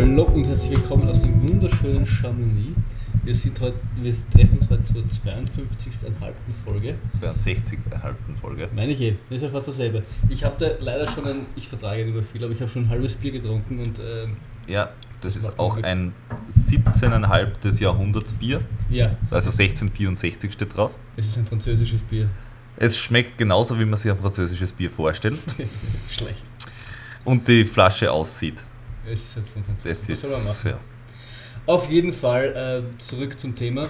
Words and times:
Hallo 0.00 0.22
und 0.22 0.46
herzlich 0.46 0.78
willkommen 0.78 1.06
aus 1.10 1.20
dem 1.20 1.46
wunderschönen 1.46 2.06
Chamonix. 2.06 2.74
Wir, 3.22 3.34
sind 3.34 3.60
heute, 3.60 3.76
wir 3.96 4.14
treffen 4.32 4.56
uns 4.56 4.70
heute 4.70 4.82
zur 4.82 5.02
52.5. 5.02 6.10
Folge. 6.64 6.94
62. 7.20 7.80
Folge. 8.40 8.70
Meine 8.74 8.92
ich 8.92 9.00
eh, 9.02 9.16
das 9.28 9.36
ist 9.36 9.42
ja 9.42 9.48
fast 9.50 9.68
dasselbe. 9.68 10.02
Ich 10.30 10.42
habe 10.42 10.54
da 10.58 10.70
leider 10.82 11.06
schon 11.06 11.26
ein, 11.26 11.36
ich 11.54 11.68
vertrage 11.68 12.02
nicht 12.02 12.14
mehr 12.14 12.22
viel, 12.22 12.42
aber 12.42 12.54
ich 12.54 12.62
habe 12.62 12.70
schon 12.70 12.84
ein 12.84 12.88
halbes 12.88 13.14
Bier 13.14 13.30
getrunken 13.32 13.78
und. 13.78 13.98
Ähm, 13.98 14.38
ja, 14.66 14.88
das 15.20 15.36
ist 15.36 15.58
auch 15.58 15.76
ein 15.82 16.14
17,5 16.50 17.60
des 17.60 17.78
Jahrhunderts 17.80 18.32
Bier. 18.32 18.62
Ja. 18.88 19.18
Also 19.30 19.50
1664 19.50 20.50
steht 20.50 20.74
drauf. 20.74 20.92
Es 21.18 21.26
ist 21.26 21.36
ein 21.36 21.44
französisches 21.44 22.00
Bier. 22.00 22.26
Es 22.78 22.96
schmeckt 22.96 23.36
genauso, 23.36 23.78
wie 23.78 23.84
man 23.84 23.98
sich 23.98 24.10
ein 24.10 24.16
französisches 24.16 24.72
Bier 24.72 24.90
vorstellt. 24.90 25.38
Schlecht. 26.08 26.44
Und 27.22 27.46
die 27.46 27.66
Flasche 27.66 28.10
aussieht. 28.10 28.64
Es 29.12 29.24
ist 29.24 29.36
halt 29.36 29.48
von 29.48 29.64
Französisch. 29.64 30.20
Das 30.20 30.46
ist, 30.46 30.64
ja. 30.64 30.78
Auf 31.66 31.90
jeden 31.90 32.12
Fall 32.12 32.84
äh, 32.94 33.00
zurück 33.00 33.40
zum 33.40 33.56
Thema. 33.56 33.88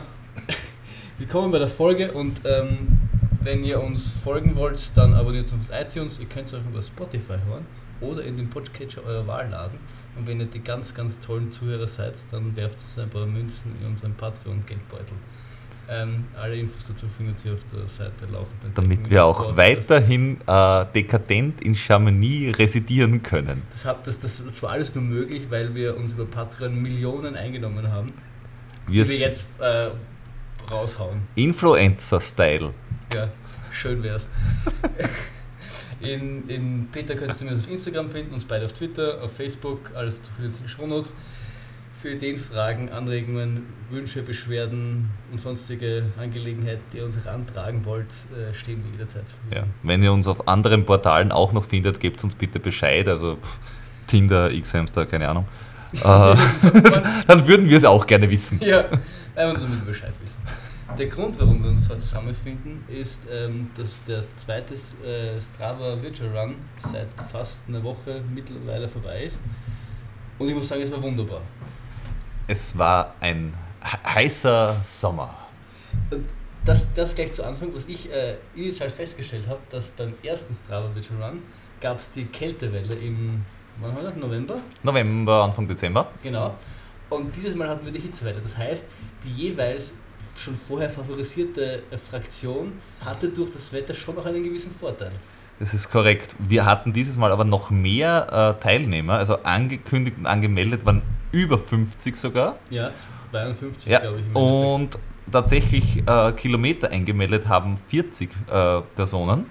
Willkommen 1.18 1.52
bei 1.52 1.58
der 1.58 1.68
Folge 1.68 2.10
und 2.12 2.40
ähm, 2.46 2.98
wenn 3.42 3.62
ihr 3.62 3.82
uns 3.82 4.10
folgen 4.10 4.56
wollt, 4.56 4.80
dann 4.94 5.12
abonniert 5.12 5.52
uns 5.52 5.70
auf 5.70 5.78
iTunes. 5.78 6.18
Ihr 6.20 6.26
könnt 6.26 6.50
es 6.50 6.54
auch 6.54 6.66
über 6.66 6.80
Spotify 6.80 7.36
hören 7.46 7.66
oder 8.00 8.24
in 8.24 8.38
den 8.38 8.48
Podcatcher 8.48 9.04
eurer 9.04 9.26
Wahl 9.26 9.50
laden. 9.50 9.78
Und 10.16 10.26
wenn 10.26 10.40
ihr 10.40 10.46
die 10.46 10.64
ganz, 10.64 10.94
ganz 10.94 11.20
tollen 11.20 11.52
Zuhörer 11.52 11.86
seid, 11.86 12.14
dann 12.30 12.56
werft 12.56 12.78
ein 12.96 13.10
paar 13.10 13.26
Münzen 13.26 13.72
in 13.78 13.88
unseren 13.88 14.14
Patreon-Geldbeutel. 14.14 15.16
Ähm, 15.92 16.26
alle 16.40 16.56
Infos 16.56 16.86
dazu 16.86 17.06
findet 17.08 17.44
ihr 17.44 17.52
auf 17.52 17.64
der 17.72 17.88
Seite 17.88 18.26
laufend. 18.30 18.62
Damit 18.74 19.10
wir 19.10 19.24
auch 19.24 19.56
weiterhin 19.56 20.38
äh, 20.46 20.86
dekadent 20.94 21.64
in 21.64 21.74
Chamonix 21.74 22.56
residieren 22.60 23.20
können. 23.24 23.62
Das, 23.72 23.84
hab, 23.84 24.04
das, 24.04 24.20
das, 24.20 24.44
das, 24.44 24.62
war 24.62 24.70
alles 24.70 24.94
nur 24.94 25.02
möglich, 25.02 25.42
weil 25.50 25.74
wir 25.74 25.96
uns 25.96 26.12
über 26.12 26.26
Patreon 26.26 26.80
Millionen 26.80 27.34
eingenommen 27.34 27.90
haben, 27.90 28.12
wir 28.86 29.02
die 29.02 29.10
wir 29.10 29.18
jetzt 29.18 29.46
äh, 29.58 29.88
raushauen. 30.70 31.22
Influencer-Style. 31.34 32.72
Ja, 33.12 33.28
schön 33.72 34.00
wär's. 34.04 34.28
in, 36.00 36.48
in 36.48 36.88
Peter 36.92 37.16
könntest 37.16 37.40
du 37.40 37.46
mir 37.46 37.54
auf 37.54 37.68
Instagram 37.68 38.08
finden, 38.08 38.34
uns 38.34 38.44
beide 38.44 38.66
auf 38.66 38.72
Twitter, 38.74 39.20
auf 39.24 39.34
Facebook, 39.34 39.90
alles 39.96 40.22
zu 40.22 40.30
finden 40.30 40.52
in 40.52 40.58
den 40.58 40.68
Shownotes 40.68 41.14
für 42.00 42.12
Ideen, 42.12 42.38
Fragen, 42.38 42.88
Anregungen, 42.88 43.66
Wünsche, 43.90 44.22
Beschwerden 44.22 45.10
und 45.30 45.38
sonstige 45.38 46.04
Angelegenheiten, 46.18 46.82
die 46.92 46.98
ihr 46.98 47.04
uns 47.04 47.18
auch 47.18 47.30
antragen 47.30 47.84
wollt, 47.84 48.06
äh, 48.32 48.54
stehen 48.54 48.82
wir 48.82 48.92
jederzeit. 48.92 49.24
Ja. 49.54 49.64
Wenn 49.82 50.02
ihr 50.02 50.10
uns 50.10 50.26
auf 50.26 50.48
anderen 50.48 50.86
Portalen 50.86 51.30
auch 51.30 51.52
noch 51.52 51.64
findet, 51.64 52.00
gebt 52.00 52.24
uns 52.24 52.34
bitte 52.34 52.58
Bescheid. 52.58 53.06
Also 53.06 53.36
pff, 53.36 53.58
Tinder, 54.06 54.50
X-Hamster, 54.50 55.06
keine 55.06 55.28
Ahnung. 55.28 55.46
Äh, 55.92 56.02
dann 57.26 57.48
würden 57.48 57.68
wir 57.68 57.76
es 57.76 57.84
auch 57.84 58.06
gerne 58.06 58.30
wissen. 58.30 58.60
Ja, 58.62 58.84
einfach 59.34 59.60
damit 59.60 59.80
wir 59.80 59.86
Bescheid 59.86 60.12
wissen. 60.22 60.40
Der 60.96 61.08
Grund, 61.08 61.36
warum 61.40 61.60
wir 61.60 61.70
uns 61.70 61.88
heute 61.88 61.98
zusammenfinden, 61.98 62.84
ist, 62.86 63.26
ähm, 63.28 63.68
dass 63.76 63.98
der 64.04 64.22
zweite 64.36 64.74
äh, 64.74 65.40
Strava 65.40 66.00
Virtual 66.00 66.30
Run 66.30 66.54
seit 66.78 67.08
fast 67.32 67.62
einer 67.66 67.82
Woche 67.82 68.22
mittlerweile 68.32 68.88
vorbei 68.88 69.24
ist. 69.24 69.40
Und 70.38 70.48
ich 70.48 70.54
muss 70.54 70.68
sagen, 70.68 70.82
es 70.82 70.92
war 70.92 71.02
wunderbar. 71.02 71.40
Es 72.50 72.76
war 72.76 73.14
ein 73.20 73.54
heißer 74.04 74.80
Sommer. 74.82 75.32
Und 76.10 76.24
das, 76.64 76.92
das 76.94 77.14
gleich 77.14 77.30
zu 77.30 77.44
Anfang, 77.44 77.72
was 77.72 77.86
ich 77.86 78.10
äh, 78.10 78.38
initial 78.56 78.90
festgestellt 78.90 79.46
habe, 79.46 79.60
dass 79.70 79.90
beim 79.90 80.14
ersten 80.24 80.52
Strava 80.52 80.92
Virtual 80.92 81.22
Run 81.22 81.42
gab 81.80 82.00
es 82.00 82.10
die 82.10 82.24
Kältewelle 82.24 82.96
im 82.96 83.42
wann 83.80 83.94
war 83.94 84.02
das? 84.02 84.16
November? 84.16 84.56
November, 84.82 85.44
Anfang 85.44 85.68
Dezember. 85.68 86.08
Genau. 86.24 86.56
Und 87.08 87.36
dieses 87.36 87.54
Mal 87.54 87.68
hatten 87.68 87.84
wir 87.84 87.92
die 87.92 88.00
Hitzewelle. 88.00 88.40
Das 88.42 88.58
heißt, 88.58 88.88
die 89.22 89.30
jeweils 89.30 89.94
schon 90.36 90.56
vorher 90.56 90.90
favorisierte 90.90 91.84
äh, 91.92 91.96
Fraktion 91.96 92.72
hatte 93.04 93.28
durch 93.28 93.52
das 93.52 93.72
Wetter 93.72 93.94
schon 93.94 94.16
noch 94.16 94.26
einen 94.26 94.42
gewissen 94.42 94.72
Vorteil. 94.72 95.12
Das 95.60 95.72
ist 95.72 95.88
korrekt. 95.88 96.34
Wir 96.40 96.66
hatten 96.66 96.92
dieses 96.92 97.16
Mal 97.16 97.30
aber 97.30 97.44
noch 97.44 97.70
mehr 97.70 98.56
äh, 98.58 98.60
Teilnehmer, 98.60 99.18
also 99.18 99.36
angekündigt 99.44 100.18
und 100.18 100.26
angemeldet 100.26 100.84
waren 100.84 101.02
über 101.32 101.58
50 101.58 102.16
sogar. 102.16 102.58
Ja, 102.70 102.92
52 103.30 103.90
ja. 103.90 104.00
glaube 104.00 104.20
ich. 104.20 104.34
Und 104.34 104.98
tatsächlich 105.30 106.02
äh, 106.06 106.32
Kilometer 106.32 106.90
eingemeldet 106.90 107.48
haben 107.48 107.76
40 107.76 108.30
äh, 108.30 108.80
Personen. 108.96 109.46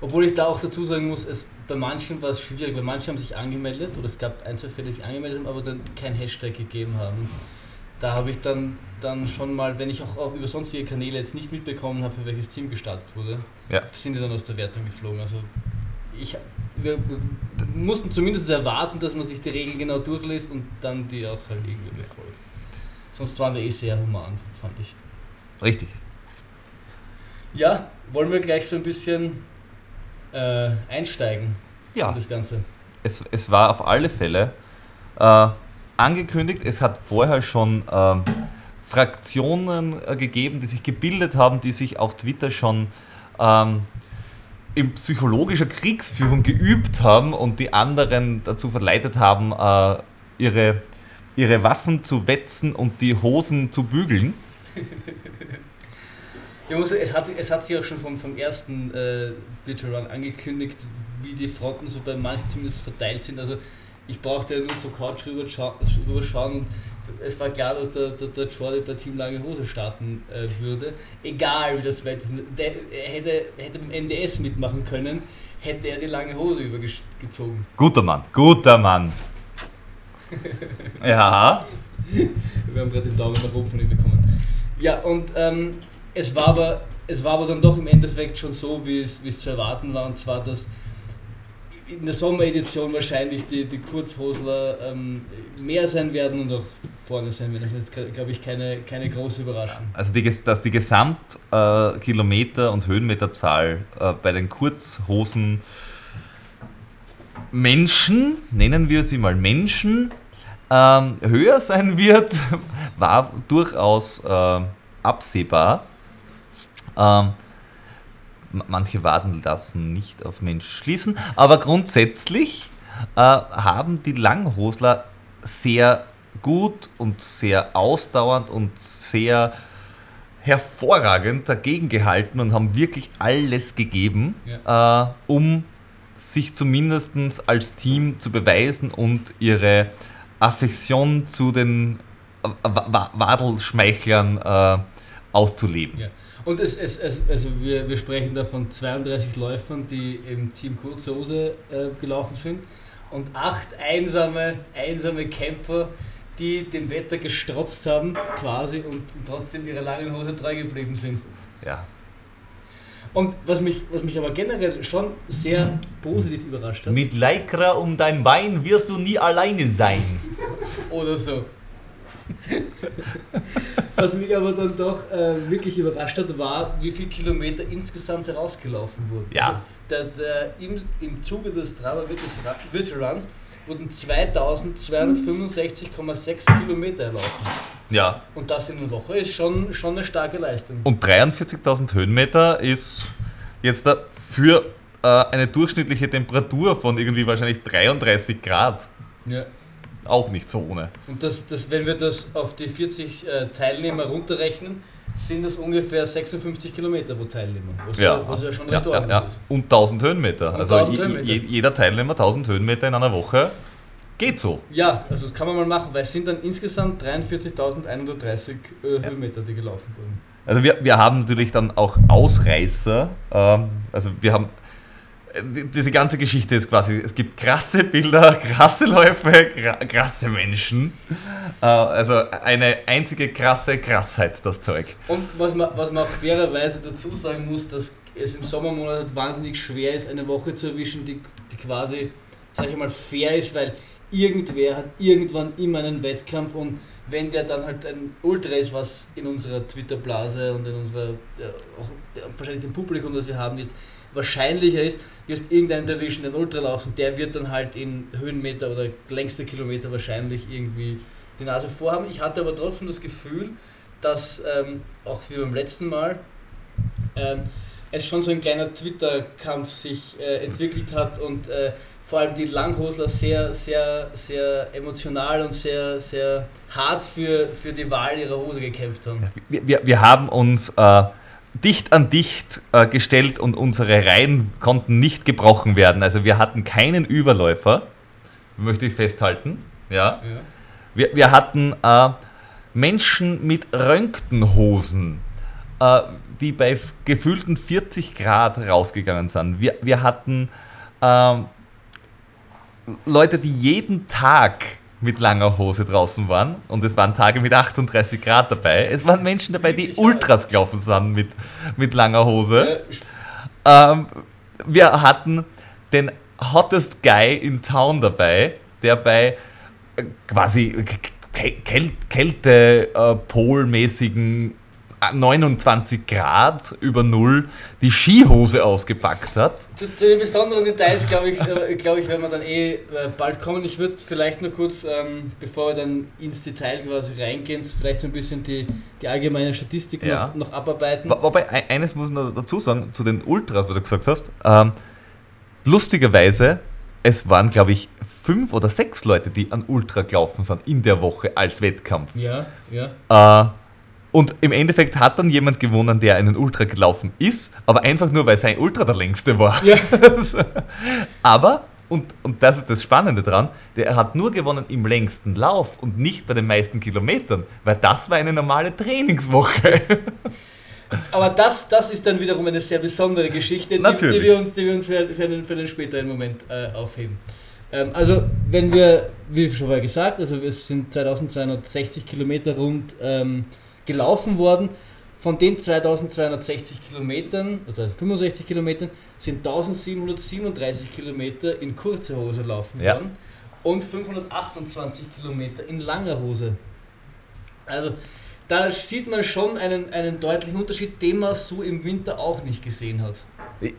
Obwohl 0.00 0.24
ich 0.24 0.34
da 0.34 0.46
auch 0.46 0.60
dazu 0.60 0.84
sagen 0.84 1.08
muss, 1.08 1.24
es, 1.24 1.46
bei 1.68 1.76
manchen 1.76 2.20
war 2.20 2.30
es 2.30 2.40
schwierig, 2.40 2.74
weil 2.74 2.82
manche 2.82 3.08
haben 3.08 3.18
sich 3.18 3.36
angemeldet 3.36 3.96
oder 3.96 4.06
es 4.06 4.18
gab 4.18 4.44
ein, 4.44 4.58
zwei 4.58 4.68
Fälle, 4.68 4.88
die 4.88 4.94
sich 4.94 5.04
angemeldet 5.04 5.38
haben, 5.38 5.46
aber 5.46 5.62
dann 5.62 5.80
kein 5.94 6.14
Hashtag 6.14 6.54
gegeben 6.54 6.96
haben. 6.98 7.30
Da 8.00 8.12
habe 8.12 8.30
ich 8.30 8.40
dann, 8.40 8.78
dann 9.00 9.28
schon 9.28 9.54
mal, 9.54 9.78
wenn 9.78 9.88
ich 9.88 10.02
auch, 10.02 10.16
auch 10.16 10.34
über 10.34 10.48
sonstige 10.48 10.84
Kanäle 10.84 11.18
jetzt 11.18 11.36
nicht 11.36 11.52
mitbekommen 11.52 12.02
habe, 12.02 12.14
für 12.14 12.26
welches 12.26 12.48
Team 12.48 12.68
gestartet 12.68 13.06
wurde, 13.14 13.38
ja. 13.68 13.80
sind 13.92 14.14
die 14.14 14.20
dann 14.20 14.32
aus 14.32 14.44
der 14.44 14.56
Wertung 14.56 14.84
geflogen. 14.84 15.20
Also 15.20 15.36
ich 16.20 16.36
wir 16.76 16.98
mussten 17.74 18.10
zumindest 18.10 18.48
erwarten, 18.50 18.98
dass 18.98 19.14
man 19.14 19.24
sich 19.24 19.40
die 19.40 19.50
Regeln 19.50 19.78
genau 19.78 19.98
durchliest 19.98 20.50
und 20.50 20.64
dann 20.80 21.06
die 21.08 21.26
auch 21.26 21.38
halt 21.48 21.60
irgendwie 21.66 22.00
befolgt. 22.00 22.38
Sonst 23.10 23.38
waren 23.38 23.54
wir 23.54 23.62
eh 23.62 23.70
sehr 23.70 23.98
human, 23.98 24.32
fand 24.60 24.78
ich. 24.80 24.94
Richtig. 25.62 25.88
Ja, 27.54 27.88
wollen 28.12 28.32
wir 28.32 28.40
gleich 28.40 28.66
so 28.66 28.76
ein 28.76 28.82
bisschen 28.82 29.44
äh, 30.32 30.70
einsteigen 30.88 31.54
ja. 31.94 32.08
in 32.08 32.14
das 32.14 32.28
Ganze? 32.28 32.64
Es, 33.02 33.22
es 33.30 33.50
war 33.50 33.70
auf 33.70 33.86
alle 33.86 34.08
Fälle 34.08 34.52
äh, 35.18 35.48
angekündigt, 35.96 36.62
es 36.64 36.80
hat 36.80 36.96
vorher 36.96 37.42
schon 37.42 37.82
äh, 37.88 38.14
Fraktionen 38.86 39.96
gegeben, 40.16 40.60
die 40.60 40.66
sich 40.66 40.82
gebildet 40.82 41.36
haben, 41.36 41.60
die 41.60 41.72
sich 41.72 41.98
auf 41.98 42.16
Twitter 42.16 42.50
schon 42.50 42.88
ähm, 43.38 43.82
in 44.74 44.92
psychologischer 44.94 45.66
Kriegsführung 45.66 46.42
geübt 46.42 47.02
haben 47.02 47.34
und 47.34 47.58
die 47.58 47.72
anderen 47.72 48.42
dazu 48.44 48.70
verleitet 48.70 49.16
haben, 49.16 49.52
äh, 49.52 50.02
ihre, 50.38 50.82
ihre 51.36 51.62
Waffen 51.62 52.04
zu 52.04 52.26
wetzen 52.26 52.74
und 52.74 53.00
die 53.00 53.14
Hosen 53.14 53.70
zu 53.72 53.84
bügeln. 53.84 54.34
Muss, 56.70 56.90
es, 56.92 57.14
hat, 57.14 57.30
es 57.36 57.50
hat 57.50 57.64
sich 57.64 57.76
auch 57.76 57.84
schon 57.84 57.98
vom, 57.98 58.16
vom 58.16 58.38
ersten 58.38 58.94
äh, 58.94 59.32
Virtual 59.66 59.94
Run 59.94 60.06
angekündigt, 60.06 60.78
wie 61.20 61.34
die 61.34 61.48
Fronten 61.48 61.86
so 61.86 62.00
bei 62.02 62.16
manchen 62.16 62.48
zumindest 62.48 62.82
verteilt 62.82 63.24
sind. 63.24 63.38
Also 63.38 63.58
ich 64.08 64.20
brauchte 64.20 64.54
ja 64.54 64.60
nur 64.60 64.78
zur 64.78 64.92
Couch 64.92 65.26
rüber, 65.26 65.42
rüber 65.44 66.46
und 66.46 66.66
es 67.24 67.38
war 67.38 67.50
klar, 67.50 67.74
dass 67.74 67.90
der, 67.92 68.10
der, 68.10 68.28
der 68.28 68.48
Jordi 68.48 68.80
bei 68.80 68.94
Team 68.94 69.16
Lange 69.16 69.42
Hose 69.42 69.66
starten 69.66 70.22
äh, 70.30 70.48
würde. 70.62 70.92
Egal 71.22 71.78
wie 71.78 71.82
das 71.82 72.04
Wetter 72.04 72.22
ist. 72.22 72.34
Der 72.56 72.72
hätte, 72.90 73.46
hätte 73.56 73.78
beim 73.78 74.04
MDS 74.04 74.40
mitmachen 74.40 74.84
können, 74.84 75.22
hätte 75.60 75.88
er 75.88 75.98
die 75.98 76.06
lange 76.06 76.34
Hose 76.36 76.62
übergezogen. 76.62 77.66
Guter 77.76 78.02
Mann, 78.02 78.22
guter 78.32 78.78
Mann. 78.78 79.12
ja. 81.04 81.64
Wir 82.72 82.80
haben 82.80 82.90
gerade 82.90 83.08
den 83.08 83.16
Daumen 83.16 83.34
nach 83.34 83.54
oben 83.54 83.66
von 83.66 83.80
ihm 83.80 83.88
bekommen. 83.88 84.40
Ja, 84.78 84.98
und 85.00 85.32
ähm, 85.36 85.74
es, 86.14 86.34
war 86.34 86.48
aber, 86.48 86.82
es 87.06 87.22
war 87.22 87.34
aber 87.34 87.46
dann 87.46 87.60
doch 87.60 87.78
im 87.78 87.86
Endeffekt 87.86 88.36
schon 88.36 88.52
so, 88.52 88.84
wie 88.84 89.00
es, 89.00 89.22
wie 89.22 89.28
es 89.28 89.38
zu 89.38 89.50
erwarten 89.50 89.94
war, 89.94 90.06
und 90.06 90.18
zwar, 90.18 90.42
dass 90.42 90.68
in 91.98 92.06
der 92.06 92.14
Sommeredition 92.14 92.92
wahrscheinlich 92.92 93.46
die, 93.46 93.64
die 93.64 93.78
Kurzhosler 93.78 94.78
ähm, 94.90 95.20
mehr 95.60 95.86
sein 95.86 96.12
werden 96.12 96.40
und 96.40 96.52
auch 96.52 96.64
vorne 97.04 97.30
sein 97.32 97.52
werden. 97.52 97.62
Das 97.62 97.72
ist 97.72 97.94
jetzt, 97.96 98.14
glaube 98.14 98.30
ich, 98.30 98.40
keine, 98.40 98.78
keine 98.82 99.08
große 99.08 99.42
Überraschung. 99.42 99.84
Also, 99.92 100.12
die, 100.12 100.22
dass 100.22 100.62
die 100.62 100.70
Gesamtkilometer- 100.70 102.66
äh, 102.66 102.72
und 102.72 102.86
Höhenmeterzahl 102.86 103.84
äh, 103.98 104.12
bei 104.22 104.32
den 104.32 104.48
Kurzhosen 104.48 105.60
Menschen, 107.50 108.36
nennen 108.50 108.88
wir 108.88 109.04
sie 109.04 109.18
mal 109.18 109.34
Menschen, 109.34 110.10
ähm, 110.70 111.18
höher 111.20 111.60
sein 111.60 111.98
wird, 111.98 112.32
war 112.98 113.30
durchaus 113.48 114.24
äh, 114.24 114.60
absehbar. 115.02 115.84
Ähm, 116.96 117.32
manche 118.52 119.02
Waden 119.02 119.40
lassen 119.42 119.92
nicht 119.92 120.24
auf 120.24 120.42
Mensch 120.42 120.68
schließen, 120.68 121.18
aber 121.36 121.58
grundsätzlich 121.58 122.68
äh, 123.16 123.20
haben 123.20 124.02
die 124.02 124.12
Langhosler 124.12 125.04
sehr 125.42 126.04
gut 126.40 126.88
und 126.98 127.20
sehr 127.20 127.74
ausdauernd 127.76 128.50
und 128.50 128.78
sehr 128.78 129.52
hervorragend 130.40 131.48
dagegen 131.48 131.88
gehalten 131.88 132.40
und 132.40 132.52
haben 132.52 132.74
wirklich 132.74 133.10
alles 133.18 133.76
gegeben, 133.76 134.34
ja. 134.44 135.04
äh, 135.04 135.12
um 135.26 135.64
sich 136.16 136.54
zumindest 136.54 137.12
als 137.48 137.74
Team 137.74 138.18
zu 138.18 138.30
beweisen 138.30 138.90
und 138.90 139.34
ihre 139.38 139.90
Affektion 140.40 141.26
zu 141.26 141.52
den 141.52 142.00
Wadelschmeichlern 142.62 144.38
äh, 144.38 144.78
auszuleben. 145.32 146.00
Ja. 146.00 146.08
Und 146.44 146.60
es, 146.60 146.76
es, 146.76 146.98
es, 146.98 147.22
also 147.28 147.48
wir, 147.60 147.88
wir 147.88 147.96
sprechen 147.96 148.34
da 148.34 148.44
von 148.44 148.70
32 148.70 149.36
Läufern, 149.36 149.86
die 149.86 150.18
im 150.28 150.52
Team 150.52 150.76
Kurzhose 150.80 151.54
äh, 151.70 151.88
gelaufen 152.00 152.34
sind. 152.34 152.60
und 153.12 153.30
acht 153.34 153.68
einsame, 153.78 154.54
einsame 154.74 155.28
Kämpfer, 155.28 155.88
die 156.38 156.64
dem 156.64 156.90
Wetter 156.90 157.18
gestrotzt 157.18 157.86
haben, 157.86 158.14
quasi, 158.38 158.80
und 158.80 159.02
trotzdem 159.26 159.66
ihrer 159.68 159.82
langen 159.82 160.16
Hose 160.16 160.34
treu 160.34 160.56
geblieben 160.56 160.94
sind. 160.94 161.20
Ja. 161.64 161.86
Und 163.14 163.36
was 163.44 163.60
mich, 163.60 163.82
was 163.92 164.02
mich 164.02 164.16
aber 164.16 164.30
generell 164.30 164.82
schon 164.82 165.08
sehr 165.28 165.78
positiv 166.00 166.46
überrascht 166.46 166.86
hat, 166.86 166.94
Mit 166.94 167.12
Lycra 167.12 167.72
um 167.72 167.96
dein 167.98 168.24
Bein 168.24 168.64
wirst 168.64 168.88
du 168.88 168.96
nie 168.96 169.18
alleine 169.18 169.68
sein. 169.68 170.02
oder 170.90 171.16
so. 171.18 171.44
Was 173.96 174.14
mich 174.14 174.36
aber 174.36 174.52
dann 174.52 174.76
doch 174.76 175.10
äh, 175.10 175.50
wirklich 175.50 175.78
überrascht 175.78 176.18
hat, 176.18 176.38
war, 176.38 176.76
wie 176.80 176.90
viele 176.90 177.08
Kilometer 177.08 177.62
insgesamt 177.70 178.28
herausgelaufen 178.28 179.10
wurden. 179.10 179.30
Ja. 179.32 179.48
Also, 179.48 179.60
der, 179.90 180.04
der, 180.04 180.54
im, 180.60 180.76
Im 181.00 181.20
Zuge 181.22 181.50
des 181.50 181.72
Strava 181.72 182.04
Virtual 182.72 183.04
Runs 183.04 183.28
wurden 183.66 183.88
2265,6 183.90 186.60
Kilometer 186.60 187.04
erlaufen. 187.04 187.46
Ja. 187.90 188.22
Und 188.34 188.50
das 188.50 188.70
in 188.70 188.78
einer 188.78 188.90
Woche 188.90 189.18
ist 189.18 189.34
schon, 189.34 189.72
schon 189.74 189.96
eine 189.96 190.04
starke 190.04 190.38
Leistung. 190.38 190.80
Und 190.84 191.04
43.000 191.04 191.92
Höhenmeter 191.94 192.58
ist 192.60 193.08
jetzt 193.62 193.86
für 194.34 194.64
äh, 195.02 195.06
eine 195.06 195.46
durchschnittliche 195.46 196.08
Temperatur 196.08 196.80
von 196.80 196.96
irgendwie 196.96 197.26
wahrscheinlich 197.26 197.62
33 197.62 198.40
Grad 198.40 198.88
Ja. 199.26 199.44
Auch 200.04 200.30
nicht 200.30 200.48
so 200.50 200.64
ohne. 200.68 200.88
Und 201.06 201.22
das, 201.22 201.46
das, 201.46 201.70
wenn 201.70 201.86
wir 201.86 201.94
das 201.94 202.28
auf 202.34 202.54
die 202.56 202.66
40 202.68 203.26
äh, 203.26 203.46
Teilnehmer 203.48 204.04
runterrechnen, 204.04 204.82
sind 205.16 205.44
das 205.44 205.56
ungefähr 205.56 206.06
56 206.06 206.74
Kilometer 206.74 207.14
pro 207.14 207.24
Teilnehmer. 207.24 207.72
Was 207.86 207.98
ja, 207.98 208.20
was 208.26 208.42
ja 208.42 208.52
schon 208.52 208.66
ja, 208.68 208.74
recht 208.78 208.86
ja, 208.86 208.92
ordentlich 208.92 209.10
ja. 209.20 209.26
ist. 209.26 209.38
Und 209.48 209.64
1000 209.64 210.02
Höhenmeter. 210.02 210.54
Und 210.54 210.60
also 210.60 210.74
1000 210.76 210.96
je- 210.98 211.04
Höhenmeter. 211.04 211.24
je- 211.26 211.46
jeder 211.46 211.74
Teilnehmer 211.74 212.12
1000 212.12 212.48
Höhenmeter 212.48 212.88
in 212.88 212.94
einer 212.94 213.12
Woche 213.12 213.50
geht 214.18 214.38
so. 214.38 214.60
Ja, 214.70 215.04
also 215.10 215.26
das 215.26 215.34
kann 215.34 215.46
man 215.46 215.56
mal 215.56 215.66
machen, 215.66 215.90
weil 215.92 216.02
es 216.02 216.12
sind 216.12 216.26
dann 216.28 216.40
insgesamt 216.42 217.02
43.130 217.04 218.50
äh, 218.82 219.04
Höhenmeter, 219.04 219.42
die 219.42 219.54
gelaufen 219.54 219.94
wurden. 219.96 220.20
Also 220.46 220.62
wir, 220.62 220.78
wir 220.82 220.96
haben 220.96 221.20
natürlich 221.20 221.52
dann 221.52 221.70
auch 221.76 221.98
Ausreißer. 222.08 223.08
Ähm, 223.30 223.68
also 223.92 224.10
wir 224.20 224.32
haben 224.32 224.48
diese 225.42 225.90
ganze 225.90 226.18
Geschichte 226.18 226.54
ist 226.56 226.68
quasi, 226.68 227.00
es 227.04 227.14
gibt 227.14 227.36
krasse 227.36 227.84
Bilder, 227.84 228.34
krasse 228.42 228.86
Läufe, 228.86 229.50
krasse 229.88 230.28
Menschen. 230.28 230.92
Äh, 231.60 231.66
also 231.66 232.14
eine 232.30 232.78
einzige 232.86 233.32
krasse 233.32 233.78
Krassheit, 233.78 234.44
das 234.44 234.60
Zeug. 234.60 234.94
Und 235.08 235.22
was 235.38 235.54
man, 235.54 235.70
was 235.74 235.92
man 235.92 236.04
auch 236.04 236.08
fairerweise 236.08 236.80
dazu 236.80 237.14
sagen 237.16 237.50
muss, 237.50 237.68
dass 237.68 237.92
es 238.14 238.34
im 238.34 238.44
Sommermonat 238.44 238.96
halt 238.96 239.16
wahnsinnig 239.16 239.60
schwer 239.60 239.94
ist, 239.94 240.10
eine 240.10 240.26
Woche 240.28 240.54
zu 240.54 240.68
erwischen, 240.68 241.04
die, 241.04 241.20
die 241.50 241.56
quasi, 241.56 242.10
sag 242.52 242.68
ich 242.68 242.76
mal, 242.76 242.90
fair 242.90 243.34
ist, 243.36 243.54
weil 243.54 243.74
irgendwer 244.10 244.76
hat 244.76 244.84
irgendwann 244.98 245.54
immer 245.56 245.78
einen 245.78 246.02
Wettkampf 246.02 246.54
und 246.54 246.78
wenn 247.08 247.30
der 247.30 247.44
dann 247.44 247.64
halt 247.64 247.84
ein 247.86 248.14
Ultra 248.22 248.52
ist, 248.52 248.72
was 248.72 249.08
in 249.16 249.26
unserer 249.26 249.66
Twitter-Blase 249.66 250.52
und 250.54 250.66
in 250.66 250.74
unserer, 250.74 251.10
äh, 251.38 251.48
auch 251.80 251.88
wahrscheinlich 252.36 252.62
dem 252.62 252.72
Publikum, 252.72 253.14
das 253.14 253.26
wir 253.26 253.38
haben, 253.38 253.58
jetzt 253.58 253.74
wahrscheinlicher 254.14 254.82
ist, 254.82 255.00
wirst 255.26 255.50
irgendeinen 255.50 255.88
erwischen, 255.88 256.22
den 256.22 256.34
Ultra 256.34 256.60
laufen, 256.60 256.94
der 256.96 257.16
wird 257.16 257.34
dann 257.34 257.50
halt 257.50 257.76
in 257.76 258.08
Höhenmeter 258.18 258.70
oder 258.70 258.86
längste 259.08 259.44
Kilometer 259.44 259.90
wahrscheinlich 259.90 260.42
irgendwie 260.50 260.98
die 261.38 261.44
Nase 261.44 261.68
vorhaben. 261.68 262.06
Ich 262.10 262.20
hatte 262.20 262.40
aber 262.40 262.54
trotzdem 262.54 262.88
das 262.88 263.00
Gefühl, 263.00 263.50
dass 264.00 264.42
ähm, 264.58 264.82
auch 265.04 265.20
wie 265.28 265.36
beim 265.36 265.54
letzten 265.54 265.86
Mal 265.86 266.18
ähm, 267.16 267.42
es 267.90 268.06
schon 268.06 268.22
so 268.22 268.30
ein 268.30 268.40
kleiner 268.40 268.72
Twitter-Kampf 268.72 269.70
sich 269.70 270.18
äh, 270.18 270.44
entwickelt 270.44 270.94
hat 270.94 271.18
und 271.18 271.48
äh, 271.48 271.72
vor 272.04 272.20
allem 272.20 272.34
die 272.34 272.46
Langhosler 272.46 273.08
sehr, 273.08 273.54
sehr, 273.54 274.10
sehr 274.12 274.74
emotional 274.74 275.42
und 275.42 275.52
sehr, 275.52 276.00
sehr 276.00 276.46
hart 276.70 277.04
für, 277.04 277.48
für 277.48 277.72
die 277.72 277.90
Wahl 277.90 278.18
ihrer 278.18 278.36
Hose 278.36 278.60
gekämpft 278.60 279.06
haben. 279.06 279.30
Wir, 279.48 279.66
wir, 279.66 279.80
wir 279.84 280.00
haben 280.00 280.28
uns 280.28 280.70
äh, 280.70 281.02
dicht 281.54 281.92
an 281.92 282.10
dicht 282.10 282.62
äh, 282.72 282.86
gestellt 282.86 283.38
und 283.38 283.56
unsere 283.56 284.06
Reihen 284.06 284.52
konnten 284.60 284.98
nicht 284.98 285.24
gebrochen 285.24 285.76
werden. 285.76 286.02
Also 286.02 286.24
wir 286.24 286.38
hatten 286.38 286.64
keinen 286.64 287.04
Überläufer, 287.04 287.82
möchte 288.56 288.86
ich 288.86 288.94
festhalten. 288.94 289.58
Ja. 289.90 290.20
Ja. 290.22 290.40
Wir, 290.94 291.14
wir 291.14 291.30
hatten 291.30 291.74
äh, 291.82 292.10
Menschen 292.74 293.46
mit 293.46 293.66
Röntgenhosen, 293.72 295.20
äh, 295.80 296.00
die 296.40 296.52
bei 296.52 296.78
gefühlten 297.04 297.56
40 297.56 298.14
Grad 298.14 298.58
rausgegangen 298.58 299.28
sind. 299.28 299.60
Wir, 299.60 299.74
wir 299.82 300.02
hatten 300.02 300.48
ähm, 301.00 301.46
Leute, 303.06 303.38
die 303.38 303.52
jeden 303.52 304.06
Tag 304.08 304.64
mit 305.02 305.20
langer 305.20 305.58
Hose 305.58 305.84
draußen 305.84 306.28
waren 306.28 306.56
und 306.68 306.82
es 306.84 306.96
waren 306.96 307.12
Tage 307.12 307.40
mit 307.40 307.52
38 307.52 308.20
Grad 308.22 308.50
dabei. 308.50 308.86
Es 308.86 309.04
waren 309.04 309.22
Menschen 309.22 309.52
dabei, 309.52 309.72
die 309.72 309.92
Ultras 309.94 310.48
gelaufen 310.48 310.78
sind 310.78 311.12
mit, 311.12 311.28
mit 311.76 311.92
langer 311.92 312.24
Hose. 312.24 312.80
Äh, 312.80 312.82
Ähm, 313.64 314.06
wir 314.66 315.02
hatten 315.02 315.44
den 315.92 316.10
hottest 316.52 317.02
Guy 317.02 317.36
in 317.36 317.62
Town 317.62 318.00
dabei, 318.00 318.54
der 318.82 318.96
bei 318.96 319.36
äh, 319.96 320.04
quasi 320.26 320.84
Kälte, 321.32 321.92
Kälte, 322.08 322.94
äh, 322.94 323.14
polmäßigen 323.14 324.50
äh, 324.50 324.54
29 325.12 326.06
Grad 326.06 326.74
über 326.80 327.02
Null 327.02 327.48
die 327.80 327.90
Skihose 327.90 328.64
ausgepackt 328.64 329.34
hat. 329.36 329.62
Zu, 329.74 329.94
zu 329.96 330.06
den 330.06 330.18
besonderen 330.20 330.64
Details, 330.64 331.06
glaube 331.08 331.30
ich, 331.30 331.40
äh, 331.40 331.74
glaube 331.74 332.00
ich, 332.00 332.08
werden 332.08 332.22
wir 332.22 332.28
dann 332.28 332.42
eh 332.42 332.74
äh, 332.74 332.78
bald 333.16 333.40
kommen. 333.40 333.64
Ich 333.64 333.78
würde 333.78 333.94
vielleicht 333.98 334.40
nur 334.42 334.52
kurz, 334.52 334.84
ähm, 334.84 335.32
bevor 335.40 335.68
wir 335.68 335.74
dann 335.82 336.06
ins 336.20 336.42
Detail 336.42 336.82
quasi 336.86 337.20
reingehen, 337.20 337.64
vielleicht 337.64 338.02
so 338.02 338.06
ein 338.06 338.12
bisschen 338.12 338.42
die, 338.44 338.66
die 339.00 339.08
allgemeine 339.08 339.52
Statistik 339.52 340.04
Ja. 340.04 340.28
noch, 340.28 340.34
noch 340.48 340.52
abarbeiten. 340.52 341.10
Wo- 341.10 341.20
Wobei, 341.22 341.48
ein- 341.48 341.64
eines 341.68 341.94
muss 341.96 342.10
man 342.10 342.34
dazu 342.34 342.60
sagen, 342.60 342.90
zu 342.92 343.02
den 343.02 343.22
Ultras, 343.22 343.66
was 343.68 343.74
du 343.74 343.80
gesagt 343.80 344.06
hast. 344.06 344.30
Ähm, 344.44 344.72
lustigerweise, 345.64 346.60
es 347.02 347.28
waren, 347.28 347.50
glaube 347.50 347.72
ich, 347.72 347.88
fünf 348.22 348.52
oder 348.52 348.68
sechs 348.68 349.04
Leute, 349.04 349.30
die 349.30 349.50
an 349.50 349.64
Ultra 349.66 350.02
gelaufen 350.02 350.44
sind 350.44 350.60
in 350.68 350.82
der 350.82 351.02
Woche 351.02 351.32
als 351.34 351.60
Wettkampf. 351.60 352.14
Ja, 352.14 352.46
ja. 352.70 353.42
Äh, 353.44 353.48
und 354.12 354.34
im 354.42 354.52
Endeffekt 354.52 354.96
hat 354.96 355.18
dann 355.18 355.30
jemand 355.30 355.58
gewonnen, 355.58 355.98
der 355.98 356.16
einen 356.16 356.36
Ultra 356.36 356.64
gelaufen 356.64 357.12
ist, 357.18 357.54
aber 357.66 357.82
einfach 357.82 358.12
nur, 358.12 358.26
weil 358.26 358.38
sein 358.38 358.58
Ultra 358.58 358.84
der 358.84 358.94
längste 358.94 359.38
war. 359.38 359.62
Ja. 359.64 359.76
aber, 361.22 361.64
und, 361.88 362.14
und 362.22 362.42
das 362.42 362.58
ist 362.58 362.70
das 362.70 362.82
Spannende 362.82 363.22
dran, 363.22 363.48
der 363.74 363.96
hat 363.96 364.14
nur 364.14 364.30
gewonnen 364.30 364.66
im 364.68 364.86
längsten 364.86 365.34
Lauf 365.34 365.82
und 365.82 365.98
nicht 365.98 366.26
bei 366.26 366.34
den 366.34 366.46
meisten 366.46 366.78
Kilometern, 366.78 367.44
weil 367.64 367.76
das 367.76 368.08
war 368.10 368.18
eine 368.18 368.32
normale 368.32 368.76
Trainingswoche. 368.76 369.80
Aber 371.10 371.30
das, 371.30 371.68
das 371.68 371.90
ist 371.90 372.06
dann 372.06 372.20
wiederum 372.20 372.46
eine 372.46 372.60
sehr 372.60 372.78
besondere 372.78 373.30
Geschichte, 373.30 373.78
die, 373.78 373.82
die 373.82 374.22
wir 374.22 374.36
uns, 374.36 374.52
die 374.52 374.66
wir 374.66 374.74
uns 374.74 374.86
für, 374.86 375.08
für, 375.08 375.26
den, 375.26 375.42
für 375.42 375.56
den 375.56 375.66
späteren 375.66 376.06
Moment 376.06 376.42
äh, 376.50 376.70
aufheben. 376.76 377.16
Ähm, 377.72 377.90
also, 377.94 378.24
wenn 378.50 378.70
wir, 378.72 379.08
wie 379.30 379.50
schon 379.50 379.68
vorher 379.68 379.80
gesagt, 379.80 380.20
also 380.20 380.36
es 380.36 380.66
sind 380.66 380.92
2260 380.92 382.04
Kilometer 382.04 382.54
rund 382.54 382.94
ähm, 383.00 383.46
gelaufen 383.86 384.38
worden. 384.38 384.68
Von 385.18 385.38
den 385.38 385.56
2260 385.58 386.88
Kilometern, 386.88 387.60
also 387.68 387.86
65 387.86 388.44
Kilometern, 388.46 388.90
sind 389.18 389.46
1737 389.46 390.92
Kilometer 390.94 391.60
in 391.62 391.76
kurzer 391.76 392.16
Hose 392.16 392.42
laufen 392.42 392.80
Ja. 392.80 392.94
worden 392.94 393.10
und 393.62 393.84
528 393.84 395.04
Kilometer 395.16 395.64
in 395.68 395.80
langer 395.80 396.18
Hose. 396.18 396.56
Also 397.66 397.92
da 398.48 398.68
sieht 398.68 399.08
man 399.08 399.22
schon 399.22 399.56
einen, 399.56 399.92
einen 399.92 400.18
deutlichen 400.18 400.56
Unterschied, 400.56 401.00
den 401.00 401.20
man 401.20 401.36
so 401.36 401.62
im 401.62 401.84
Winter 401.84 402.18
auch 402.18 402.42
nicht 402.42 402.60
gesehen 402.62 403.00
hat. 403.00 403.22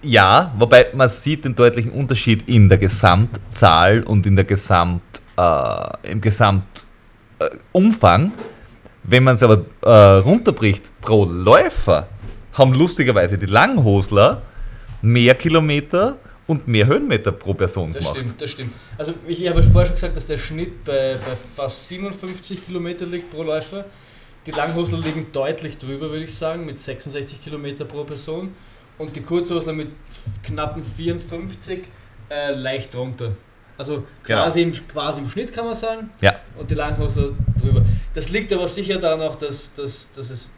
Ja, 0.02 0.54
wobei 0.58 0.88
man 0.94 1.10
sieht 1.10 1.44
den 1.44 1.56
deutlichen 1.56 1.92
Unterschied 1.92 2.48
in 2.48 2.70
der 2.70 2.78
Gesamtzahl 2.78 4.04
und 4.04 4.26
in 4.26 4.38
der 4.38 4.46
Gesamt, 4.46 5.02
äh, 5.38 6.10
im 6.10 6.22
Gesamtumfang. 6.22 8.32
Wenn 9.04 9.24
man 9.24 9.36
es 9.36 9.44
aber 9.44 9.66
äh, 9.82 9.90
runterbricht 10.22 10.92
pro 11.02 11.26
Läufer, 11.26 12.08
haben 12.54 12.74
lustigerweise 12.74 13.38
die 13.38 13.46
Langhosler 13.48 14.42
mehr 15.02 15.36
Kilometer 15.36 16.18
und 16.48 16.68
mehr 16.68 16.86
Höhenmeter 16.88 17.32
pro 17.32 17.54
Person 17.54 17.92
Das 17.94 18.00
gemacht. 18.04 18.18
stimmt, 18.18 18.42
das 18.42 18.52
stimmt. 18.52 18.74
Also 18.98 19.14
ich 19.28 19.48
habe 19.48 19.64
vorher 19.64 19.88
schon 19.88 19.96
gesagt, 19.96 20.16
dass 20.18 20.26
der 20.26 20.38
Schnitt 20.38 20.84
bei, 20.84 21.14
bei 21.16 21.36
fast 21.56 21.88
57 21.90 22.66
Kilometer 22.66 23.06
liegt 23.06 23.32
pro 23.32 23.44
Läufer. 23.44 23.86
Die 24.46 24.52
Langhosler 24.52 25.00
liegen 25.00 25.28
deutlich 25.32 25.78
drüber, 25.78 26.10
würde 26.10 26.26
ich 26.26 26.36
sagen, 26.36 26.66
mit 26.66 26.80
66 26.80 27.42
Kilometer 27.42 27.86
pro 27.86 28.04
Person. 28.04 28.54
Und 28.98 29.16
die 29.16 29.22
Kurzhosler 29.22 29.74
mit 29.74 29.88
knappen 30.44 30.84
54 30.84 31.80
äh, 32.30 32.52
leicht 32.54 32.94
drunter. 32.94 33.32
Also 33.78 34.04
Genau. 34.24 34.44
quasi, 34.44 34.62
im, 34.62 34.72
quasi 34.88 35.22
im 35.22 35.30
Schnitt 35.30 35.52
kann 35.54 35.66
man 35.66 35.76
sagen. 35.76 36.10
Ja. 36.22 36.40
Und 36.58 36.70
die 36.70 36.76
Langhosler 36.76 37.30
drüber. 37.62 37.84
Das 38.14 38.30
liegt 38.30 38.52
aber 38.54 38.68
sicher 38.68 38.98
daran 39.00 39.22
auch, 39.22 39.36
dass, 39.36 39.74
dass, 39.74 40.12
dass 40.14 40.30
es 40.30 40.52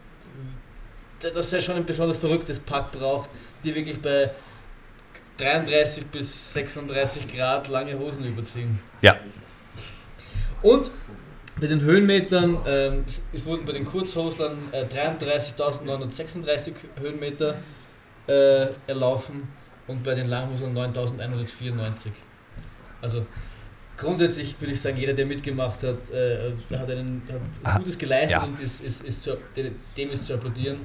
dass 1.20 1.52
er 1.52 1.60
schon 1.62 1.76
ein 1.76 1.84
besonders 1.86 2.18
verrücktes 2.18 2.60
Pack 2.60 2.92
braucht, 2.92 3.30
die 3.64 3.74
wirklich 3.74 4.00
bei 4.00 4.30
33 5.38 6.06
bis 6.06 6.52
36 6.52 7.34
Grad 7.34 7.68
lange 7.68 7.98
Hosen 7.98 8.24
überziehen. 8.24 8.78
Ja. 9.00 9.16
Und 10.62 10.90
bei 11.58 11.66
den 11.66 11.80
Höhenmetern, 11.80 12.58
ähm, 12.66 13.04
es- 13.06 13.22
es 13.32 13.44
wurden 13.46 13.64
bei 13.64 13.72
den 13.72 13.86
Kurzhoslern 13.86 14.52
äh, 14.72 14.84
33.936 14.84 16.72
Höhenmeter 17.00 17.54
äh, 18.28 18.66
erlaufen 18.86 19.48
und 19.86 20.04
bei 20.04 20.14
den 20.14 20.28
Langhoslern 20.28 20.76
9.194. 20.76 22.08
Also 23.06 23.24
grundsätzlich 23.96 24.60
würde 24.60 24.72
ich 24.72 24.80
sagen, 24.80 24.96
jeder, 24.96 25.12
der 25.12 25.26
mitgemacht 25.26 25.82
hat, 25.84 26.10
äh, 26.10 26.52
hat, 26.76 26.90
einen, 26.90 27.22
hat 27.30 27.40
Ah, 27.62 27.78
Gutes 27.78 27.96
geleistet 27.96 28.42
ja. 28.42 28.42
und 28.42 28.58
ist, 28.60 28.84
ist, 28.84 29.06
ist 29.06 29.22
zu, 29.22 29.36
dem 29.96 30.10
ist 30.10 30.26
zu 30.26 30.34
applaudieren. 30.34 30.78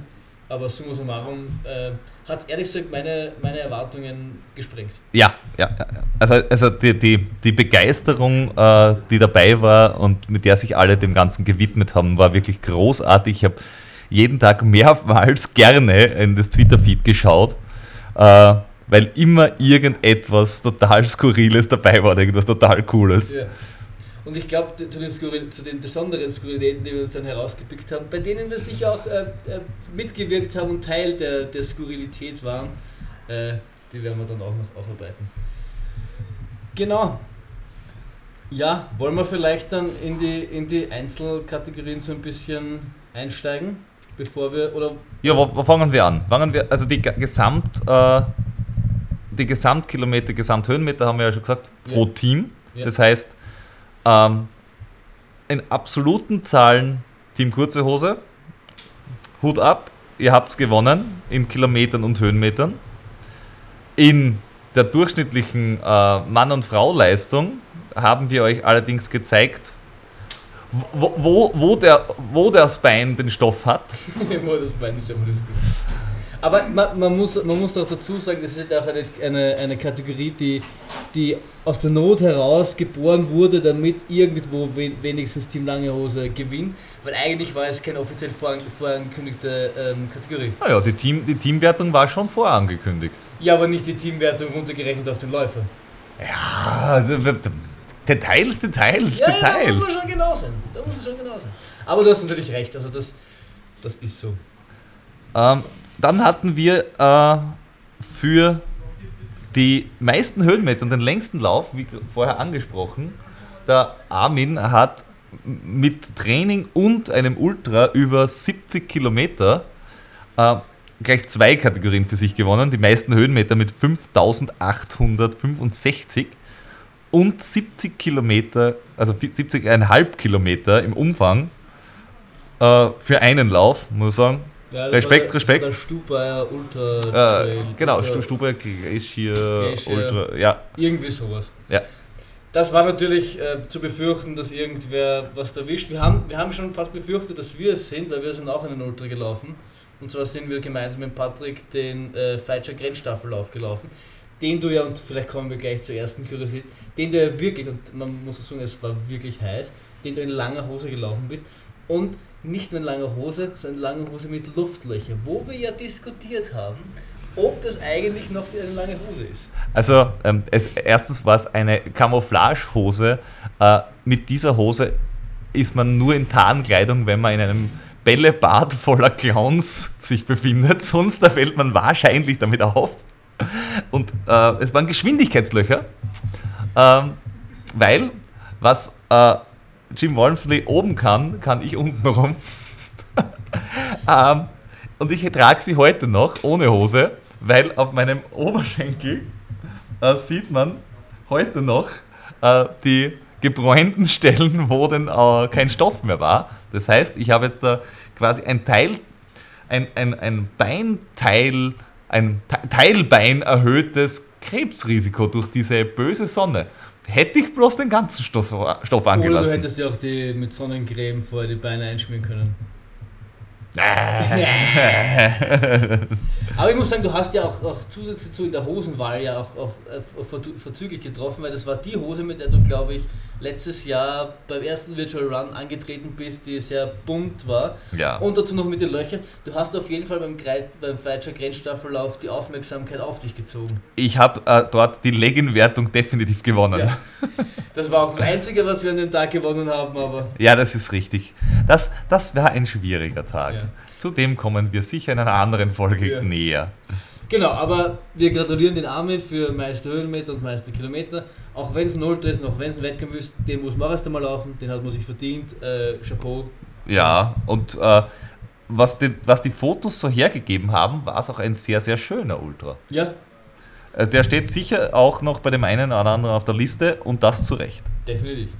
Aber 0.48 0.68
summa 0.68 0.94
summarum 0.94 1.46
äh, 1.64 1.92
hat 2.28 2.40
es 2.40 2.44
ehrlich 2.44 2.66
gesagt 2.66 2.90
meine, 2.90 3.32
meine 3.42 3.58
Erwartungen 3.58 4.38
gesprengt. 4.54 4.92
Ja, 5.12 5.34
ja, 5.58 5.68
ja. 5.78 5.86
ja. 5.94 6.02
Also, 6.20 6.34
also 6.48 6.70
die, 6.70 6.96
die, 6.96 7.26
die 7.42 7.52
Begeisterung, 7.52 8.56
äh, 8.56 8.96
die 9.10 9.18
dabei 9.18 9.60
war 9.60 9.98
und 9.98 10.28
mit 10.30 10.44
der 10.44 10.56
sich 10.56 10.76
alle 10.76 10.96
dem 10.96 11.14
Ganzen 11.14 11.44
gewidmet 11.44 11.94
haben, 11.94 12.18
war 12.18 12.34
wirklich 12.34 12.60
großartig. 12.60 13.36
Ich 13.38 13.44
habe 13.44 13.56
jeden 14.10 14.38
Tag 14.38 14.62
mehrmals 14.62 15.54
gerne 15.54 16.04
in 16.04 16.36
das 16.36 16.50
Twitter-Feed 16.50 17.02
geschaut, 17.02 17.56
äh, 18.14 18.54
weil 18.92 19.10
immer 19.14 19.58
irgendetwas 19.58 20.60
total 20.60 21.06
Skurriles 21.06 21.66
dabei 21.66 22.02
war, 22.02 22.16
irgendwas 22.18 22.44
total 22.44 22.82
Cooles. 22.82 23.32
Ja. 23.32 23.46
Und 24.24 24.36
ich 24.36 24.46
glaube, 24.46 24.76
zu, 24.76 24.86
zu 24.88 25.62
den 25.62 25.80
besonderen 25.80 26.30
Skurrilitäten, 26.30 26.84
die 26.84 26.92
wir 26.92 27.02
uns 27.02 27.12
dann 27.12 27.24
herausgepickt 27.24 27.90
haben, 27.90 28.04
bei 28.10 28.18
denen 28.20 28.50
wir 28.50 28.58
sicher 28.58 28.92
auch 28.92 29.04
äh, 29.06 29.22
äh, 29.50 29.60
mitgewirkt 29.96 30.54
haben 30.54 30.70
und 30.70 30.84
Teil 30.84 31.14
der, 31.14 31.44
der 31.44 31.64
Skurrilität 31.64 32.44
waren, 32.44 32.68
äh, 33.28 33.54
die 33.92 34.02
werden 34.02 34.18
wir 34.18 34.26
dann 34.26 34.40
auch 34.42 34.52
noch 34.54 34.80
aufarbeiten. 34.80 35.28
Genau. 36.74 37.18
Ja, 38.50 38.88
wollen 38.98 39.14
wir 39.14 39.24
vielleicht 39.24 39.72
dann 39.72 39.88
in 40.04 40.18
die, 40.18 40.40
in 40.44 40.68
die 40.68 40.90
Einzelkategorien 40.90 42.00
so 42.00 42.12
ein 42.12 42.18
bisschen 42.20 42.80
einsteigen, 43.14 43.76
bevor 44.18 44.52
wir, 44.52 44.74
oder 44.74 44.92
Ja, 45.22 45.34
wo, 45.34 45.50
wo 45.54 45.62
fangen 45.64 45.90
wir 45.90 46.04
an? 46.04 46.20
Fangen 46.28 46.52
wir, 46.52 46.70
also 46.70 46.84
die 46.84 47.00
Ge- 47.00 47.14
Gesamt, 47.18 47.80
äh, 47.88 48.20
die 49.36 49.46
Gesamtkilometer, 49.46 50.32
Gesamthöhenmeter 50.32 51.06
haben 51.06 51.18
wir 51.18 51.26
ja 51.26 51.32
schon 51.32 51.42
gesagt, 51.42 51.70
pro 51.84 52.06
Ja. 52.06 52.12
Team. 52.12 52.50
Ja. 52.74 52.84
Das 52.84 52.98
heißt, 52.98 53.34
ähm, 54.04 54.48
in 55.48 55.62
absoluten 55.68 56.42
Zahlen 56.42 57.02
Team 57.36 57.50
Kurze 57.50 57.84
Hose, 57.84 58.18
Hut 59.42 59.58
ab, 59.58 59.90
ihr 60.18 60.32
habt's 60.32 60.56
gewonnen 60.56 61.22
in 61.30 61.48
Kilometern 61.48 62.04
und 62.04 62.20
Höhenmetern. 62.20 62.74
In 63.96 64.38
der 64.74 64.84
durchschnittlichen 64.84 65.78
äh, 65.82 66.20
Mann- 66.20 66.52
und 66.52 66.64
Frau-Leistung 66.64 67.54
haben 67.94 68.30
wir 68.30 68.42
euch 68.42 68.64
allerdings 68.64 69.10
gezeigt, 69.10 69.72
wo, 70.92 71.12
wo, 71.18 71.50
wo, 71.54 71.76
der, 71.76 72.06
wo 72.32 72.50
das 72.50 72.80
Bein 72.80 73.16
den 73.16 73.28
Stoff 73.28 73.66
hat. 73.66 73.94
Wo 74.42 74.56
das 74.56 74.72
Bein 74.72 74.94
einmal 74.94 75.28
ist 75.28 75.40
gut. 75.40 75.56
Aber 76.42 76.64
man, 76.64 76.98
man, 76.98 77.16
muss, 77.16 77.36
man 77.44 77.58
muss 77.60 77.72
doch 77.72 77.88
dazu 77.88 78.18
sagen, 78.18 78.40
das 78.42 78.56
ist 78.56 78.68
halt 78.68 78.74
auch 78.82 78.86
eine, 78.88 79.04
eine, 79.24 79.54
eine 79.58 79.76
Kategorie, 79.76 80.32
die, 80.32 80.60
die 81.14 81.36
aus 81.64 81.78
der 81.78 81.90
Not 81.90 82.20
heraus 82.20 82.76
geboren 82.76 83.30
wurde, 83.30 83.60
damit 83.62 83.96
irgendwo 84.08 84.68
we- 84.74 84.90
wenigstens 85.00 85.46
Team 85.46 85.64
Lange 85.66 85.92
Hose 85.92 86.28
gewinnt. 86.30 86.74
Weil 87.04 87.14
eigentlich 87.14 87.54
war 87.54 87.66
es 87.68 87.80
keine 87.80 88.00
offiziell 88.00 88.30
voran- 88.32 88.58
vorangekündigte 88.76 89.70
ähm, 89.78 90.08
Kategorie. 90.12 90.52
Naja, 90.60 90.80
die, 90.80 90.92
Team, 90.94 91.24
die 91.24 91.36
Teamwertung 91.36 91.92
war 91.92 92.08
schon 92.08 92.28
vorangekündigt. 92.28 93.14
Ja, 93.38 93.54
aber 93.54 93.68
nicht 93.68 93.86
die 93.86 93.94
Teamwertung 93.94 94.48
runtergerechnet 94.52 95.08
auf 95.08 95.18
den 95.20 95.30
Läufer. 95.30 95.60
Ja, 96.20 96.94
also, 96.94 97.18
Details, 98.08 98.58
Details, 98.58 99.18
Ja, 99.20 99.28
ja, 99.30 99.36
da 99.40 99.72
muss 99.74 99.78
man 99.78 99.78
Details. 99.78 99.92
schon 100.00 100.10
genau 100.10 100.34
sein. 100.34 100.52
Da 100.74 100.80
muss 100.80 100.96
man 100.96 101.04
schon 101.04 101.18
genau 101.18 101.38
sein. 101.38 101.50
Aber 101.86 102.02
du 102.02 102.10
hast 102.10 102.22
natürlich 102.22 102.50
recht, 102.50 102.74
also 102.74 102.88
das, 102.88 103.14
das 103.80 103.94
ist 103.94 104.18
so. 104.20 104.32
Ähm, 105.36 105.62
dann 106.02 106.22
hatten 106.22 106.56
wir 106.56 106.84
äh, 106.98 107.38
für 108.02 108.60
die 109.54 109.88
meisten 110.00 110.44
Höhenmeter 110.44 110.82
und 110.82 110.90
den 110.90 111.00
längsten 111.00 111.40
Lauf, 111.40 111.70
wie 111.74 111.86
vorher 112.12 112.38
angesprochen, 112.38 113.14
der 113.66 113.96
Armin 114.08 114.60
hat 114.60 115.04
mit 115.44 116.14
Training 116.16 116.68
und 116.74 117.10
einem 117.10 117.38
Ultra 117.38 117.92
über 117.92 118.26
70 118.26 118.88
Kilometer 118.88 119.64
äh, 120.36 120.56
gleich 121.02 121.28
zwei 121.28 121.54
Kategorien 121.56 122.04
für 122.04 122.16
sich 122.16 122.34
gewonnen. 122.34 122.72
Die 122.72 122.78
meisten 122.78 123.14
Höhenmeter 123.14 123.54
mit 123.54 123.70
5865 123.70 126.26
und 127.12 127.40
70 127.42 127.96
Kilometer, 127.98 128.74
also 128.96 129.12
70,5 129.12 130.16
Kilometer 130.16 130.82
im 130.82 130.94
Umfang 130.94 131.50
äh, 132.58 132.88
für 132.98 133.22
einen 133.22 133.50
Lauf, 133.50 133.88
muss 133.90 134.08
ich 134.10 134.16
sagen. 134.16 134.40
Ja, 134.72 134.86
Respekt, 134.86 135.26
der, 135.26 135.34
Respekt. 135.34 135.64
Der 135.64 135.72
Stubaier 135.72 136.46
Ultra 136.50 137.42
Äh, 137.44 137.56
genau, 137.76 137.98
Ultra- 137.98 138.08
Stu- 138.08 138.22
Stube, 138.22 138.54
Glacier, 138.54 139.34
Glacier. 139.34 139.94
Ultra, 139.96 140.36
ja. 140.36 140.60
Irgendwie 140.76 141.10
sowas. 141.10 141.50
Ja. 141.68 141.82
Das 142.52 142.72
war 142.72 142.84
natürlich 142.84 143.38
äh, 143.40 143.58
zu 143.68 143.80
befürchten, 143.80 144.36
dass 144.36 144.50
irgendwer 144.50 145.30
was 145.34 145.56
erwischt. 145.56 145.88
Wir 145.90 146.00
haben, 146.00 146.24
wir 146.28 146.36
haben 146.36 146.52
schon 146.52 146.72
fast 146.74 146.92
befürchtet, 146.92 147.38
dass 147.38 147.58
wir 147.58 147.72
es 147.74 147.88
sind, 147.88 148.10
weil 148.10 148.22
wir 148.22 148.32
sind 148.34 148.48
auch 148.48 148.64
in 148.64 148.70
den 148.78 148.82
Ultra 148.82 149.06
gelaufen. 149.06 149.54
Und 150.00 150.10
zwar 150.10 150.26
sind 150.26 150.50
wir 150.50 150.60
gemeinsam 150.60 151.00
mit 151.00 151.14
Patrick 151.14 151.70
den 151.70 152.14
äh, 152.14 152.36
Feitscher 152.38 152.74
Grenzstaffellauf 152.74 153.50
gelaufen. 153.50 153.90
Den 154.42 154.60
du 154.60 154.68
ja, 154.70 154.82
und 154.82 154.98
vielleicht 154.98 155.28
kommen 155.28 155.48
wir 155.48 155.56
gleich 155.56 155.82
zur 155.82 155.94
ersten 155.94 156.28
Kuriosität, 156.28 156.64
den 156.98 157.10
du 157.12 157.22
ja 157.24 157.38
wirklich, 157.40 157.68
und 157.68 157.94
man 157.96 158.24
muss 158.24 158.46
sagen, 158.46 158.60
es 158.60 158.82
war 158.82 158.94
wirklich 159.08 159.40
heiß, 159.40 159.72
den 160.04 160.14
du 160.16 160.20
in 160.20 160.30
langer 160.30 160.66
Hose 160.66 160.90
gelaufen 160.90 161.26
bist. 161.28 161.44
Und 161.88 162.16
nicht 162.42 162.72
nur 162.72 162.80
in 162.80 162.86
langer 162.86 163.14
Hose, 163.16 163.52
sondern 163.54 163.74
in 163.74 163.82
langer 163.82 164.10
Hose 164.12 164.28
mit 164.28 164.56
Luftlöcher, 164.56 165.14
wo 165.24 165.44
wir 165.46 165.56
ja 165.56 165.70
diskutiert 165.70 166.54
haben, 166.54 166.78
ob 167.36 167.62
das 167.62 167.80
eigentlich 167.80 168.30
noch 168.30 168.44
eine 168.52 168.72
lange 168.72 168.96
Hose 169.08 169.24
ist. 169.24 169.50
Also, 169.72 170.12
ähm, 170.24 170.42
es, 170.50 170.66
erstens 170.66 171.24
war 171.24 171.36
es 171.36 171.46
eine 171.46 171.80
Camouflagehose. 171.80 173.18
Äh, 173.58 173.80
mit 174.04 174.28
dieser 174.28 174.56
Hose 174.56 174.92
ist 175.52 175.74
man 175.74 175.96
nur 175.98 176.14
in 176.14 176.28
Tarnkleidung, 176.28 177.06
wenn 177.06 177.20
man 177.20 177.34
in 177.34 177.40
einem 177.40 177.70
Bällebad 178.04 178.72
voller 178.72 179.10
Clowns 179.10 179.92
sich 180.00 180.26
befindet. 180.26 180.82
Sonst 180.84 181.22
da 181.22 181.30
fällt 181.30 181.56
man 181.56 181.72
wahrscheinlich 181.74 182.38
damit 182.38 182.62
auf. 182.62 182.96
Und 183.90 184.12
äh, 184.28 184.50
es 184.62 184.74
waren 184.74 184.86
Geschwindigkeitslöcher, 184.86 185.84
ähm, 186.76 187.12
weil 187.74 188.10
was 188.60 189.00
äh, 189.08 189.34
Jim 189.96 190.16
Walmsley 190.16 190.64
oben 190.66 190.96
kann, 190.96 191.40
kann 191.40 191.62
ich 191.62 191.76
unten 191.76 192.06
rum. 192.06 192.36
ähm, 194.08 194.48
und 194.98 195.12
ich 195.12 195.22
trage 195.30 195.60
sie 195.62 195.76
heute 195.76 196.06
noch 196.06 196.42
ohne 196.42 196.70
Hose, 196.70 197.12
weil 197.40 197.72
auf 197.76 197.92
meinem 197.92 198.20
Oberschenkel 198.30 199.22
äh, 200.00 200.16
sieht 200.16 200.50
man 200.50 200.76
heute 201.28 201.60
noch 201.62 201.88
äh, 202.40 202.66
die 202.84 203.18
gebräunten 203.40 204.06
Stellen, 204.06 204.68
wo 204.68 204.86
denn 204.86 205.08
äh, 205.08 205.48
kein 205.48 205.68
Stoff 205.68 206.04
mehr 206.04 206.20
war. 206.20 206.50
Das 206.72 206.88
heißt, 206.88 207.14
ich 207.16 207.30
habe 207.30 207.46
jetzt 207.46 207.62
da 207.62 207.80
quasi 208.16 208.42
ein 208.42 208.64
Teil, 208.64 208.92
ein, 209.68 209.88
ein, 209.94 210.18
ein 210.18 210.48
Beinteil, 210.56 211.74
ein 212.08 212.40
Te- 212.46 212.68
Teilbein 212.68 213.42
erhöhtes 213.42 214.28
Krebsrisiko 214.40 215.26
durch 215.26 215.48
diese 215.48 215.84
böse 215.84 216.26
Sonne. 216.26 216.66
Hätte 217.12 217.38
ich 217.40 217.54
bloß 217.54 217.76
den 217.76 217.88
ganzen 217.90 218.22
Stoff, 218.22 218.46
Stoff 218.46 219.02
Oder 219.02 219.02
du 219.02 219.10
angelassen. 219.10 219.50
hättest 219.52 219.76
dir 219.78 219.88
auch 219.88 219.96
die 219.96 220.32
mit 220.32 220.54
Sonnencreme 220.54 221.20
vorher 221.20 221.48
die 221.48 221.56
Beine 221.56 221.84
einschmieren 221.84 222.22
können. 222.24 222.54
Aber 226.56 226.70
ich 226.70 226.76
muss 226.76 226.90
sagen, 226.90 227.02
du 227.02 227.12
hast 227.12 227.32
ja 227.34 227.44
auch, 227.44 227.62
auch 227.62 227.78
zusätzlich 227.88 228.32
zu 228.32 228.44
in 228.44 228.52
der 228.52 228.64
Hosenwahl 228.64 229.22
ja 229.22 229.40
auch, 229.40 229.56
auch 229.56 229.72
äh, 229.90 230.00
verzüglich 230.58 231.00
getroffen, 231.00 231.42
weil 231.42 231.50
das 231.50 231.66
war 231.66 231.76
die 231.76 231.96
Hose, 231.96 232.22
mit 232.22 232.40
der 232.40 232.48
du, 232.48 232.62
glaube 232.62 232.94
ich, 232.94 233.04
letztes 233.42 233.84
Jahr 233.84 234.34
beim 234.46 234.62
ersten 234.62 234.96
Virtual 234.96 235.24
Run 235.24 235.52
angetreten 235.52 236.14
bist, 236.16 236.46
die 236.46 236.60
sehr 236.60 236.86
bunt 236.86 237.46
war. 237.48 237.76
ja. 237.96 238.16
Und 238.18 238.38
dazu 238.38 238.54
noch 238.54 238.64
mit 238.64 238.80
den 238.80 238.92
Löchern. 238.92 239.20
Du 239.44 239.52
hast 239.54 239.74
auf 239.76 239.90
jeden 239.90 240.06
Fall 240.06 240.20
beim, 240.20 240.38
Greit, 240.38 240.80
beim 240.80 240.96
Feitscher 240.96 241.32
Grenzstaffellauf 241.32 242.18
die 242.18 242.28
Aufmerksamkeit 242.28 243.00
auf 243.00 243.18
dich 243.18 243.34
gezogen. 243.34 243.82
Ich 243.96 244.16
habe 244.16 244.40
äh, 244.46 244.64
dort 244.70 245.04
die 245.04 245.10
Legging-Wertung 245.10 245.90
definitiv 245.90 246.42
gewonnen. 246.42 246.80
Ja. 246.80 246.98
Das 247.74 247.90
war 247.90 248.04
auch 248.04 248.10
das 248.10 248.20
Einzige, 248.20 248.64
was 248.64 248.84
wir 248.84 248.90
an 248.90 248.98
dem 248.98 249.10
Tag 249.10 249.30
gewonnen 249.30 249.68
haben, 249.68 249.96
aber 249.96 250.28
Ja, 250.38 250.54
das 250.54 250.74
ist 250.74 250.92
richtig. 250.92 251.34
Das, 251.66 251.90
das 252.08 252.34
war 252.36 252.50
ein 252.50 252.66
schwieriger 252.66 253.26
Tag. 253.26 253.54
Ja. 253.54 253.62
Zu 253.98 254.10
dem 254.10 254.36
kommen 254.36 254.72
wir 254.72 254.82
sicher 254.82 255.12
in 255.12 255.18
einer 255.18 255.34
anderen 255.34 255.70
Folge 255.70 256.22
näher. 256.22 256.70
Genau, 257.32 257.48
aber 257.48 257.96
wir 258.12 258.30
gratulieren 258.30 258.74
den 258.74 258.84
Armin 258.84 259.18
für 259.18 259.50
meiste 259.52 259.88
Höhenmeter 259.88 260.34
und 260.34 260.42
meiste 260.42 260.70
Kilometer. 260.70 261.24
Auch 261.54 261.74
wenn 261.74 261.86
es 261.86 261.94
ein 261.94 262.02
Ultra 262.02 262.28
ist, 262.28 262.44
auch 262.44 262.58
wenn 262.58 262.68
es 262.68 262.76
ein 262.76 262.82
Wettkampf 262.82 263.14
ist, 263.14 263.34
den 263.48 263.62
muss 263.62 263.74
man 263.74 263.90
erst 263.90 264.04
einmal 264.04 264.20
laufen, 264.20 264.54
den 264.60 264.70
hat 264.70 264.82
man 264.82 264.90
sich 264.92 265.02
verdient. 265.02 265.54
Äh, 265.62 265.96
Chapeau. 266.06 266.44
Ja, 266.86 267.34
und 267.46 267.74
äh, 267.80 268.02
was, 268.68 268.98
die, 268.98 269.14
was 269.24 269.40
die 269.40 269.48
Fotos 269.48 269.98
so 269.98 270.10
hergegeben 270.10 270.72
haben, 270.72 271.06
war 271.06 271.18
es 271.18 271.30
auch 271.30 271.38
ein 271.38 271.54
sehr, 271.54 271.80
sehr 271.80 271.96
schöner 271.96 272.42
Ultra. 272.42 272.76
Ja, 272.90 273.14
Äh, 273.96 274.06
Der 274.08 274.24
steht 274.24 274.48
sicher 274.48 274.90
auch 274.94 275.22
noch 275.22 275.40
bei 275.40 275.50
dem 275.50 275.64
einen 275.64 275.90
oder 275.90 276.04
anderen 276.06 276.34
auf 276.34 276.44
der 276.44 276.54
Liste 276.54 276.96
und 277.04 277.22
das 277.22 277.46
zu 277.46 277.54
Recht. 277.54 277.82
Definitiv. 278.06 278.50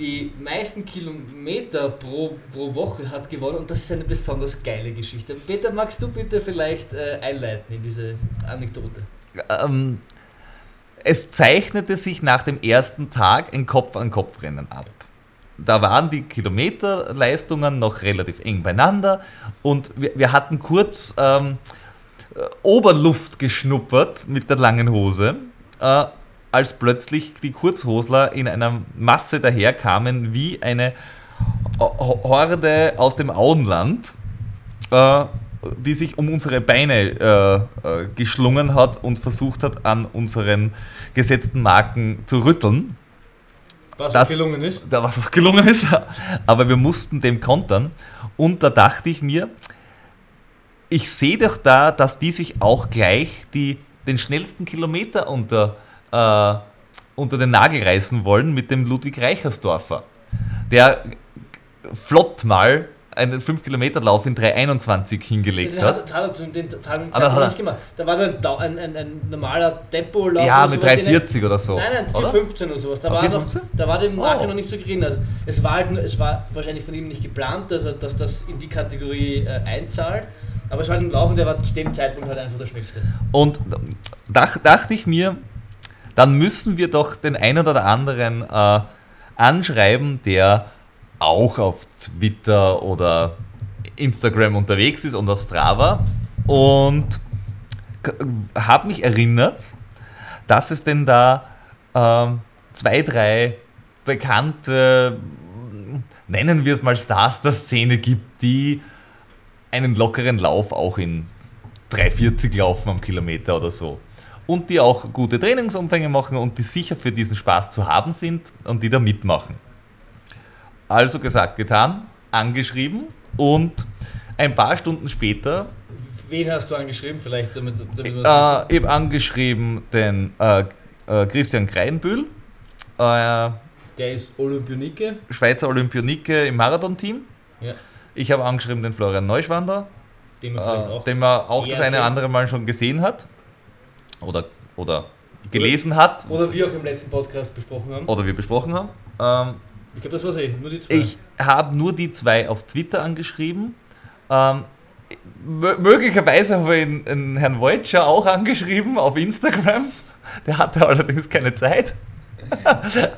Die 0.00 0.32
meisten 0.42 0.86
Kilometer 0.86 1.90
pro, 1.90 2.38
pro 2.50 2.74
Woche 2.74 3.10
hat 3.10 3.28
gewonnen 3.28 3.58
und 3.58 3.70
das 3.70 3.80
ist 3.80 3.92
eine 3.92 4.04
besonders 4.04 4.62
geile 4.62 4.92
Geschichte. 4.92 5.34
Peter, 5.34 5.70
magst 5.70 6.00
du 6.00 6.08
bitte 6.08 6.40
vielleicht 6.40 6.94
äh, 6.94 7.18
einleiten 7.20 7.74
in 7.74 7.82
diese 7.82 8.14
Anekdote? 8.48 9.02
Ähm, 9.62 9.98
es 11.04 11.30
zeichnete 11.30 11.98
sich 11.98 12.22
nach 12.22 12.40
dem 12.40 12.62
ersten 12.62 13.10
Tag 13.10 13.52
ein 13.52 13.66
Kopf-an-Kopf-Rennen 13.66 14.68
ab. 14.70 14.88
Da 15.58 15.82
waren 15.82 16.08
die 16.08 16.22
Kilometerleistungen 16.22 17.78
noch 17.78 18.00
relativ 18.00 18.40
eng 18.40 18.62
beieinander 18.62 19.20
und 19.60 19.90
wir, 19.96 20.12
wir 20.14 20.32
hatten 20.32 20.58
kurz 20.58 21.14
ähm, 21.18 21.58
äh, 22.34 22.40
Oberluft 22.62 23.38
geschnuppert 23.38 24.26
mit 24.28 24.48
der 24.48 24.56
langen 24.56 24.90
Hose, 24.90 25.36
äh, 25.78 26.04
als 26.52 26.72
plötzlich 26.78 27.34
die 27.42 27.52
Kurzhosler 27.52 28.32
in 28.32 28.48
einer 28.48 28.82
Masse 28.96 29.40
daherkamen 29.40 30.32
wie 30.34 30.60
eine 30.62 30.92
Ho- 31.78 32.20
Horde 32.24 32.94
aus 32.96 33.16
dem 33.16 33.30
Auenland, 33.30 34.12
äh, 34.90 35.24
die 35.78 35.94
sich 35.94 36.18
um 36.18 36.28
unsere 36.32 36.60
Beine 36.60 36.94
äh, 37.10 37.54
äh, 37.56 38.08
geschlungen 38.14 38.74
hat 38.74 39.02
und 39.04 39.18
versucht 39.18 39.62
hat, 39.62 39.84
an 39.86 40.06
unseren 40.06 40.72
gesetzten 41.14 41.62
Marken 41.62 42.22
zu 42.26 42.40
rütteln. 42.40 42.96
Was 43.96 44.12
Das- 44.14 44.28
gelungen 44.30 44.62
ist? 44.62 44.84
Was 44.90 45.16
uns 45.18 45.30
gelungen 45.30 45.66
ist, 45.68 45.86
aber 46.46 46.68
wir 46.68 46.76
mussten 46.76 47.20
dem 47.20 47.40
kontern. 47.40 47.90
Und 48.36 48.62
da 48.62 48.70
dachte 48.70 49.10
ich 49.10 49.20
mir, 49.22 49.48
ich 50.88 51.10
sehe 51.12 51.38
doch 51.38 51.56
da, 51.56 51.90
dass 51.90 52.18
die 52.18 52.32
sich 52.32 52.60
auch 52.60 52.90
gleich 52.90 53.30
die, 53.54 53.78
den 54.06 54.18
schnellsten 54.18 54.64
Kilometer 54.64 55.28
unter, 55.28 55.76
äh, 56.12 56.54
unter 57.16 57.38
den 57.38 57.50
Nagel 57.50 57.82
reißen 57.82 58.24
wollen 58.24 58.52
mit 58.52 58.70
dem 58.70 58.84
Ludwig 58.86 59.20
Reichersdorfer, 59.20 60.02
der 60.70 61.04
flott 61.92 62.44
mal 62.44 62.88
einen 63.16 63.40
5-Kilometer-Lauf 63.40 64.24
in 64.26 64.36
3,21 64.36 65.22
hingelegt 65.24 65.76
Den 65.76 65.82
hat. 65.84 65.96
hat, 65.96 66.14
hat 66.14 66.22
er 66.28 66.32
zu 66.32 66.44
dem 66.46 66.68
er- 67.12 67.44
nicht 67.46 67.56
gemacht. 67.56 67.76
Da 67.96 68.06
war 68.06 68.16
da 68.16 68.56
ein, 68.58 68.78
ein, 68.78 68.96
ein, 68.96 69.20
normaler 69.28 69.80
Tempolauf. 69.90 70.46
Ja, 70.46 70.66
mit 70.68 70.80
sowas, 70.80 70.94
den 71.04 71.06
er- 71.14 71.20
3,40 71.20 71.44
oder 71.44 71.58
so. 71.58 71.76
Nein, 71.76 71.92
nein, 72.06 72.14
oder? 72.14 72.30
4,15 72.32 72.66
oder 72.66 72.78
sowas. 72.78 73.00
Da, 73.00 73.08
Ah, 73.08 73.14
war, 73.14 73.28
noch, 73.28 73.44
4,15? 73.46 73.60
da 73.72 73.88
war 73.88 73.98
die 73.98 74.08
Marke 74.10 74.44
Oh. 74.44 74.46
noch 74.46 74.54
nicht 74.54 74.68
so 74.68 74.76
gering. 74.78 75.02
Also 75.02 75.18
es 75.44 75.62
war 75.62 75.72
halt 75.72 75.90
es 75.98 76.18
war 76.20 76.46
wahrscheinlich 76.54 76.84
von 76.84 76.94
ihm 76.94 77.08
nicht 77.08 77.22
geplant, 77.22 77.70
dass, 77.72 77.84
er, 77.84 77.94
dass 77.94 78.16
das 78.16 78.42
in 78.42 78.58
die 78.60 78.68
Kategorie 78.68 79.44
äh, 79.44 79.60
einzahlt. 79.68 80.28
Aber 80.70 80.82
es 80.82 80.88
war 80.88 80.96
halt 80.96 81.04
ein 81.04 81.10
Lauf 81.10 81.30
und 81.30 81.36
der 81.36 81.46
war 81.46 81.60
zu 81.60 81.74
dem 81.74 81.92
Zeitpunkt 81.92 82.28
halt 82.28 82.38
einfach 82.38 82.58
der 82.58 82.66
schnellste. 82.66 83.02
Und 83.32 83.58
dach, 84.28 84.56
dachte 84.62 84.94
ich 84.94 85.06
mir, 85.08 85.36
dann 86.20 86.34
müssen 86.34 86.76
wir 86.76 86.90
doch 86.90 87.16
den 87.16 87.34
einen 87.34 87.66
oder 87.66 87.86
anderen 87.86 88.42
äh, 88.42 88.80
anschreiben, 89.36 90.20
der 90.22 90.70
auch 91.18 91.58
auf 91.58 91.86
Twitter 91.98 92.82
oder 92.82 93.38
Instagram 93.96 94.54
unterwegs 94.54 95.06
ist 95.06 95.14
und 95.14 95.30
auf 95.30 95.40
Strava. 95.40 96.04
Und 96.46 97.06
habe 98.54 98.88
mich 98.88 99.02
erinnert, 99.02 99.64
dass 100.46 100.70
es 100.70 100.84
denn 100.84 101.06
da 101.06 101.46
ähm, 101.94 102.42
zwei, 102.74 103.00
drei 103.00 103.56
bekannte, 104.04 105.18
nennen 106.28 106.66
wir 106.66 106.74
es 106.74 106.82
mal 106.82 106.98
Stars 106.98 107.40
der 107.40 107.52
Szene 107.52 107.96
gibt, 107.96 108.42
die 108.42 108.82
einen 109.70 109.94
lockeren 109.94 110.38
Lauf 110.38 110.70
auch 110.72 110.98
in 110.98 111.28
3,40 111.90 112.58
laufen 112.58 112.90
am 112.90 113.00
Kilometer 113.00 113.56
oder 113.56 113.70
so. 113.70 113.98
Und 114.50 114.68
die 114.68 114.80
auch 114.80 115.12
gute 115.12 115.38
Trainingsumfänge 115.38 116.08
machen 116.08 116.36
und 116.36 116.58
die 116.58 116.62
sicher 116.62 116.96
für 116.96 117.12
diesen 117.12 117.36
Spaß 117.36 117.70
zu 117.70 117.86
haben 117.86 118.10
sind 118.10 118.52
und 118.64 118.82
die 118.82 118.90
da 118.90 118.98
mitmachen. 118.98 119.54
Also 120.88 121.20
gesagt, 121.20 121.54
getan, 121.54 122.08
angeschrieben 122.32 123.04
und 123.36 123.86
ein 124.36 124.52
paar 124.52 124.76
Stunden 124.76 125.08
später 125.08 125.66
Wen 126.28 126.50
hast 126.50 126.68
du 126.68 126.74
angeschrieben? 126.74 127.20
Vielleicht 127.22 127.54
damit, 127.54 127.78
damit 127.78 128.12
wir 128.12 128.20
äh, 128.20 128.24
das 128.24 128.70
eben 128.70 128.86
angeschrieben 128.86 129.82
den 129.92 130.32
äh, 130.40 130.64
äh, 131.06 131.26
Christian 131.26 131.66
Kreinbühl, 131.66 132.26
äh. 132.98 133.50
Der 133.98 134.12
ist 134.12 134.36
Olympionike. 134.36 135.18
Schweizer 135.30 135.68
Olympionike 135.68 136.46
im 136.46 136.56
Marathon-Team. 136.56 137.20
Ja. 137.60 137.74
Ich 138.16 138.32
habe 138.32 138.44
angeschrieben 138.44 138.82
den 138.82 138.92
Florian 138.92 139.26
Neuschwander, 139.26 139.86
Den 140.42 140.54
wir 140.54 140.62
vielleicht 140.62 140.88
äh, 140.88 140.92
auch. 140.92 141.04
den 141.04 141.20
man 141.20 141.40
auch 141.42 141.68
das 141.68 141.78
eine 141.78 141.98
kennt. 141.98 142.06
andere 142.08 142.28
Mal 142.28 142.48
schon 142.48 142.66
gesehen 142.66 143.00
hat 143.00 143.28
oder, 144.20 144.44
oder 144.76 145.04
gelesen 145.50 145.96
hat 145.96 146.26
Oder 146.28 146.52
wir 146.52 146.66
auch 146.66 146.72
im 146.74 146.84
letzten 146.84 147.10
Podcast 147.10 147.54
besprochen 147.54 147.92
haben. 147.94 148.06
oder 148.06 148.24
wir 148.26 148.34
besprochen 148.34 148.74
haben. 148.74 148.88
Ähm, 149.18 149.54
Ich 149.94 150.00
glaube, 150.02 150.16
das 150.16 150.24
war's 150.24 150.36
eh. 150.36 150.48
Nur 150.60 150.70
die 150.70 150.80
zwei. 150.80 150.94
ich 150.94 151.18
habe 151.38 151.76
nur 151.76 151.92
die 151.94 152.10
zwei 152.10 152.48
auf 152.48 152.62
Twitter 152.64 153.02
angeschrieben. 153.02 153.74
Ähm, 154.28 154.64
mö- 155.46 155.78
möglicherweise 155.78 156.56
habe 156.58 156.76
ich 156.76 156.84
den, 156.84 157.04
den 157.04 157.36
Herrn 157.38 157.58
Wojtscher 157.60 158.06
auch 158.06 158.26
angeschrieben 158.26 158.98
auf 158.98 159.16
Instagram. 159.16 159.86
Der 160.46 160.58
hatte 160.58 160.86
allerdings 160.86 161.28
keine 161.28 161.54
Zeit. 161.54 161.94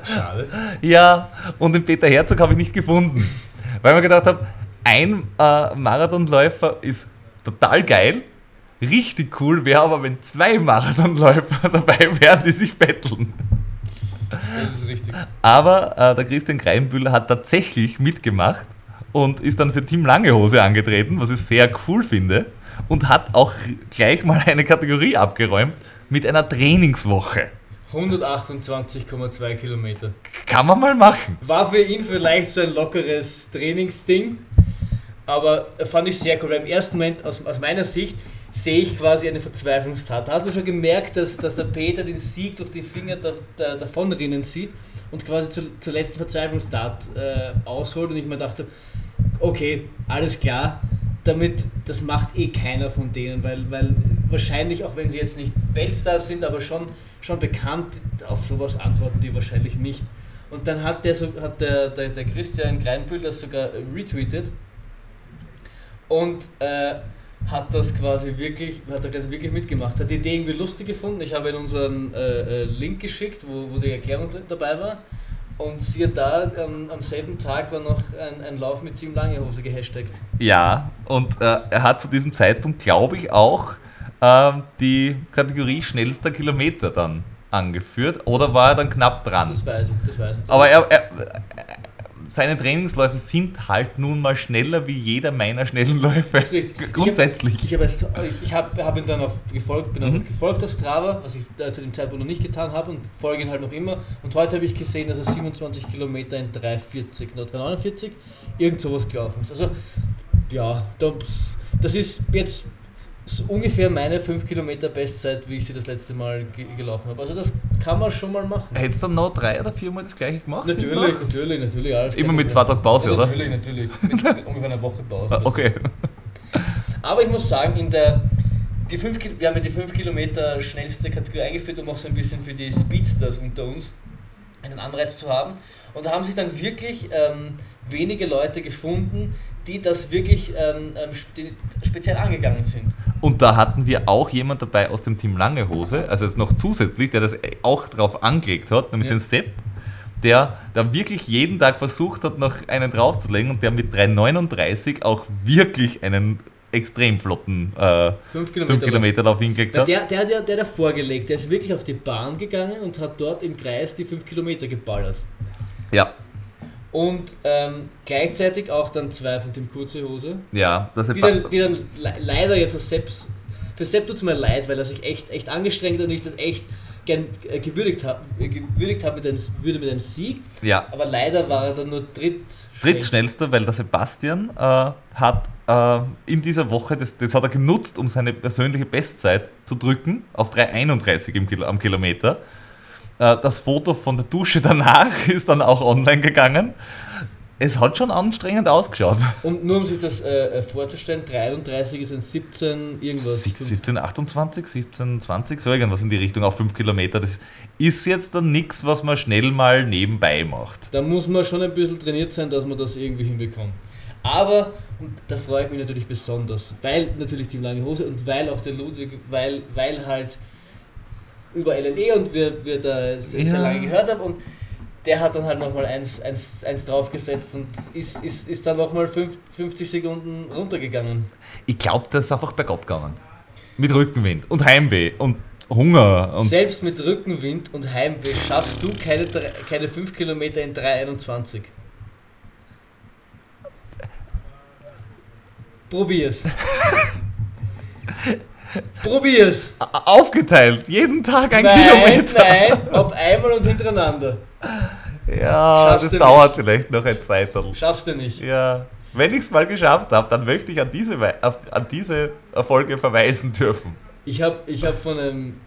Schade. 0.03 0.47
Ja, 0.81 1.29
und 1.59 1.73
den 1.73 1.83
Peter 1.83 2.07
Herzog 2.07 2.39
habe 2.39 2.53
ich 2.53 2.57
nicht 2.57 2.73
gefunden. 2.73 3.23
Weil 3.81 3.91
ich 3.91 3.95
mir 3.97 4.01
gedacht 4.01 4.25
habe, 4.25 4.47
ein 4.83 5.27
äh, 5.37 5.75
Marathonläufer 5.75 6.77
ist 6.81 7.09
total 7.43 7.83
geil. 7.83 8.23
Richtig 8.89 9.39
cool 9.39 9.65
wäre 9.65 9.81
aber, 9.81 10.03
wenn 10.03 10.21
zwei 10.21 10.59
Marathonläufer 10.59 11.69
dabei 11.69 12.09
wären, 12.19 12.43
die 12.43 12.51
sich 12.51 12.77
betteln. 12.77 13.33
Das 14.29 14.81
ist 14.81 14.87
richtig. 14.87 15.13
Aber 15.41 15.97
äh, 15.97 16.15
der 16.15 16.25
Christian 16.25 16.57
Kreinbühl 16.57 17.11
hat 17.11 17.27
tatsächlich 17.27 17.99
mitgemacht 17.99 18.65
und 19.11 19.39
ist 19.39 19.59
dann 19.59 19.71
für 19.71 19.85
Team 19.85 20.05
Langehose 20.05 20.61
angetreten, 20.61 21.19
was 21.19 21.29
ich 21.29 21.41
sehr 21.41 21.71
cool 21.87 22.03
finde. 22.03 22.47
Und 22.87 23.07
hat 23.07 23.33
auch 23.35 23.53
gleich 23.91 24.23
mal 24.23 24.41
eine 24.45 24.63
Kategorie 24.63 25.15
abgeräumt 25.15 25.75
mit 26.09 26.25
einer 26.25 26.47
Trainingswoche. 26.47 27.51
128,2 27.93 29.55
Kilometer. 29.55 30.11
Kann 30.47 30.65
man 30.65 30.79
mal 30.79 30.95
machen. 30.95 31.37
War 31.41 31.69
für 31.69 31.81
ihn 31.81 32.03
vielleicht 32.03 32.49
so 32.49 32.61
ein 32.61 32.73
lockeres 32.73 33.51
Trainingsding, 33.51 34.39
aber 35.27 35.67
fand 35.85 36.07
ich 36.07 36.17
sehr 36.17 36.43
cool. 36.43 36.53
Im 36.53 36.65
ersten 36.65 36.97
Moment, 36.97 37.23
aus, 37.23 37.45
aus 37.45 37.59
meiner 37.59 37.83
Sicht, 37.83 38.17
sehe 38.53 38.81
ich 38.81 38.97
quasi 38.97 39.27
eine 39.27 39.39
Verzweiflungstat. 39.39 40.27
Da 40.27 40.33
hat 40.33 40.45
man 40.45 40.53
schon 40.53 40.63
gemerkt, 40.63 41.17
dass, 41.17 41.37
dass 41.37 41.55
der 41.55 41.63
Peter 41.63 42.03
den 42.03 42.19
Sieg 42.19 42.55
durch 42.55 42.69
die 42.69 42.83
Finger 42.83 43.15
da, 43.15 43.33
da, 43.57 43.75
davonrinnen 43.75 44.43
sieht 44.43 44.69
und 45.09 45.25
quasi 45.25 45.49
zu, 45.49 45.79
zur 45.79 45.93
letzten 45.93 46.17
Verzweiflungstat 46.19 47.15
äh, 47.15 47.51
ausholt. 47.65 48.11
Und 48.11 48.17
ich 48.17 48.25
mir 48.25 48.37
dachte, 48.37 48.67
okay, 49.39 49.85
alles 50.07 50.39
klar, 50.39 50.81
damit, 51.23 51.65
das 51.85 52.03
macht 52.03 52.37
eh 52.37 52.49
keiner 52.49 52.91
von 52.91 53.11
denen, 53.11 53.43
weil, 53.43 53.69
weil 53.71 53.95
wahrscheinlich, 54.29 54.83
auch 54.83 54.95
wenn 54.95 55.09
sie 55.09 55.17
jetzt 55.17 55.37
nicht 55.37 55.51
Weltstars 55.73 56.27
sind, 56.27 56.45
aber 56.45 56.61
schon, 56.61 56.85
schon 57.21 57.39
bekannt, 57.39 57.95
auf 58.27 58.45
sowas 58.45 58.79
antworten 58.79 59.19
die 59.19 59.33
wahrscheinlich 59.33 59.77
nicht. 59.77 60.03
Und 60.51 60.67
dann 60.67 60.83
hat 60.83 61.05
der, 61.05 61.15
hat 61.41 61.59
der, 61.59 61.89
der, 61.89 62.09
der 62.09 62.25
Christian 62.25 62.79
Greinbühl 62.79 63.19
das 63.19 63.39
sogar 63.39 63.69
retweetet 63.95 64.51
und 66.07 66.43
äh, 66.59 66.95
hat 67.49 67.73
das 67.73 67.95
quasi 67.95 68.37
wirklich, 68.37 68.81
hat 68.91 69.03
er 69.03 69.11
das 69.11 69.29
wirklich 69.29 69.51
mitgemacht, 69.51 69.99
hat 69.99 70.09
die 70.09 70.15
Idee 70.15 70.35
irgendwie 70.35 70.53
lustig 70.53 70.87
gefunden. 70.87 71.21
Ich 71.21 71.33
habe 71.33 71.49
in 71.49 71.55
unseren 71.55 72.13
äh, 72.13 72.17
äh, 72.19 72.63
Link 72.63 72.99
geschickt, 72.99 73.45
wo, 73.47 73.69
wo 73.73 73.79
die 73.79 73.91
Erklärung 73.91 74.29
dabei 74.47 74.79
war. 74.79 74.97
Und 75.57 75.81
siehe 75.81 76.07
da, 76.07 76.51
am, 76.57 76.89
am 76.89 77.01
selben 77.01 77.37
Tag 77.37 77.71
war 77.71 77.79
noch 77.79 78.01
ein, 78.19 78.43
ein 78.43 78.57
Lauf 78.57 78.81
mit 78.81 78.95
Team 78.95 79.13
Lange 79.13 79.39
Hose 79.39 79.61
gehashtagt. 79.61 80.09
Ja, 80.39 80.89
und 81.05 81.39
äh, 81.41 81.59
er 81.69 81.83
hat 81.83 82.01
zu 82.01 82.07
diesem 82.07 82.33
Zeitpunkt, 82.33 82.81
glaube 82.81 83.17
ich, 83.17 83.31
auch 83.31 83.73
ähm, 84.19 84.63
die 84.79 85.17
Kategorie 85.31 85.81
schnellster 85.83 86.31
Kilometer 86.31 86.89
dann 86.89 87.23
angeführt. 87.51 88.21
Oder 88.25 88.53
war 88.53 88.69
er 88.69 88.75
dann 88.75 88.89
knapp 88.89 89.23
dran? 89.23 89.49
Das 89.49 89.65
weiß 89.65 89.91
ich, 89.91 89.95
das 90.07 90.17
weiß 90.17 90.41
ich. 90.43 90.51
Aber 90.51 90.67
er, 90.67 90.91
er, 90.91 91.09
seine 92.27 92.57
Trainingsläufe 92.57 93.17
sind 93.17 93.67
halt 93.67 93.99
nun 93.99 94.21
mal 94.21 94.35
schneller 94.35 94.87
wie 94.87 94.97
jeder 94.97 95.31
meiner 95.31 95.65
schnellen 95.65 96.01
Läufe. 96.01 96.37
Das 96.37 96.45
ist 96.45 96.51
richtig. 96.53 96.93
Grundsätzlich. 96.93 97.63
Ich 97.63 97.73
habe 97.73 97.87
hab, 98.51 98.77
hab 98.77 98.97
ihn 98.97 99.05
dann 99.05 99.21
auf 99.21 99.43
gefolgt, 99.51 99.93
bin 99.93 100.03
Mhm. 100.03 100.17
mhm. 100.19 100.27
gefolgt 100.27 100.63
auf 100.63 100.71
Strava, 100.71 101.21
was 101.23 101.35
ich 101.35 101.43
äh, 101.57 101.71
zu 101.71 101.81
dem 101.81 101.93
Zeitpunkt 101.93 102.19
noch 102.19 102.27
nicht 102.27 102.41
getan 102.41 102.71
habe 102.71 102.91
und 102.91 102.99
folge 103.19 103.43
ihn 103.43 103.49
halt 103.49 103.61
noch 103.61 103.71
immer. 103.71 103.97
Und 104.21 104.33
heute 104.35 104.55
habe 104.57 104.65
ich 104.65 104.73
gesehen, 104.75 105.07
dass 105.07 105.17
er 105.17 105.25
27 105.25 105.87
Kilometer 105.87 106.37
in 106.37 106.51
3,40 106.51 107.33
oder 107.35 107.43
3,49 107.43 108.09
irgend 108.57 108.81
sowas 108.81 109.07
gelaufen 109.07 109.41
ist. 109.41 109.51
Also 109.51 109.69
ja, 110.51 110.83
da, 110.99 111.13
das 111.81 111.95
ist 111.95 112.21
jetzt 112.31 112.65
so 113.25 113.45
ungefähr 113.47 113.89
meine 113.89 114.19
5 114.19 114.47
Kilometer 114.47 114.89
Bestzeit, 114.89 115.49
wie 115.49 115.57
ich 115.57 115.65
sie 115.65 115.73
das 115.73 115.87
letzte 115.87 116.13
Mal 116.13 116.45
ge 116.55 116.65
gelaufen 116.75 117.09
habe. 117.09 117.21
Also 117.21 117.33
das 117.33 117.53
kann 117.83 117.99
man 117.99 118.11
schon 118.11 118.31
mal 118.31 118.45
machen. 118.45 118.75
Hättest 118.75 119.03
du 119.03 119.07
dann 119.07 119.15
noch 119.15 119.33
drei 119.33 119.59
oder 119.59 119.71
viermal 119.71 120.03
das 120.03 120.15
gleiche 120.15 120.39
gemacht? 120.39 120.67
Natürlich, 120.67 121.19
natürlich, 121.21 121.59
natürlich. 121.59 121.95
Alles 121.95 122.15
Immer 122.15 122.33
mit 122.33 122.51
zwei 122.51 122.63
Tagen 122.63 122.81
Pause, 122.81 123.07
ja, 123.07 123.13
oder? 123.13 123.27
Natürlich, 123.27 123.49
natürlich. 123.49 123.89
Mit 124.01 124.23
ungefähr 124.45 124.65
einer 124.65 124.81
Woche 124.81 125.03
Pause. 125.03 125.35
Ah, 125.35 125.41
Okay. 125.43 125.73
Aber 127.01 127.21
ich 127.21 127.29
muss 127.29 127.49
sagen, 127.49 127.77
in 127.77 127.89
der, 127.89 128.21
die 128.89 128.97
fünf, 128.97 129.19
wir 129.21 129.47
haben 129.47 129.55
ja 129.55 129.61
die 129.61 129.69
5 129.69 129.91
Kilometer 129.91 130.61
schnellste 130.61 131.09
Kategorie 131.09 131.41
eingeführt, 131.41 131.77
um 131.79 131.89
auch 131.89 131.97
so 131.97 132.07
ein 132.07 132.13
bisschen 132.13 132.41
für 132.41 132.53
die 132.53 132.71
Speedsters 132.71 133.39
unter 133.39 133.65
uns 133.65 133.91
einen 134.61 134.79
Anreiz 134.79 135.17
zu 135.17 135.27
haben. 135.27 135.55
Und 135.93 136.05
da 136.05 136.11
haben 136.11 136.23
sich 136.23 136.35
dann 136.35 136.57
wirklich 136.57 137.09
ähm, 137.11 137.55
wenige 137.89 138.25
Leute 138.25 138.61
gefunden, 138.61 139.35
die 139.67 139.81
das 139.81 140.11
wirklich 140.11 140.53
ähm, 140.57 140.93
ähm, 140.95 141.13
spe 141.13 141.51
speziell 141.85 142.15
angegangen 142.17 142.63
sind. 142.63 142.93
Und 143.23 143.41
da 143.41 143.55
hatten 143.55 143.85
wir 143.85 144.01
auch 144.09 144.29
jemand 144.31 144.61
dabei 144.61 144.89
aus 144.89 145.01
dem 145.01 145.17
Team 145.17 145.37
Lange 145.37 145.69
Hose, 145.69 146.09
also 146.09 146.25
jetzt 146.25 146.37
noch 146.37 146.51
zusätzlich, 146.51 147.09
der 147.09 147.21
das 147.21 147.39
auch 147.61 147.87
drauf 147.87 148.21
angelegt 148.21 148.69
hat, 148.69 148.91
nämlich 148.91 149.09
Ja. 149.09 149.15
den 149.15 149.19
Sepp, 149.21 149.53
der 150.23 150.57
da 150.73 150.93
wirklich 150.93 151.25
jeden 151.29 151.57
Tag 151.57 151.79
versucht 151.79 152.25
hat, 152.25 152.37
noch 152.37 152.53
einen 152.67 152.91
draufzulegen 152.91 153.49
und 153.49 153.63
der 153.63 153.71
mit 153.71 153.93
3,39 153.95 155.03
auch 155.03 155.25
wirklich 155.45 156.03
einen 156.03 156.41
extrem 156.73 157.17
flotten 157.17 157.71
äh, 157.77 158.11
5 158.33 158.51
Kilometer. 158.51 158.73
5 158.79 158.83
Kilometer 158.83 159.23
Lauf 159.23 159.39
hingelegt 159.39 159.71
Na, 159.73 159.81
hat. 159.83 159.87
der, 159.87 160.05
der, 160.05 160.25
der, 160.25 160.41
der 160.41 160.57
davor 160.57 160.91
gelegt, 160.91 161.29
der 161.29 161.37
ist 161.37 161.49
wirklich 161.49 161.73
auf 161.73 161.85
die 161.85 161.93
Bahn 161.93 162.37
gegangen 162.37 162.81
und 162.81 162.99
hat 162.99 163.21
dort 163.21 163.41
im 163.41 163.55
Kreis 163.55 163.95
die 163.95 164.03
5 164.03 164.25
Kilometer 164.25 164.67
geballert. 164.67 165.21
Ja, 165.93 166.13
Und 166.93 167.33
ähm, 167.43 167.89
gleichzeitig 168.05 168.69
auch 168.69 168.89
dann 168.89 169.11
zwei 169.11 169.39
von 169.39 169.51
dem 169.51 169.69
Kurze 169.69 170.07
Hose, 170.07 170.37
ja, 170.51 170.91
das 170.93 171.07
die 171.07 171.21
dann, 171.21 171.43
die 171.49 171.59
dann 171.59 171.73
le 171.99 172.13
leider 172.19 172.55
jetzt 172.55 172.75
das 172.75 172.87
Sepps, 172.87 173.27
für 173.75 173.83
Sepp 173.83 174.05
tut 174.05 174.17
es 174.17 174.21
mir 174.21 174.35
leid, 174.35 174.69
weil 174.69 174.77
er 174.77 174.85
sich 174.85 175.03
echt, 175.03 175.31
echt 175.31 175.49
angestrengt 175.49 175.99
hat 175.99 176.05
und 176.05 176.11
ich 176.11 176.23
das 176.23 176.37
echt 176.37 176.63
gern 177.05 177.25
äh, 177.49 177.59
gewürdigt 177.59 178.03
habe 178.03 178.21
gewürdigt 178.37 179.03
hab 179.03 179.15
mit, 179.15 179.25
einem, 179.25 179.37
würde 179.61 179.79
mit 179.79 179.89
einem 179.89 179.99
Sieg, 179.99 180.41
ja, 180.61 180.85
aber 180.91 181.05
leider 181.05 181.49
war 181.49 181.67
er 181.67 181.73
dann 181.73 181.89
nur 181.89 182.03
dritt 182.13 182.43
drittschnellster, 182.81 183.51
weil 183.51 183.65
der 183.65 183.73
Sebastian 183.73 184.51
äh, 184.55 184.91
hat 185.15 185.49
äh, 185.67 185.99
in 186.25 186.41
dieser 186.41 186.69
Woche, 186.69 186.95
das, 186.95 187.17
das 187.17 187.33
hat 187.33 187.43
er 187.43 187.49
genutzt, 187.49 187.97
um 187.97 188.07
seine 188.07 188.33
persönliche 188.33 188.85
Bestzeit 188.85 189.49
zu 189.63 189.75
drücken, 189.75 190.23
auf 190.33 190.53
3,31 190.53 191.35
im 191.35 191.47
Kilo, 191.47 191.65
am 191.65 191.79
Kilometer. 191.79 192.39
Äh, 193.19 193.37
das 193.41 193.59
Foto 193.59 193.93
von 193.93 194.17
der 194.17 194.25
Dusche 194.25 194.61
danach 194.61 195.27
ist 195.27 195.49
dann 195.49 195.61
auch 195.61 195.81
online 195.81 196.21
gegangen. 196.21 196.73
Es 197.59 197.79
hat 197.79 197.97
schon 197.97 198.11
anstrengend 198.11 198.67
ausgeschaut. 198.67 199.17
Und 199.43 199.63
nur 199.63 199.77
um 199.77 199.85
sich 199.85 199.99
das 199.99 200.21
äh, 200.21 200.47
äh, 200.47 200.61
vorzustellen, 200.61 201.23
33 201.23 202.01
ist 202.01 202.11
ein 202.11 202.19
17 202.19 203.01
irgendwas. 203.01 203.43
17, 203.43 203.97
28, 203.97 204.65
17, 204.65 205.21
20, 205.21 205.61
so 205.61 205.71
irgendwas 205.71 206.01
in 206.01 206.09
die 206.09 206.17
Richtung, 206.17 206.43
auch 206.43 206.53
5 206.53 206.73
Kilometer. 206.73 207.19
Das 207.19 207.39
ist 207.77 208.05
jetzt 208.05 208.35
dann 208.35 208.51
nichts, 208.51 208.85
was 208.85 209.03
man 209.03 209.15
schnell 209.15 209.51
mal 209.51 209.85
nebenbei 209.85 210.43
macht. 210.43 210.93
Da 210.93 211.01
muss 211.01 211.27
man 211.27 211.45
schon 211.45 211.61
ein 211.61 211.73
bisschen 211.73 211.99
trainiert 211.99 212.33
sein, 212.33 212.49
dass 212.49 212.65
man 212.65 212.77
das 212.77 212.97
irgendwie 212.97 213.23
hinbekommt. 213.23 213.73
Aber, 214.23 214.71
und 214.99 215.11
da 215.27 215.37
freue 215.37 215.65
ich 215.65 215.69
mich 215.69 215.79
natürlich 215.79 216.07
besonders, 216.07 216.73
weil 216.81 217.11
natürlich 217.19 217.49
die 217.49 217.57
lange 217.57 217.83
Hose 217.83 218.05
und 218.05 218.25
weil 218.25 218.49
auch 218.49 218.61
der 218.61 218.73
Ludwig, 218.73 219.19
weil, 219.29 219.61
weil 219.75 220.05
halt 220.05 220.37
über 221.53 221.79
LLE 221.79 222.15
und 222.15 222.33
wir, 222.33 222.65
wir 222.65 222.81
da 222.81 223.19
sehr, 223.19 223.45
sehr 223.45 223.59
lange 223.59 223.81
gehört 223.81 224.11
haben 224.11 224.21
und 224.21 224.41
der 225.05 225.19
hat 225.19 225.35
dann 225.35 225.43
halt 225.43 225.59
nochmal 225.59 225.85
eins, 225.85 226.21
eins, 226.21 226.63
eins 226.63 226.85
draufgesetzt 226.85 227.55
und 227.55 227.67
ist, 227.93 228.23
ist, 228.23 228.47
ist 228.47 228.65
dann 228.65 228.77
nochmal 228.77 229.07
50 229.07 229.89
Sekunden 229.89 230.51
runtergegangen. 230.51 231.25
Ich 231.65 231.77
glaube, 231.77 232.07
das 232.09 232.25
ist 232.25 232.31
einfach 232.31 232.53
bergab 232.53 232.87
gegangen. 232.87 233.13
Mit 233.77 233.93
Rückenwind 233.93 234.49
und 234.49 234.63
Heimweh 234.63 235.11
und 235.17 235.37
Hunger. 235.69 236.33
Und 236.37 236.45
Selbst 236.45 236.83
mit 236.83 237.03
Rückenwind 237.03 237.73
und 237.73 237.91
Heimweh 237.91 238.33
schaffst 238.33 238.83
du 238.83 238.91
keine, 238.93 239.25
keine 239.69 239.87
5 239.87 240.15
Kilometer 240.15 240.61
in 240.61 240.73
3,21. 240.73 241.61
Probier's. 245.89 246.45
Probier's. 249.03 249.73
aufgeteilt, 249.79 250.87
jeden 250.87 251.23
Tag 251.23 251.53
ein 251.53 251.63
nein, 251.63 251.81
Kilometer. 251.83 252.39
nein, 252.39 252.89
auf 252.91 253.11
einmal 253.13 253.51
und 253.53 253.65
hintereinander. 253.65 254.37
Ja, 255.27 255.87
Schaffst 255.99 256.13
das 256.13 256.19
dauert 256.19 256.55
vielleicht 256.55 256.91
noch 256.91 257.05
ein 257.05 257.15
Zeitl. 257.15 257.73
Schaffst 257.73 258.07
du 258.07 258.15
nicht. 258.15 258.41
Ja. 258.41 258.85
Wenn 259.13 259.31
ich 259.33 259.39
es 259.41 259.51
mal 259.51 259.65
geschafft 259.67 260.11
habe, 260.11 260.27
dann 260.29 260.43
möchte 260.43 260.71
ich 260.71 260.81
an 260.81 260.89
diese, 260.91 261.15
auf, 261.41 261.59
an 261.71 261.85
diese 261.89 262.31
Erfolge 262.51 262.97
verweisen 262.97 263.51
dürfen. 263.53 263.95
Ich 264.25 264.41
habe 264.41 264.57
ich 264.65 264.83
hab 264.83 264.97
von 264.97 265.19
einem 265.19 265.59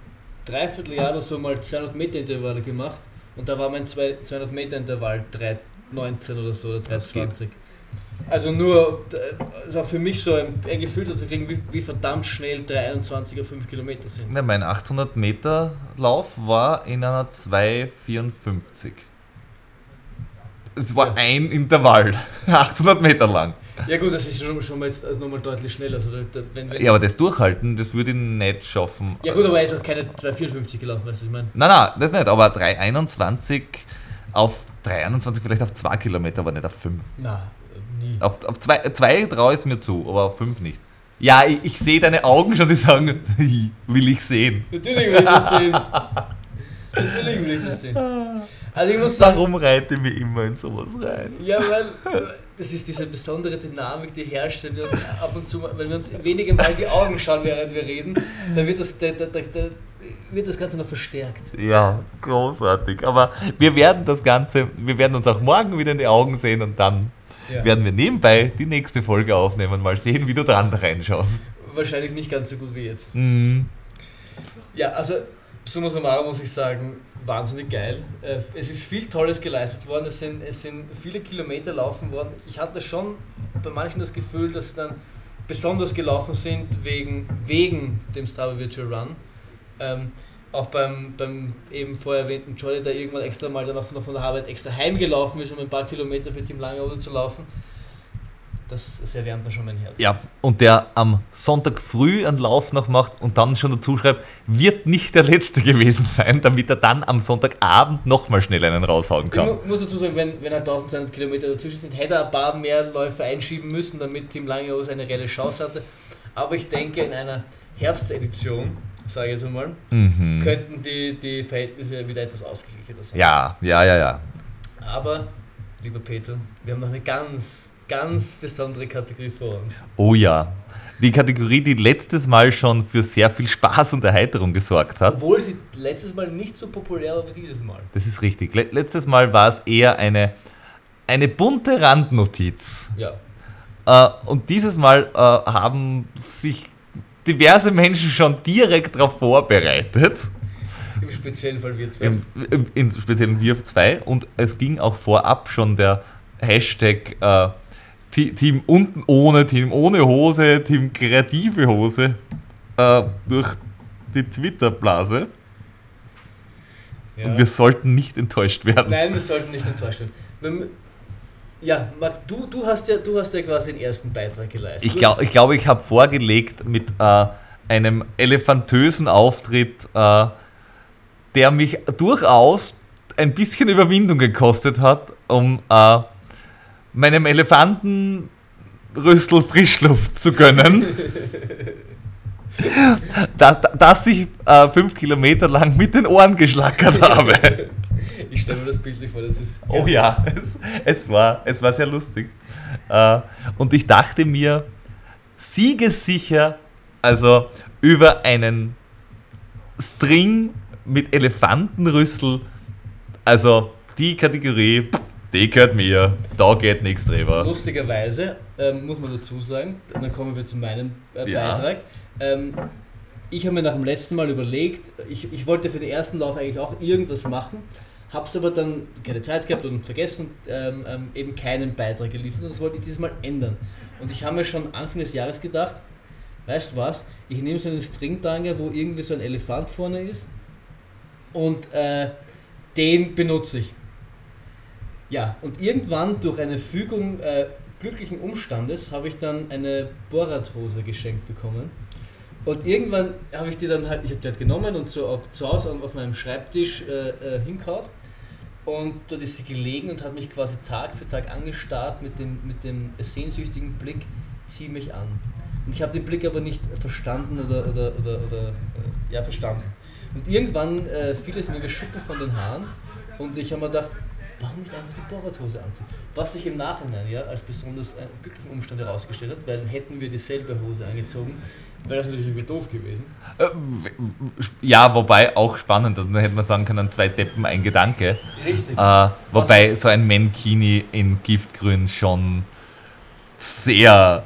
Dreivierteljahr 0.46 1.10
oder 1.12 1.20
so 1.20 1.38
mal 1.38 1.60
200 1.60 1.94
Meter 1.94 2.18
Intervalle 2.18 2.60
gemacht 2.60 3.00
und 3.36 3.48
da 3.48 3.58
war 3.58 3.68
mein 3.68 3.86
zwei- 3.86 4.16
200 4.22 4.50
Meter 4.52 4.76
Intervall 4.78 5.24
3,19 5.32 6.38
oder 6.42 6.52
so 6.54 6.68
oder 6.70 6.80
Das 6.80 7.12
geht. 7.12 7.30
3,20. 7.30 7.48
Also 8.29 8.50
nur, 8.50 9.05
äh, 9.12 9.68
ist 9.68 9.76
auch 9.76 9.85
für 9.85 9.98
mich 10.00 10.22
so 10.22 10.35
ein, 10.35 10.61
ein 10.68 10.81
Gefühl 10.81 11.05
dazu 11.05 11.26
kriegen, 11.26 11.48
wie, 11.48 11.61
wie 11.70 11.81
verdammt 11.81 12.26
schnell 12.26 12.61
3,21 12.61 13.40
auf 13.40 13.48
5 13.48 13.68
Kilometer 13.68 14.09
sind. 14.09 14.33
Ne, 14.33 14.42
mein 14.42 14.62
800 14.62 15.16
Meter 15.16 15.72
Lauf 15.96 16.33
war 16.37 16.85
in 16.87 17.05
einer 17.05 17.29
2,54. 17.31 18.92
Es 20.74 20.94
war 20.94 21.07
Ja. 21.09 21.14
ein 21.16 21.46
Intervall, 21.50 22.14
800 22.46 23.00
Meter 23.00 23.26
lang. 23.26 23.55
Ja 23.87 23.98
gut, 23.98 24.12
das 24.12 24.26
ist 24.26 24.42
schon, 24.42 24.61
schon 24.62 24.79
mal 24.79 24.87
jetzt 24.87 25.05
also 25.05 25.20
nochmal 25.20 25.40
deutlich 25.40 25.72
schneller. 25.72 25.94
Also 25.94 26.11
da, 26.33 26.40
wenn, 26.55 26.70
wenn, 26.70 26.81
Ja, 26.83 26.90
aber 26.92 26.98
das 26.98 27.16
Durchhalten, 27.16 27.76
das 27.76 27.92
würde 27.94 28.11
ich 28.11 28.16
nicht 28.16 28.64
schaffen. 28.64 29.16
ja 29.22 29.35
gut, 29.35 29.44
aber 29.44 29.59
er 29.59 29.64
ist 29.64 29.74
auch 29.74 29.83
keine 29.83 30.02
2,54 30.02 30.79
gelaufen, 30.79 31.07
weißt 31.07 31.07
du, 31.07 31.11
was 31.11 31.22
ich 31.22 31.31
meine. 31.31 31.48
Nein, 31.55 31.68
nein, 31.68 31.90
das 31.98 32.12
nicht, 32.12 32.26
aber 32.26 32.46
3,21 32.46 33.62
auf 34.33 34.64
3,21 34.85 35.40
vielleicht 35.42 35.62
auf 35.62 35.72
2 35.74 35.96
Kilometer, 35.98 36.40
aber 36.40 36.52
nicht 36.52 36.64
auf 36.64 36.72
5. 36.74 37.02
Na, 37.18 37.35
äh, 37.35 37.65
nie. 38.00 38.16
Auf 38.20 38.38
2 38.38 38.52
zwei, 38.54 38.88
zwei 38.90 39.26
traue 39.26 39.52
ich 39.54 39.60
es 39.60 39.66
mir 39.66 39.78
zu, 39.78 40.04
aber 40.08 40.24
auf 40.24 40.38
5 40.38 40.60
nicht. 40.60 40.80
Ja, 41.18 41.44
ich, 41.46 41.60
ich 41.62 41.78
sehe 41.78 41.98
deine 41.98 42.24
Augen 42.24 42.54
schon, 42.56 42.68
die 42.68 42.74
sagen, 42.74 43.20
will 43.86 44.08
ich 44.08 44.20
sehen. 44.20 44.64
Natürlich 44.70 45.06
will 45.06 45.14
ich 45.14 45.24
das 45.24 45.48
sehen. 45.48 45.72
Natürlich 46.94 47.40
will 47.40 47.58
ich 47.58 47.64
das 47.64 47.80
sehen. 47.80 47.96
Also 48.74 48.92
ich 48.92 48.98
muss 48.98 49.16
sagen, 49.16 49.38
Warum 49.38 49.54
reite 49.54 49.94
ich 49.94 50.00
mich 50.00 50.20
immer 50.20 50.44
in 50.44 50.54
sowas 50.56 50.88
rein? 51.00 51.32
Ja, 51.40 51.58
weil 51.58 52.34
das 52.58 52.72
ist 52.74 52.86
diese 52.86 53.06
besondere 53.06 53.56
Dynamik, 53.56 54.12
die 54.12 54.24
herrscht, 54.24 54.64
wenn 54.64 54.76
wir 54.76 54.84
uns 54.84 54.92
ab 55.18 55.32
und 55.34 55.48
zu, 55.48 55.62
wenn 55.62 55.88
wir 55.88 55.96
uns 55.96 56.10
wenige 56.22 56.52
Mal 56.52 56.72
in 56.72 56.76
die 56.76 56.86
Augen 56.86 57.18
schauen, 57.18 57.40
während 57.42 57.74
wir 57.74 57.82
reden, 57.82 58.14
dann 58.54 58.66
wird 58.66 58.78
das, 58.78 58.98
da, 58.98 59.12
da, 59.12 59.24
da, 59.26 59.40
da 59.40 59.60
wird 60.30 60.46
das 60.46 60.58
Ganze 60.58 60.76
noch 60.76 60.86
verstärkt. 60.86 61.58
Ja, 61.58 62.00
großartig. 62.20 63.06
Aber 63.06 63.32
wir 63.58 63.74
werden 63.74 64.04
das 64.04 64.22
Ganze, 64.22 64.68
wir 64.76 64.98
werden 64.98 65.14
uns 65.14 65.26
auch 65.26 65.40
morgen 65.40 65.78
wieder 65.78 65.92
in 65.92 65.98
die 65.98 66.06
Augen 66.06 66.36
sehen 66.36 66.60
und 66.60 66.78
dann 66.78 67.10
Ja. 67.52 67.64
werden 67.64 67.85
wir 67.85 67.92
nebenbei 67.92 68.52
die 68.59 68.66
nächste 68.66 69.02
Folge 69.02 69.35
aufnehmen. 69.37 69.82
Mal 69.82 69.96
sehen, 69.96 70.26
wie 70.26 70.35
du 70.35 70.44
dran 70.44 70.72
reinschaust. 70.72 71.42
Wahrscheinlich 71.74 72.12
nicht 72.12 72.30
ganz 72.30 72.50
so 72.50 72.56
gut 72.56 72.74
wie 72.74 72.87
jetzt. 72.87 73.14
Mhm. 73.14 73.66
Ja, 74.74 74.90
also 74.90 75.14
summa 75.64 75.88
summarum 75.88 76.26
muss 76.26 76.42
ich 76.42 76.50
sagen, 76.50 76.96
wahnsinnig 77.24 77.68
geil. 77.70 78.02
Äh, 78.22 78.38
Es 78.54 78.70
ist 78.70 78.85
viel 78.85 79.06
Tolles 79.06 79.40
geleistet 79.40 79.87
worden, 79.87 80.06
es 80.06 80.18
sind, 80.18 80.42
es 80.42 80.62
sind 80.62 80.85
viele 81.00 81.20
Kilometer 81.20 81.72
laufen 81.72 82.12
worden. 82.12 82.30
Ich 82.46 82.59
hatte 82.59 82.80
schon 82.80 83.14
bei 83.62 83.70
manchen 83.70 83.98
das 84.00 84.12
Gefühl, 84.12 84.52
dass 84.52 84.70
sie 84.70 84.76
dann 84.76 84.94
besonders 85.48 85.94
gelaufen 85.94 86.35
sind 86.35 86.66
wegen, 86.85 87.28
wegen 87.46 88.00
dem 88.14 88.26
Strava 88.26 88.59
Virtual 88.59 88.92
Run. 88.92 89.16
Ähm, 89.78 90.12
auch 90.52 90.66
beim, 90.66 91.14
beim 91.16 91.52
eben 91.70 91.94
vorher 91.94 92.24
erwähnten 92.24 92.56
Jolly, 92.56 92.82
der 92.82 92.94
irgendwann 92.94 93.22
extra 93.22 93.48
mal 93.48 93.64
dann 93.64 93.76
auch 93.76 93.90
noch 93.92 94.02
von 94.02 94.14
der 94.14 94.22
Arbeit 94.22 94.48
extra 94.48 94.70
heimgelaufen 94.70 95.40
ist, 95.40 95.52
um 95.52 95.59
ein 95.59 95.68
paar 95.68 95.87
Kilometer 95.87 96.32
für 96.32 96.42
Team 96.42 96.61
Langeover 96.61 96.98
zu 96.98 97.11
laufen. 97.11 97.44
Das, 98.68 99.14
erwärmt 99.14 99.46
dann 99.46 99.52
schon 99.52 99.64
mein 99.64 99.76
Herz. 99.76 100.00
Ja, 100.00 100.18
und 100.40 100.61
der 100.61 100.88
am 100.96 101.20
Sonntag 101.30 101.78
früh 101.78 102.26
einen 102.26 102.38
Lauf 102.38 102.72
noch 102.72 102.88
macht 102.88 103.12
und 103.20 103.38
dann 103.38 103.54
schon 103.54 103.70
dazu 103.70 103.96
schreibt, 103.96 104.24
wird 104.48 104.87
nicht 104.87 105.14
der 105.14 105.22
letzte 105.22 105.62
gewesen 105.62 106.04
sein, 106.04 106.40
damit 106.40 106.68
er 106.68 106.76
dann 106.76 107.04
am 107.04 107.20
Sonntagabend 107.20 108.06
nochmal 108.06 108.42
schnell 108.42 108.64
einen 108.64 108.82
raushauen 108.82 109.26
Ich 109.26 109.32
kann. 109.32 109.46
mu 109.46 109.59
muss 109.66 109.80
dazu 109.80 109.98
sagen, 109.98 110.16
wenn, 110.16 110.42
wenn 110.42 110.50
er 110.50 110.59
1200 110.59 111.12
Kilometer 111.12 111.46
dazwischen 111.46 111.78
sind, 111.78 111.96
hätte 111.96 112.14
er 112.14 112.26
ein 112.26 112.32
paar 112.32 112.56
mehr 112.56 112.90
Läufe 112.90 113.22
einschieben 113.22 113.70
müssen, 113.70 114.00
damit 114.00 114.30
Team 114.30 114.48
Langeoos 114.48 114.88
eine 114.88 115.09
reelle 115.09 115.26
Chance 115.26 115.62
hatte. 115.62 115.82
Aber 116.35 116.56
ich 116.56 116.68
denke, 116.68 117.02
in 117.02 117.12
einer 117.12 117.44
Herbstedition, 117.76 118.76
sage 119.06 119.26
ich 119.28 119.32
jetzt 119.32 119.44
einmal, 119.44 119.70
Mhm. 119.90 120.40
könnten 120.42 120.82
die, 120.82 121.16
die 121.18 121.42
Verhältnisse 121.44 122.08
wieder 122.08 122.22
etwas 122.22 122.42
ausgeglichener 122.42 123.02
sein. 123.02 123.18
Ja, 123.18 123.56
ja, 123.60 123.84
ja, 123.84 123.96
ja. 123.96 124.20
Aber, 124.86 125.26
lieber 125.82 125.98
Peter, 126.00 126.36
wir 126.64 126.74
haben 126.74 126.80
noch 126.80 126.88
eine 126.88 127.00
ganz, 127.00 127.70
ganz 127.88 128.32
besondere 128.34 128.86
Kategorie 128.86 129.30
vor 129.30 129.60
uns. 129.60 129.82
Oh 129.96 130.14
ja. 130.14 130.52
Die 131.00 131.10
Kategorie, 131.10 131.60
die 131.60 131.74
letztes 131.74 132.26
Mal 132.26 132.50
schon 132.50 132.82
für 132.84 133.02
sehr 133.02 133.28
viel 133.28 133.46
Spaß 133.46 133.92
und 133.94 134.04
Erheiterung 134.04 134.52
gesorgt 134.52 134.98
hat. 135.00 135.14
Obwohl 135.14 135.38
sie 135.38 135.56
letztes 135.76 136.14
Mal 136.14 136.28
nicht 136.28 136.56
so 136.56 136.68
populär 136.68 137.16
war 137.16 137.24
wie 137.34 137.40
dieses 137.40 137.62
Mal. 137.62 137.80
Das 137.92 138.06
ist 138.06 138.22
richtig. 138.22 138.54
Le 138.54 138.62
letztes 138.70 139.06
Mal 139.06 139.30
war 139.32 139.48
es 139.48 139.58
eher 139.60 139.98
eine, 139.98 140.32
eine 141.06 141.28
bunte 141.28 141.80
Randnotiz. 141.82 142.88
Ja. 142.96 143.12
Äh, 143.84 144.08
und 144.26 144.48
dieses 144.48 144.76
Mal 144.78 145.10
äh, 145.14 145.18
haben 145.18 146.08
sich 146.20 146.66
diverse 147.26 147.70
Menschen 147.70 148.10
schon 148.10 148.42
direkt 148.44 148.94
darauf 148.96 149.18
vorbereitet. 149.18 150.18
Im 151.00 151.10
speziellen 151.10 151.60
Fall 151.60 151.76
wir 151.76 151.90
zwei. 151.90 152.06
Im, 152.06 152.22
im, 152.50 152.66
in 152.74 152.90
speziellen 152.90 153.40
wir 153.40 153.62
zwei. 153.64 154.00
Und 154.00 154.26
es 154.36 154.56
ging 154.56 154.78
auch 154.78 154.96
vorab 154.96 155.48
schon 155.48 155.76
der 155.76 156.02
Hashtag 156.38 157.16
äh, 157.20 157.48
Te- 158.10 158.32
Team 158.34 158.62
unten 158.66 159.02
ohne, 159.06 159.46
Team 159.46 159.72
ohne 159.72 160.04
Hose, 160.06 160.62
Team 160.64 160.92
kreative 160.92 161.66
Hose 161.66 162.14
äh, 162.76 163.02
durch 163.28 163.48
die 164.14 164.22
Twitter-Blase 164.22 165.26
Ja. 167.16 167.24
und 167.26 167.38
wir 167.38 167.46
sollten 167.46 167.94
nicht 167.94 168.16
enttäuscht 168.16 168.64
werden. 168.64 168.90
Nein, 168.90 169.12
wir 169.12 169.20
sollten 169.20 169.50
nicht 169.50 169.66
enttäuscht 169.66 170.02
werden. 170.40 170.68
Ja, 171.60 171.88
Max, 171.98 172.20
du, 172.26 172.46
du, 172.46 172.66
hast 172.66 172.88
ja, 172.88 172.98
du 172.98 173.18
hast 173.18 173.32
ja 173.32 173.42
quasi 173.42 173.72
den 173.72 173.80
ersten 173.80 174.12
Beitrag 174.12 174.50
geleistet. 174.50 174.84
Ich 174.84 174.96
glaube, 174.96 175.24
ich, 175.24 175.30
glaub, 175.30 175.52
ich 175.52 175.66
habe 175.66 175.82
vorgelegt 175.82 176.66
mit 176.66 176.90
äh, 176.98 177.26
einem 177.68 178.04
elefantösen 178.18 179.08
Auftritt, 179.08 179.88
äh, 179.94 180.26
der 181.34 181.50
mich 181.50 181.78
durchaus 181.96 182.78
ein 183.16 183.34
bisschen 183.34 183.68
Überwindung 183.68 184.18
gekostet 184.18 184.80
hat, 184.80 185.12
um 185.28 185.60
äh, 185.70 185.98
meinem 186.92 187.26
Elefanten 187.26 188.28
Rüstel 188.94 189.42
Frischluft 189.42 190.18
zu 190.18 190.32
gönnen. 190.32 190.84
da, 193.38 193.54
da, 193.54 193.68
dass 193.76 194.06
ich 194.06 194.28
äh, 194.44 194.68
fünf 194.68 194.94
Kilometer 194.94 195.48
lang 195.48 195.76
mit 195.76 195.94
den 195.94 196.06
Ohren 196.06 196.36
geschlackert 196.36 197.00
habe. 197.00 197.70
Ich 198.37 198.42
stelle 198.42 198.59
mir 198.61 198.66
das 198.66 198.77
bildlich 198.79 199.11
vor, 199.11 199.22
das 199.22 199.40
ist. 199.40 199.61
Oh 199.66 199.87
ja, 199.87 200.22
es, 200.37 200.59
es, 200.85 201.09
war, 201.09 201.40
es 201.46 201.61
war 201.62 201.72
sehr 201.72 201.87
lustig. 201.87 202.29
Äh, 202.87 203.20
und 203.57 203.72
ich 203.72 203.87
dachte 203.87 204.27
mir, 204.27 204.66
siegessicher, 205.38 206.59
also 207.01 207.46
über 207.81 208.27
einen 208.27 208.77
String 209.81 210.51
mit 210.85 211.14
Elefantenrüssel, 211.14 212.40
also 213.25 213.72
die 213.96 214.14
Kategorie, 214.14 214.90
die 215.33 215.49
gehört 215.49 215.75
mir, 215.75 216.18
da 216.37 216.55
geht 216.55 216.83
nichts 216.83 217.07
drüber. 217.07 217.42
Lustigerweise, 217.42 218.37
ähm, 218.59 218.85
muss 218.85 219.01
man 219.01 219.12
dazu 219.12 219.40
sagen, 219.40 219.81
dann 219.94 220.12
kommen 220.12 220.37
wir 220.37 220.44
zu 220.44 220.59
meinem 220.59 220.92
äh, 221.14 221.31
Ja. 221.31 221.55
Beitrag. 221.55 221.79
Ähm, 222.20 222.53
ich 223.31 223.46
habe 223.46 223.55
mir 223.55 223.62
nach 223.62 223.72
dem 223.72 223.85
letzten 223.85 224.14
Mal 224.14 224.29
überlegt, 224.29 224.90
ich, 225.09 225.33
ich 225.33 225.46
wollte 225.46 225.70
für 225.70 225.81
den 225.81 225.88
ersten 225.88 226.18
Lauf 226.18 226.37
eigentlich 226.37 226.59
auch 226.59 226.79
irgendwas 226.83 227.27
machen, 227.27 227.62
habe 228.10 228.26
es 228.26 228.36
aber 228.36 228.50
dann 228.50 228.86
keine 229.02 229.22
Zeit 229.22 229.46
gehabt 229.46 229.64
und 229.64 229.84
vergessen, 229.84 230.30
ähm, 230.48 230.84
ähm, 230.88 231.08
eben 231.14 231.34
keinen 231.34 231.74
Beitrag 231.74 232.10
geliefert 232.10 232.42
und 232.42 232.50
das 232.50 232.60
wollte 232.60 232.76
ich 232.76 232.84
dieses 232.84 232.98
Mal 232.98 233.12
ändern. 233.22 233.56
Und 234.00 234.10
ich 234.10 234.22
habe 234.24 234.36
mir 234.36 234.44
schon 234.44 234.74
Anfang 234.74 235.00
des 235.00 235.12
Jahres 235.12 235.40
gedacht, 235.40 235.76
weißt 236.46 236.72
du 236.72 236.76
was, 236.76 237.06
ich 237.28 237.42
nehme 237.42 237.58
so 237.58 237.68
einen 237.68 237.80
Stringtanger, 237.80 238.58
wo 238.58 238.70
irgendwie 238.70 239.02
so 239.02 239.14
ein 239.14 239.20
Elefant 239.20 239.68
vorne 239.70 240.00
ist 240.00 240.26
und 241.32 241.72
äh, 241.72 242.10
den 242.76 243.14
benutze 243.14 243.58
ich. 243.58 243.74
Ja, 245.08 245.36
und 245.42 245.60
irgendwann 245.60 246.20
durch 246.20 246.40
eine 246.40 246.58
Fügung 246.58 247.20
äh, 247.20 247.46
glücklichen 247.80 248.20
Umstandes 248.20 248.90
habe 248.90 249.08
ich 249.08 249.18
dann 249.18 249.50
eine 249.50 249.88
Borat-Hose 250.10 250.82
geschenkt 250.82 251.26
bekommen. 251.26 251.70
Und 252.46 252.64
irgendwann 252.64 253.12
habe 253.35 253.48
ich 253.48 253.59
die 253.59 253.66
dann 253.66 253.88
halt, 253.88 254.04
ich 254.04 254.12
habe 254.12 254.20
die 254.20 254.28
halt 254.28 254.38
genommen 254.38 254.76
und 254.76 254.88
so 254.88 255.06
auf, 255.06 255.30
zu 255.32 255.52
Hause 255.52 255.76
auf 255.82 255.94
meinem 255.94 256.14
Schreibtisch 256.14 256.82
äh, 256.82 257.09
äh, 257.09 257.40
hinkaut. 257.40 257.90
Und 258.64 258.94
dort 259.09 259.20
ist 259.20 259.37
sie 259.37 259.42
gelegen 259.42 259.90
und 259.90 260.02
hat 260.02 260.14
mich 260.14 260.30
quasi 260.30 260.56
Tag 260.62 260.94
für 260.94 261.06
Tag 261.06 261.28
angestarrt 261.30 262.02
mit 262.02 262.18
dem, 262.18 262.38
mit 262.46 262.62
dem 262.64 262.90
sehnsüchtigen 262.98 263.74
Blick, 263.74 264.06
zieh 264.46 264.68
mich 264.68 264.94
an. 264.94 265.09
Und 265.66 265.74
ich 265.74 265.82
habe 265.82 265.92
den 265.92 266.04
Blick 266.04 266.24
aber 266.24 266.40
nicht 266.40 266.62
verstanden 266.80 267.38
oder, 267.44 267.68
oder, 267.68 267.92
oder, 267.98 268.20
oder 268.24 268.48
äh, 268.48 269.12
ja, 269.12 269.22
verstanden. 269.24 269.64
Und 270.14 270.28
irgendwann 270.28 270.87
äh, 270.87 271.16
fiel 271.16 271.37
es 271.37 271.48
mir 271.48 271.61
wie 271.61 271.68
Schuppen 271.68 272.00
von 272.00 272.18
den 272.18 272.32
Haaren 272.35 272.64
und 273.18 273.37
ich 273.37 273.52
habe 273.52 273.62
mir 273.62 273.68
gedacht, 273.68 273.90
warum 274.40 274.61
nicht 274.61 274.72
einfach 274.72 274.92
die 274.92 275.12
Bohrerthose 275.12 275.62
anziehen? 275.62 275.87
Was 276.14 276.35
sich 276.35 276.46
im 276.46 276.56
Nachhinein 276.56 277.09
ja 277.09 277.22
als 277.22 277.42
besonders 277.42 277.94
äh, 277.94 278.06
glücklichen 278.22 278.50
Umstand 278.50 278.80
herausgestellt 278.80 279.32
hat, 279.32 279.46
weil 279.46 279.66
hätten 279.66 280.00
wir 280.00 280.09
dieselbe 280.09 280.59
Hose 280.61 280.87
angezogen, 280.87 281.40
wäre 281.88 281.99
das 281.99 282.07
natürlich 282.07 282.27
irgendwie 282.27 282.46
doof 282.46 282.70
gewesen. 282.70 283.05
Äh, 283.38 283.46
Ja, 284.62 284.94
wobei 284.94 285.37
auch 285.37 285.57
spannend, 285.59 285.99
dann 285.99 286.14
hätte 286.16 286.35
man 286.35 286.44
sagen 286.44 286.64
können, 286.64 286.90
zwei 286.90 287.09
Deppen, 287.09 287.44
ein 287.46 287.62
Gedanke. 287.62 288.18
Richtig. 288.44 288.77
Äh, 288.79 289.09
wobei 289.33 289.75
so 289.75 289.88
ein 289.88 290.07
Mankini 290.07 290.85
in 290.92 291.18
Giftgrün 291.22 291.87
schon 291.88 292.44
sehr, 293.37 294.22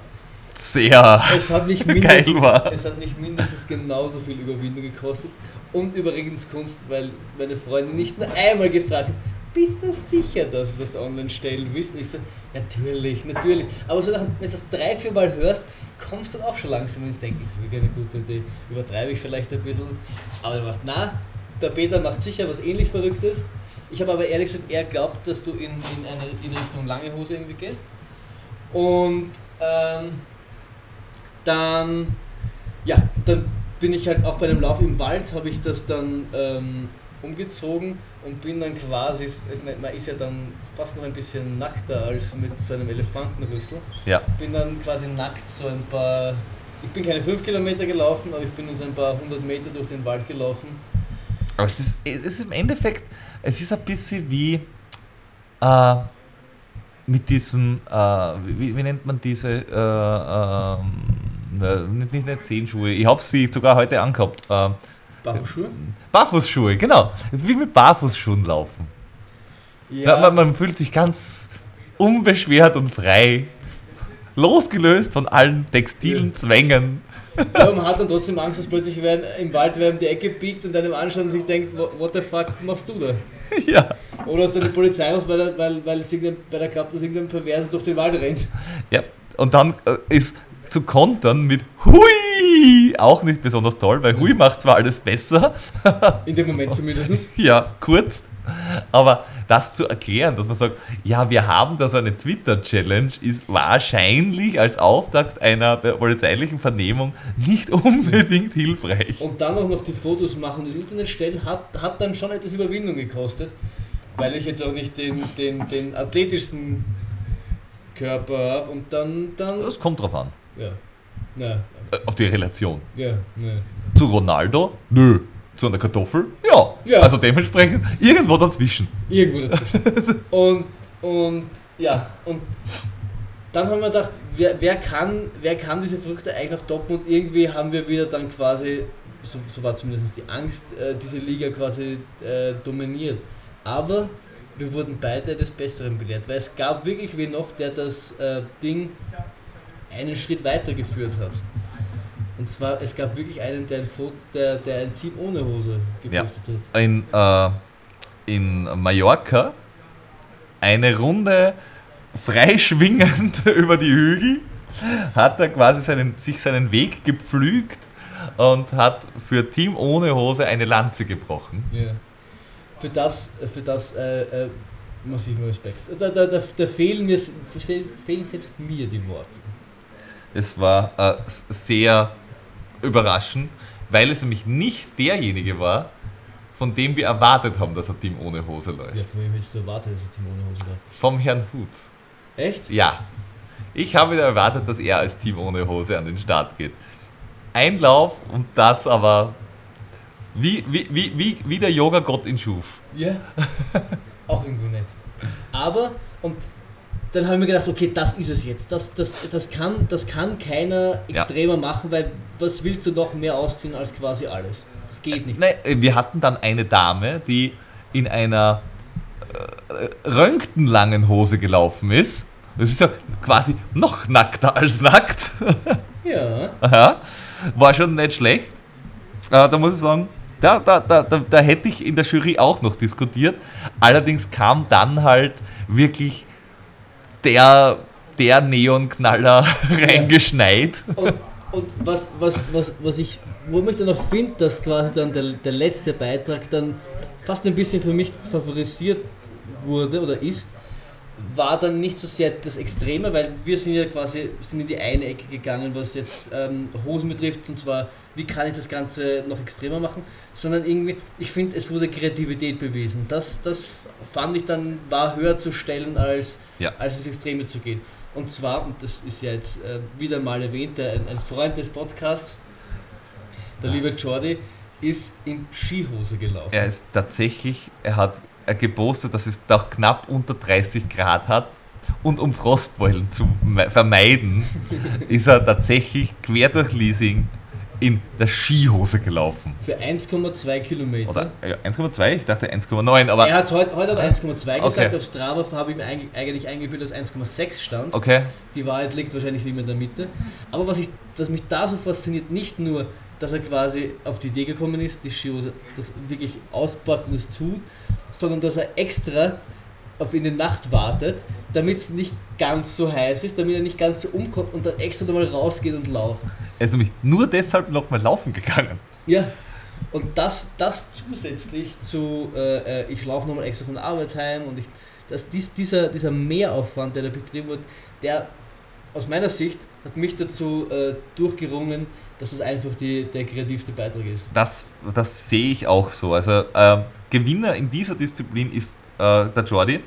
sehr. 0.54 1.22
Es 1.34 1.50
hat 1.50 1.66
mich 1.66 1.80
Geil 1.86 1.94
mindestens, 1.94 2.42
war. 2.42 2.72
es 2.72 2.84
hat 2.84 2.98
mich 2.98 3.16
mindestens 3.18 3.66
genauso 3.66 4.20
viel 4.20 4.38
Überwindung 4.38 4.82
gekostet. 4.82 5.30
Und 5.72 5.94
übrigens 5.94 6.48
Kunst, 6.50 6.78
weil 6.88 7.10
meine 7.38 7.56
Freundin 7.56 7.96
nicht 7.96 8.18
nur 8.18 8.28
einmal 8.34 8.70
gefragt 8.70 9.08
hat, 9.08 9.14
bist 9.54 9.82
du 9.82 9.92
sicher, 9.92 10.44
dass 10.44 10.72
du 10.72 10.80
das 10.80 10.96
online 10.96 11.30
stellen 11.30 11.68
willst? 11.72 11.94
Und 11.94 12.00
ich 12.00 12.08
so, 12.08 12.18
natürlich, 12.54 13.24
natürlich. 13.24 13.66
Aber 13.88 14.02
so 14.02 14.12
wenn 14.12 14.20
du 14.20 14.28
das 14.40 14.62
drei, 14.70 14.94
vier 14.96 15.12
Mal 15.12 15.32
hörst, 15.34 15.64
kommst 16.08 16.34
dann 16.34 16.42
auch 16.42 16.56
schon 16.56 16.70
langsam 16.70 17.06
ins 17.06 17.18
Denken, 17.18 17.42
ist 17.42 17.60
wirklich 17.62 17.82
eine 17.82 17.90
gute 17.90 18.18
Idee. 18.18 18.42
Übertreibe 18.70 19.12
ich 19.12 19.20
vielleicht 19.20 19.52
ein 19.52 19.60
bisschen. 19.60 19.86
Aber 20.42 20.56
er 20.56 20.62
macht, 20.62 20.80
na, 20.84 21.12
der 21.60 21.70
Peter 21.70 22.00
macht 22.00 22.22
sicher 22.22 22.48
was 22.48 22.60
ähnlich 22.60 22.90
Verrücktes. 22.90 23.44
Ich 23.90 24.00
habe 24.00 24.12
aber 24.12 24.26
ehrlich 24.26 24.50
gesagt 24.50 24.70
eher 24.70 24.84
glaubt, 24.84 25.26
dass 25.26 25.42
du 25.42 25.52
in, 25.52 25.70
in 25.70 26.06
eine 26.06 26.30
in 26.42 26.50
Richtung 26.50 26.86
lange 26.86 27.12
Hose 27.14 27.34
irgendwie 27.34 27.54
gehst. 27.54 27.82
Und 28.72 29.30
ähm, 29.60 30.12
dann, 31.44 32.14
ja, 32.84 32.96
dann 33.24 33.46
bin 33.78 33.92
ich 33.92 34.06
halt 34.08 34.24
auch 34.24 34.38
bei 34.38 34.46
dem 34.46 34.60
Lauf 34.60 34.80
im 34.80 34.98
Wald, 34.98 35.32
habe 35.32 35.48
ich 35.48 35.60
das 35.60 35.86
dann 35.86 36.26
ähm, 36.32 36.88
umgezogen 37.22 37.98
und 38.24 38.40
bin 38.42 38.60
dann 38.60 38.76
quasi, 38.76 39.30
man 39.80 39.94
ist 39.94 40.06
ja 40.06 40.14
dann 40.14 40.48
fast 40.76 40.96
noch 40.96 41.04
ein 41.04 41.12
bisschen 41.12 41.58
nackter 41.58 42.04
als 42.06 42.34
mit 42.34 42.60
so 42.60 42.74
einem 42.74 42.88
Elefantenrüssel, 42.88 43.78
Ja. 44.04 44.20
bin 44.38 44.52
dann 44.52 44.80
quasi 44.82 45.06
nackt 45.08 45.48
so 45.48 45.68
ein 45.68 45.82
paar, 45.90 46.34
ich 46.82 46.88
bin 46.90 47.04
keine 47.04 47.22
5 47.22 47.42
Kilometer 47.42 47.86
gelaufen, 47.86 48.32
aber 48.34 48.42
ich 48.42 48.50
bin 48.50 48.66
so 48.76 48.84
ein 48.84 48.92
paar 48.94 49.18
hundert 49.18 49.44
Meter 49.44 49.70
durch 49.72 49.88
den 49.88 50.04
Wald 50.04 50.26
gelaufen. 50.28 50.68
Aber 51.56 51.66
es 51.66 51.80
ist, 51.80 51.96
es 52.04 52.18
ist 52.26 52.40
im 52.42 52.52
Endeffekt, 52.52 53.04
es 53.42 53.60
ist 53.60 53.72
ein 53.72 53.80
bisschen 53.80 54.30
wie 54.30 54.60
äh, 55.60 55.96
mit 57.06 57.28
diesem, 57.28 57.80
äh, 57.90 57.96
wie, 58.46 58.76
wie 58.76 58.82
nennt 58.82 59.04
man 59.04 59.20
diese, 59.20 59.48
äh, 59.50 60.80
ähm, 61.60 61.62
äh, 61.62 61.80
nicht, 61.92 62.12
nicht, 62.12 62.26
nicht 62.26 62.46
Zehenschuhe, 62.46 62.90
ich 62.90 63.04
habe 63.06 63.20
sie 63.22 63.48
sogar 63.52 63.76
heute 63.76 64.00
angehabt. 64.00 64.42
Äh, 65.20 65.24
Barfußschuhe? 65.24 65.68
Barfußschuhe, 66.12 66.76
genau. 66.76 67.12
Es 67.32 67.40
ist 67.42 67.48
wie 67.48 67.54
mit 67.54 67.72
Barfußschuhen 67.72 68.44
laufen. 68.44 68.86
Ja. 69.90 70.18
Man, 70.20 70.34
man 70.34 70.54
fühlt 70.54 70.78
sich 70.78 70.90
ganz 70.92 71.48
unbeschwert 71.98 72.76
und 72.76 72.88
frei, 72.94 73.46
losgelöst 74.36 75.12
von 75.12 75.26
allen 75.28 75.66
textilen 75.70 76.26
Ja. 76.26 76.32
Zwängen. 76.32 77.02
Ja, 77.56 77.70
man 77.72 77.86
hat 77.86 77.98
dann 78.00 78.08
trotzdem 78.08 78.38
Angst, 78.38 78.58
dass 78.58 78.66
plötzlich 78.66 79.00
wer 79.02 79.36
im 79.36 79.52
Wald 79.52 79.74
wer 79.76 79.90
um 79.92 79.98
die 79.98 80.06
Ecke 80.06 80.30
biegt 80.30 80.64
und 80.64 80.74
einem 80.76 80.92
anschaut 80.94 81.24
und 81.24 81.28
sich 81.30 81.44
denkt, 81.44 81.76
"What- 81.76 82.12
the 82.12 82.20
fuck 82.20 82.46
machst 82.62 82.88
du 82.88 82.94
da? 82.94 83.14
ja. 83.66 83.88
Oder 84.26 84.42
dass 84.42 84.54
dann 84.54 84.64
die 84.64 84.68
Polizei 84.68 85.14
ruft, 85.14 85.28
weil 85.28 85.56
weil, 85.56 85.84
weil, 85.86 86.04
weil 86.50 86.60
er 86.60 86.68
glaubt, 86.68 86.92
dass 86.94 87.02
irgendein 87.02 87.28
Perverse 87.28 87.68
durch 87.70 87.84
den 87.84 87.96
Wald 87.96 88.14
rennt. 88.20 88.48
Ja, 88.90 89.02
und 89.36 89.54
dann 89.54 89.74
äh, 89.86 89.96
ist 90.14 90.36
zu 90.70 90.82
kontern 90.82 91.42
mit 91.42 91.64
Hui 91.84 92.00
auch 92.98 93.22
nicht 93.22 93.42
besonders 93.42 93.78
toll, 93.78 94.02
weil 94.02 94.18
Hui 94.18 94.34
macht 94.34 94.60
zwar 94.60 94.76
alles 94.76 95.00
besser, 95.00 95.54
In 96.26 96.34
dem 96.34 96.46
Moment 96.46 96.74
zumindest. 96.74 97.28
ja, 97.36 97.74
kurz, 97.80 98.24
aber 98.92 99.24
das 99.48 99.74
zu 99.74 99.88
erklären, 99.88 100.36
dass 100.36 100.46
man 100.46 100.56
sagt, 100.56 100.76
ja, 101.04 101.28
wir 101.28 101.46
haben 101.46 101.76
da 101.78 101.88
so 101.88 101.96
eine 101.98 102.16
Twitter-Challenge, 102.16 103.12
ist 103.20 103.48
wahrscheinlich 103.48 104.58
als 104.60 104.78
Auftakt 104.78 105.42
einer 105.42 105.76
polizeilichen 105.76 106.58
Vernehmung 106.58 107.12
nicht 107.36 107.70
unbedingt 107.70 108.54
hilfreich. 108.54 109.20
Und 109.20 109.40
dann 109.40 109.56
auch 109.58 109.68
noch 109.68 109.82
die 109.82 109.92
Fotos 109.92 110.36
machen 110.36 110.64
und 110.64 110.66
ins 110.66 110.76
Internet 110.76 111.08
stellen, 111.08 111.44
hat, 111.44 111.64
hat 111.80 112.00
dann 112.00 112.14
schon 112.14 112.30
etwas 112.30 112.52
Überwindung 112.52 112.94
gekostet. 112.96 113.50
Weil 114.16 114.36
ich 114.36 114.44
jetzt 114.44 114.62
auch 114.62 114.72
nicht 114.72 114.98
den, 114.98 115.22
den, 115.38 115.66
den 115.68 115.96
athletischsten 115.96 116.84
Körper 117.94 118.50
habe 118.50 118.70
und 118.70 118.92
dann, 118.92 119.32
dann. 119.36 119.60
Das 119.60 119.78
kommt 119.78 120.00
drauf 120.00 120.14
an. 120.14 120.28
Ja. 120.58 120.72
Na, 121.36 121.46
Äh, 121.46 121.58
Auf 122.06 122.14
die 122.14 122.24
Relation. 122.24 122.80
ja, 122.96 123.14
ne. 123.36 123.62
Zu 123.94 124.06
Ronaldo? 124.06 124.72
Nö. 124.90 125.20
Zu 125.56 125.66
einer 125.66 125.78
Kartoffel? 125.78 126.26
Ja. 126.46 126.74
Ja. 126.84 127.00
Also 127.00 127.16
dementsprechend 127.16 127.84
irgendwo 128.00 128.36
dazwischen. 128.36 128.88
Irgendwo 129.08 129.48
dazwischen. 129.48 130.20
und, 130.30 130.64
und 131.02 131.46
ja, 131.76 132.06
und 132.24 132.40
dann 133.52 133.68
haben 133.68 133.80
wir 133.80 133.88
gedacht, 133.88 134.12
wer, 134.36 134.60
wer, 134.60 134.76
kann, 134.76 135.30
wer 135.40 135.56
kann 135.56 135.82
diese 135.82 135.98
Früchte 135.98 136.34
eigentlich 136.34 136.60
noch 136.60 136.66
toppen 136.66 136.98
und 136.98 137.08
irgendwie 137.08 137.48
haben 137.48 137.72
wir 137.72 137.86
wieder 137.88 138.06
dann 138.06 138.30
quasi, 138.30 138.84
so, 139.22 139.38
so 139.48 139.62
war 139.62 139.74
zumindest 139.76 140.16
die 140.16 140.22
Angst, 140.28 140.64
äh, 140.78 140.94
diese 140.94 141.18
Liga 141.18 141.50
quasi 141.50 141.98
äh, 142.24 142.54
dominiert. 142.64 143.18
Aber 143.64 144.08
wir 144.56 144.72
wurden 144.72 144.98
beide 145.00 145.34
des 145.34 145.50
Besseren 145.50 145.98
belehrt, 145.98 146.28
weil 146.28 146.36
es 146.36 146.54
gab 146.54 146.84
wirklich 146.84 147.16
wen 147.16 147.32
noch, 147.32 147.50
der 147.52 147.70
das 147.70 148.12
äh, 148.12 148.42
Ding 148.62 148.90
einen 149.92 150.16
Schritt 150.16 150.44
weitergeführt 150.44 151.12
hat. 151.20 151.32
Und 152.40 152.48
zwar, 152.48 152.80
es 152.80 152.96
gab 152.96 153.14
wirklich 153.16 153.38
einen, 153.38 153.66
der 153.66 153.80
ein 153.80 153.84
Foto, 153.84 154.14
der, 154.32 154.56
der 154.56 154.84
ein 154.84 154.94
Team 154.94 155.12
ohne 155.18 155.44
Hose 155.44 155.78
gepostet 156.02 156.42
hat. 156.72 156.80
in, 156.80 157.04
äh, 157.12 157.50
in 158.34 158.64
Mallorca 158.80 159.52
eine 160.58 160.96
Runde 160.96 161.52
freischwingend 162.14 163.44
über 163.56 163.76
die 163.76 163.90
Hügel, 163.90 164.40
hat 165.14 165.38
er 165.38 165.50
quasi 165.50 165.82
seinen, 165.82 166.14
sich 166.16 166.40
seinen 166.40 166.72
Weg 166.72 167.04
gepflügt 167.04 167.76
und 168.38 168.72
hat 168.72 169.06
für 169.18 169.50
Team 169.50 169.76
ohne 169.76 170.14
Hose 170.14 170.46
eine 170.46 170.64
Lanze 170.64 171.04
gebrochen. 171.04 171.62
Ja. 171.72 171.90
Für 172.78 172.88
das, 172.88 173.32
für 173.52 173.60
das 173.60 173.92
äh, 173.96 174.44
äh, 174.44 174.48
massiven 175.04 175.44
Respekt. 175.44 175.82
Da, 175.98 176.08
da, 176.08 176.24
da, 176.24 176.40
da 176.56 176.66
fehlen, 176.66 177.04
mir, 177.04 177.18
fehlen 177.18 178.24
selbst 178.24 178.58
mir 178.58 178.86
die 178.86 179.06
Worte. 179.06 179.40
Es 180.32 180.58
war 180.58 180.90
äh, 180.96 181.16
sehr 181.26 182.12
überraschend, 182.82 183.50
weil 183.88 184.10
es 184.10 184.22
nämlich 184.22 184.46
nicht 184.46 184.98
derjenige 184.98 185.58
war, 185.58 185.90
von 186.54 186.74
dem 186.74 186.94
wir 186.94 187.06
erwartet 187.06 187.58
haben, 187.58 187.74
dass 187.74 187.88
er 187.88 187.98
Team 187.98 188.18
ohne 188.20 188.46
Hose 188.46 188.72
läuft. 188.72 188.96
Ja, 188.96 189.02
von 189.04 189.20
wem 189.22 189.32
hättest 189.32 189.54
du 189.54 189.58
erwartet, 189.58 189.94
dass 189.94 190.02
er 190.02 190.10
Team 190.10 190.26
ohne 190.26 190.50
Hose 190.50 190.66
läuft? 190.66 190.80
Vom 190.92 191.18
Herrn 191.18 191.44
Hut. 191.52 191.68
Echt? 192.36 192.70
Ja. 192.70 192.98
Ich 193.72 193.94
habe 193.96 194.12
wieder 194.12 194.24
erwartet, 194.24 194.68
dass 194.68 194.78
er 194.78 194.98
als 194.98 195.16
Team 195.16 195.38
ohne 195.38 195.66
Hose 195.66 195.96
an 195.96 196.04
den 196.04 196.18
Start 196.18 196.56
geht. 196.58 196.72
Einlauf 197.52 198.20
und 198.32 198.46
das 198.54 198.86
aber 198.86 199.34
wie, 200.34 200.64
wie, 200.68 200.86
wie, 200.90 201.12
wie, 201.16 201.36
wie 201.44 201.58
der 201.58 201.72
Yoga-Gott 201.72 202.26
ihn 202.26 202.38
schuf. 202.38 202.80
Ja. 202.94 203.16
Auch 204.26 204.44
irgendwie 204.44 204.68
nett. 204.68 204.86
Aber, 205.52 205.92
und 206.22 206.36
dann 207.12 207.24
habe 207.24 207.34
ich 207.34 207.40
mir 207.40 207.46
gedacht, 207.46 207.68
okay, 207.68 207.90
das 207.92 208.14
ist 208.14 208.30
es 208.30 208.44
jetzt. 208.44 208.70
Das, 208.70 208.94
das, 208.94 209.14
das, 209.30 209.50
kann, 209.50 209.86
das 209.88 210.06
kann 210.06 210.38
keiner 210.38 211.00
extremer 211.08 211.54
ja. 211.54 211.60
machen, 211.60 211.90
weil 211.90 212.12
was 212.38 212.62
willst 212.62 212.86
du 212.86 212.92
noch 212.92 213.14
mehr 213.14 213.34
ausziehen 213.34 213.74
als 213.74 213.94
quasi 213.94 214.26
alles? 214.26 214.66
Das 214.88 215.02
geht 215.02 215.26
nicht. 215.26 215.40
Nein, 215.40 215.54
wir 215.82 215.94
hatten 215.94 216.20
dann 216.20 216.36
eine 216.36 216.64
Dame, 216.64 217.20
die 217.26 217.52
in 217.92 218.06
einer 218.06 218.62
äh, 219.72 220.08
röntgenlangen 220.08 221.08
Hose 221.08 221.38
gelaufen 221.38 221.90
ist. 221.90 222.28
Das 222.56 222.70
ist 222.70 222.80
ja 222.80 222.88
quasi 223.22 223.56
noch 223.74 224.08
nackter 224.08 224.56
als 224.56 224.80
nackt. 224.80 225.32
Ja. 226.02 226.48
ja 226.62 227.00
war 227.54 227.74
schon 227.74 227.94
nicht 227.94 228.14
schlecht. 228.14 228.46
Äh, 229.30 229.48
da 229.48 229.58
muss 229.58 229.74
ich 229.74 229.80
sagen, 229.80 230.08
da, 230.40 230.58
da, 230.58 230.80
da, 230.80 231.02
da, 231.02 231.18
da 231.18 231.38
hätte 231.38 231.68
ich 231.68 231.84
in 231.84 231.94
der 231.94 232.04
Jury 232.04 232.38
auch 232.38 232.62
noch 232.62 232.74
diskutiert. 232.74 233.36
Allerdings 233.78 234.30
kam 234.30 234.66
dann 234.70 235.02
halt 235.02 235.34
wirklich 235.68 236.26
der, 237.24 237.78
der 238.18 238.40
Neonknaller 238.40 239.46
reingeschneit. 239.70 240.82
Und, 240.96 241.14
und 241.52 241.66
was, 241.84 242.12
was, 242.18 242.42
was, 242.52 242.72
was 242.80 242.98
ich, 242.98 243.18
wo 243.50 243.60
mich 243.60 243.76
dann 243.76 243.86
noch 243.86 244.02
finde, 244.08 244.32
dass 244.38 244.62
quasi 244.62 244.92
dann 244.94 245.12
der, 245.12 245.32
der 245.32 245.52
letzte 245.52 245.92
Beitrag 245.92 246.48
dann 246.50 246.74
fast 247.24 247.46
ein 247.46 247.54
bisschen 247.54 247.82
für 247.82 247.92
mich 247.92 248.12
favorisiert 248.12 249.04
wurde 249.64 250.00
oder 250.00 250.20
ist, 250.22 250.48
war 251.36 251.58
dann 251.58 251.80
nicht 251.80 251.98
so 251.98 252.06
sehr 252.06 252.30
das 252.30 252.56
Extreme, 252.56 253.12
weil 253.12 253.32
wir 253.44 253.56
sind 253.56 253.74
ja 253.74 253.84
quasi 253.84 254.30
sind 254.40 254.60
in 254.60 254.66
die 254.66 254.78
eine 254.78 255.04
Ecke 255.04 255.24
gegangen, 255.30 255.74
was 255.74 255.94
jetzt 255.94 256.30
ähm, 256.32 256.68
Hosen 256.84 257.08
betrifft, 257.08 257.48
und 257.48 257.58
zwar, 257.58 257.88
wie 258.14 258.24
kann 258.24 258.48
ich 258.48 258.54
das 258.54 258.68
Ganze 258.68 259.24
noch 259.28 259.40
extremer 259.40 259.78
machen, 259.78 260.02
sondern 260.34 260.64
irgendwie, 260.64 260.96
ich 261.18 261.30
finde, 261.30 261.56
es 261.56 261.70
wurde 261.70 261.88
Kreativität 261.88 262.58
bewiesen. 262.58 263.06
Das, 263.08 263.40
das 263.42 263.68
fand 264.12 264.36
ich 264.36 264.44
dann, 264.44 264.78
war 264.88 265.16
höher 265.16 265.38
zu 265.38 265.52
stellen, 265.52 265.96
als, 265.96 266.38
ja. 266.58 266.72
als 266.78 266.96
ins 266.96 267.06
Extreme 267.06 267.44
zu 267.44 267.58
gehen. 267.60 267.80
Und 268.14 268.28
zwar, 268.28 268.64
und 268.64 268.82
das 268.82 269.02
ist 269.06 269.22
ja 269.22 269.32
jetzt 269.32 269.64
äh, 269.64 269.78
wieder 269.98 270.18
mal 270.18 270.42
erwähnt, 270.42 270.80
ein, 270.80 271.06
ein 271.08 271.18
Freund 271.18 271.56
des 271.56 271.68
Podcasts, 271.68 272.38
der 273.62 273.70
liebe 273.70 273.90
Jordi, 273.90 274.38
ist 274.80 275.16
in 275.24 275.46
Skihose 275.52 276.16
gelaufen. 276.16 276.48
Er 276.50 276.66
ist 276.66 276.86
tatsächlich, 276.92 277.70
er 277.82 277.96
hat 277.96 278.20
gepostet, 278.58 279.14
dass 279.14 279.26
es 279.26 279.44
doch 279.46 279.70
knapp 279.70 280.08
unter 280.08 280.34
30 280.34 280.88
Grad 280.88 281.28
hat. 281.28 281.60
Und 282.02 282.20
um 282.20 282.32
Frostbeulen 282.32 283.08
zu 283.08 283.28
vermeiden, 283.68 284.44
ist 285.08 285.26
er 285.26 285.44
tatsächlich 285.44 286.14
quer 286.22 286.48
durch 286.48 286.72
Leasing 286.72 287.28
in 287.80 288.00
der 288.18 288.26
Skihose 288.26 289.00
gelaufen. 289.00 289.54
Für 289.64 289.76
1,2 289.76 290.60
Kilometer. 290.60 291.10
Oder 291.10 291.30
ja, 291.46 291.56
1,2? 291.64 292.16
Ich 292.16 292.24
dachte 292.24 292.52
1,9, 292.52 293.08
aber. 293.08 293.26
Er 293.26 293.36
hat 293.36 293.50
heute, 293.50 293.74
heute 293.74 293.98
1,2 293.98 294.34
gesagt, 294.34 294.62
okay. 294.64 294.96
auf 294.96 295.02
Strava 295.02 295.44
habe 295.52 295.70
ich 295.72 295.76
mir 295.76 295.86
eigentlich 295.86 296.46
eingebildet, 296.46 296.90
dass 296.90 296.96
1,6 296.96 297.60
stand. 297.60 297.94
Okay. 297.94 298.22
Die 298.54 298.66
Wahrheit 298.66 298.94
liegt 298.94 299.12
wahrscheinlich 299.14 299.44
wie 299.44 299.50
immer 299.50 299.60
in 299.60 299.66
der 299.66 299.76
Mitte. 299.76 300.08
Aber 300.52 300.66
was, 300.68 300.78
ich, 300.78 300.88
was 301.16 301.30
mich 301.30 301.42
da 301.48 301.66
so 301.66 301.76
fasziniert, 301.76 302.30
nicht 302.30 302.58
nur, 302.58 302.86
dass 303.18 303.32
er 303.32 303.40
quasi 303.40 303.94
auf 304.04 304.18
die 304.18 304.28
Idee 304.28 304.44
gekommen 304.44 304.80
ist, 304.80 305.02
die 305.02 305.10
Skihose 305.10 305.52
das 305.76 305.92
wirklich 306.08 306.32
auspackt 306.52 307.08
und 307.08 307.14
es 307.14 307.28
tut, 307.28 307.60
sondern 308.12 308.40
dass 308.40 308.58
er 308.58 308.68
extra 308.76 309.38
auf 310.00 310.14
in 310.14 310.24
die 310.24 310.30
Nacht 310.30 310.72
wartet, 310.72 311.24
damit 311.52 311.78
es 311.78 311.90
nicht 311.90 312.12
ganz 312.38 312.76
so 312.76 312.90
heiß 312.90 313.24
ist, 313.24 313.38
damit 313.38 313.56
er 313.56 313.62
nicht 313.62 313.78
ganz 313.78 314.02
so 314.02 314.08
umkommt 314.08 314.54
und 314.54 314.64
dann 314.64 314.78
extra 314.78 315.04
nochmal 315.04 315.26
rausgeht 315.26 315.74
und 315.74 315.86
läuft. 315.88 316.22
Er 316.58 316.64
ist 316.64 316.72
nämlich 316.72 316.90
nur 317.02 317.26
deshalb 317.26 317.70
nochmal 317.70 318.00
laufen 318.00 318.32
gegangen. 318.32 318.78
Ja, 319.06 319.26
und 319.92 320.16
das, 320.16 320.48
das 320.56 320.86
zusätzlich 320.92 321.78
zu, 321.80 322.30
äh, 322.34 322.82
äh 322.82 322.92
ich 322.92 323.04
laufe 323.04 323.28
nochmal 323.28 323.44
extra 323.44 323.66
von 323.66 323.74
der 323.74 323.84
Arbeit 323.84 324.14
heim 324.16 324.44
und 324.44 324.58
ich, 324.58 324.66
dass 325.08 325.28
dies, 325.28 325.52
dieser, 325.52 325.88
dieser 325.88 326.10
Mehraufwand, 326.10 326.94
der 326.96 327.04
da 327.04 327.08
betrieben 327.08 327.48
wird, 327.48 327.60
der 328.02 328.28
aus 328.94 329.08
meiner 329.08 329.28
Sicht 329.28 329.58
hat 329.84 329.96
mich 329.96 330.16
dazu 330.16 330.66
äh, 330.70 330.94
durchgerungen, 331.14 331.86
dass 332.18 332.30
das 332.30 332.40
einfach 332.40 332.74
die, 332.74 333.04
der 333.04 333.24
kreativste 333.24 333.72
Beitrag 333.72 334.06
ist. 334.06 334.24
Das, 334.34 334.74
das 334.94 335.28
sehe 335.28 335.52
ich 335.52 335.66
auch 335.66 335.90
so. 335.90 336.14
Also 336.14 336.44
äh, 336.52 336.78
Gewinner 337.08 337.54
in 337.54 337.70
dieser 337.70 337.94
Disziplin 337.94 338.52
ist 338.52 338.74
äh, 339.00 339.32
der 339.34 339.44
Jordi, 339.44 339.80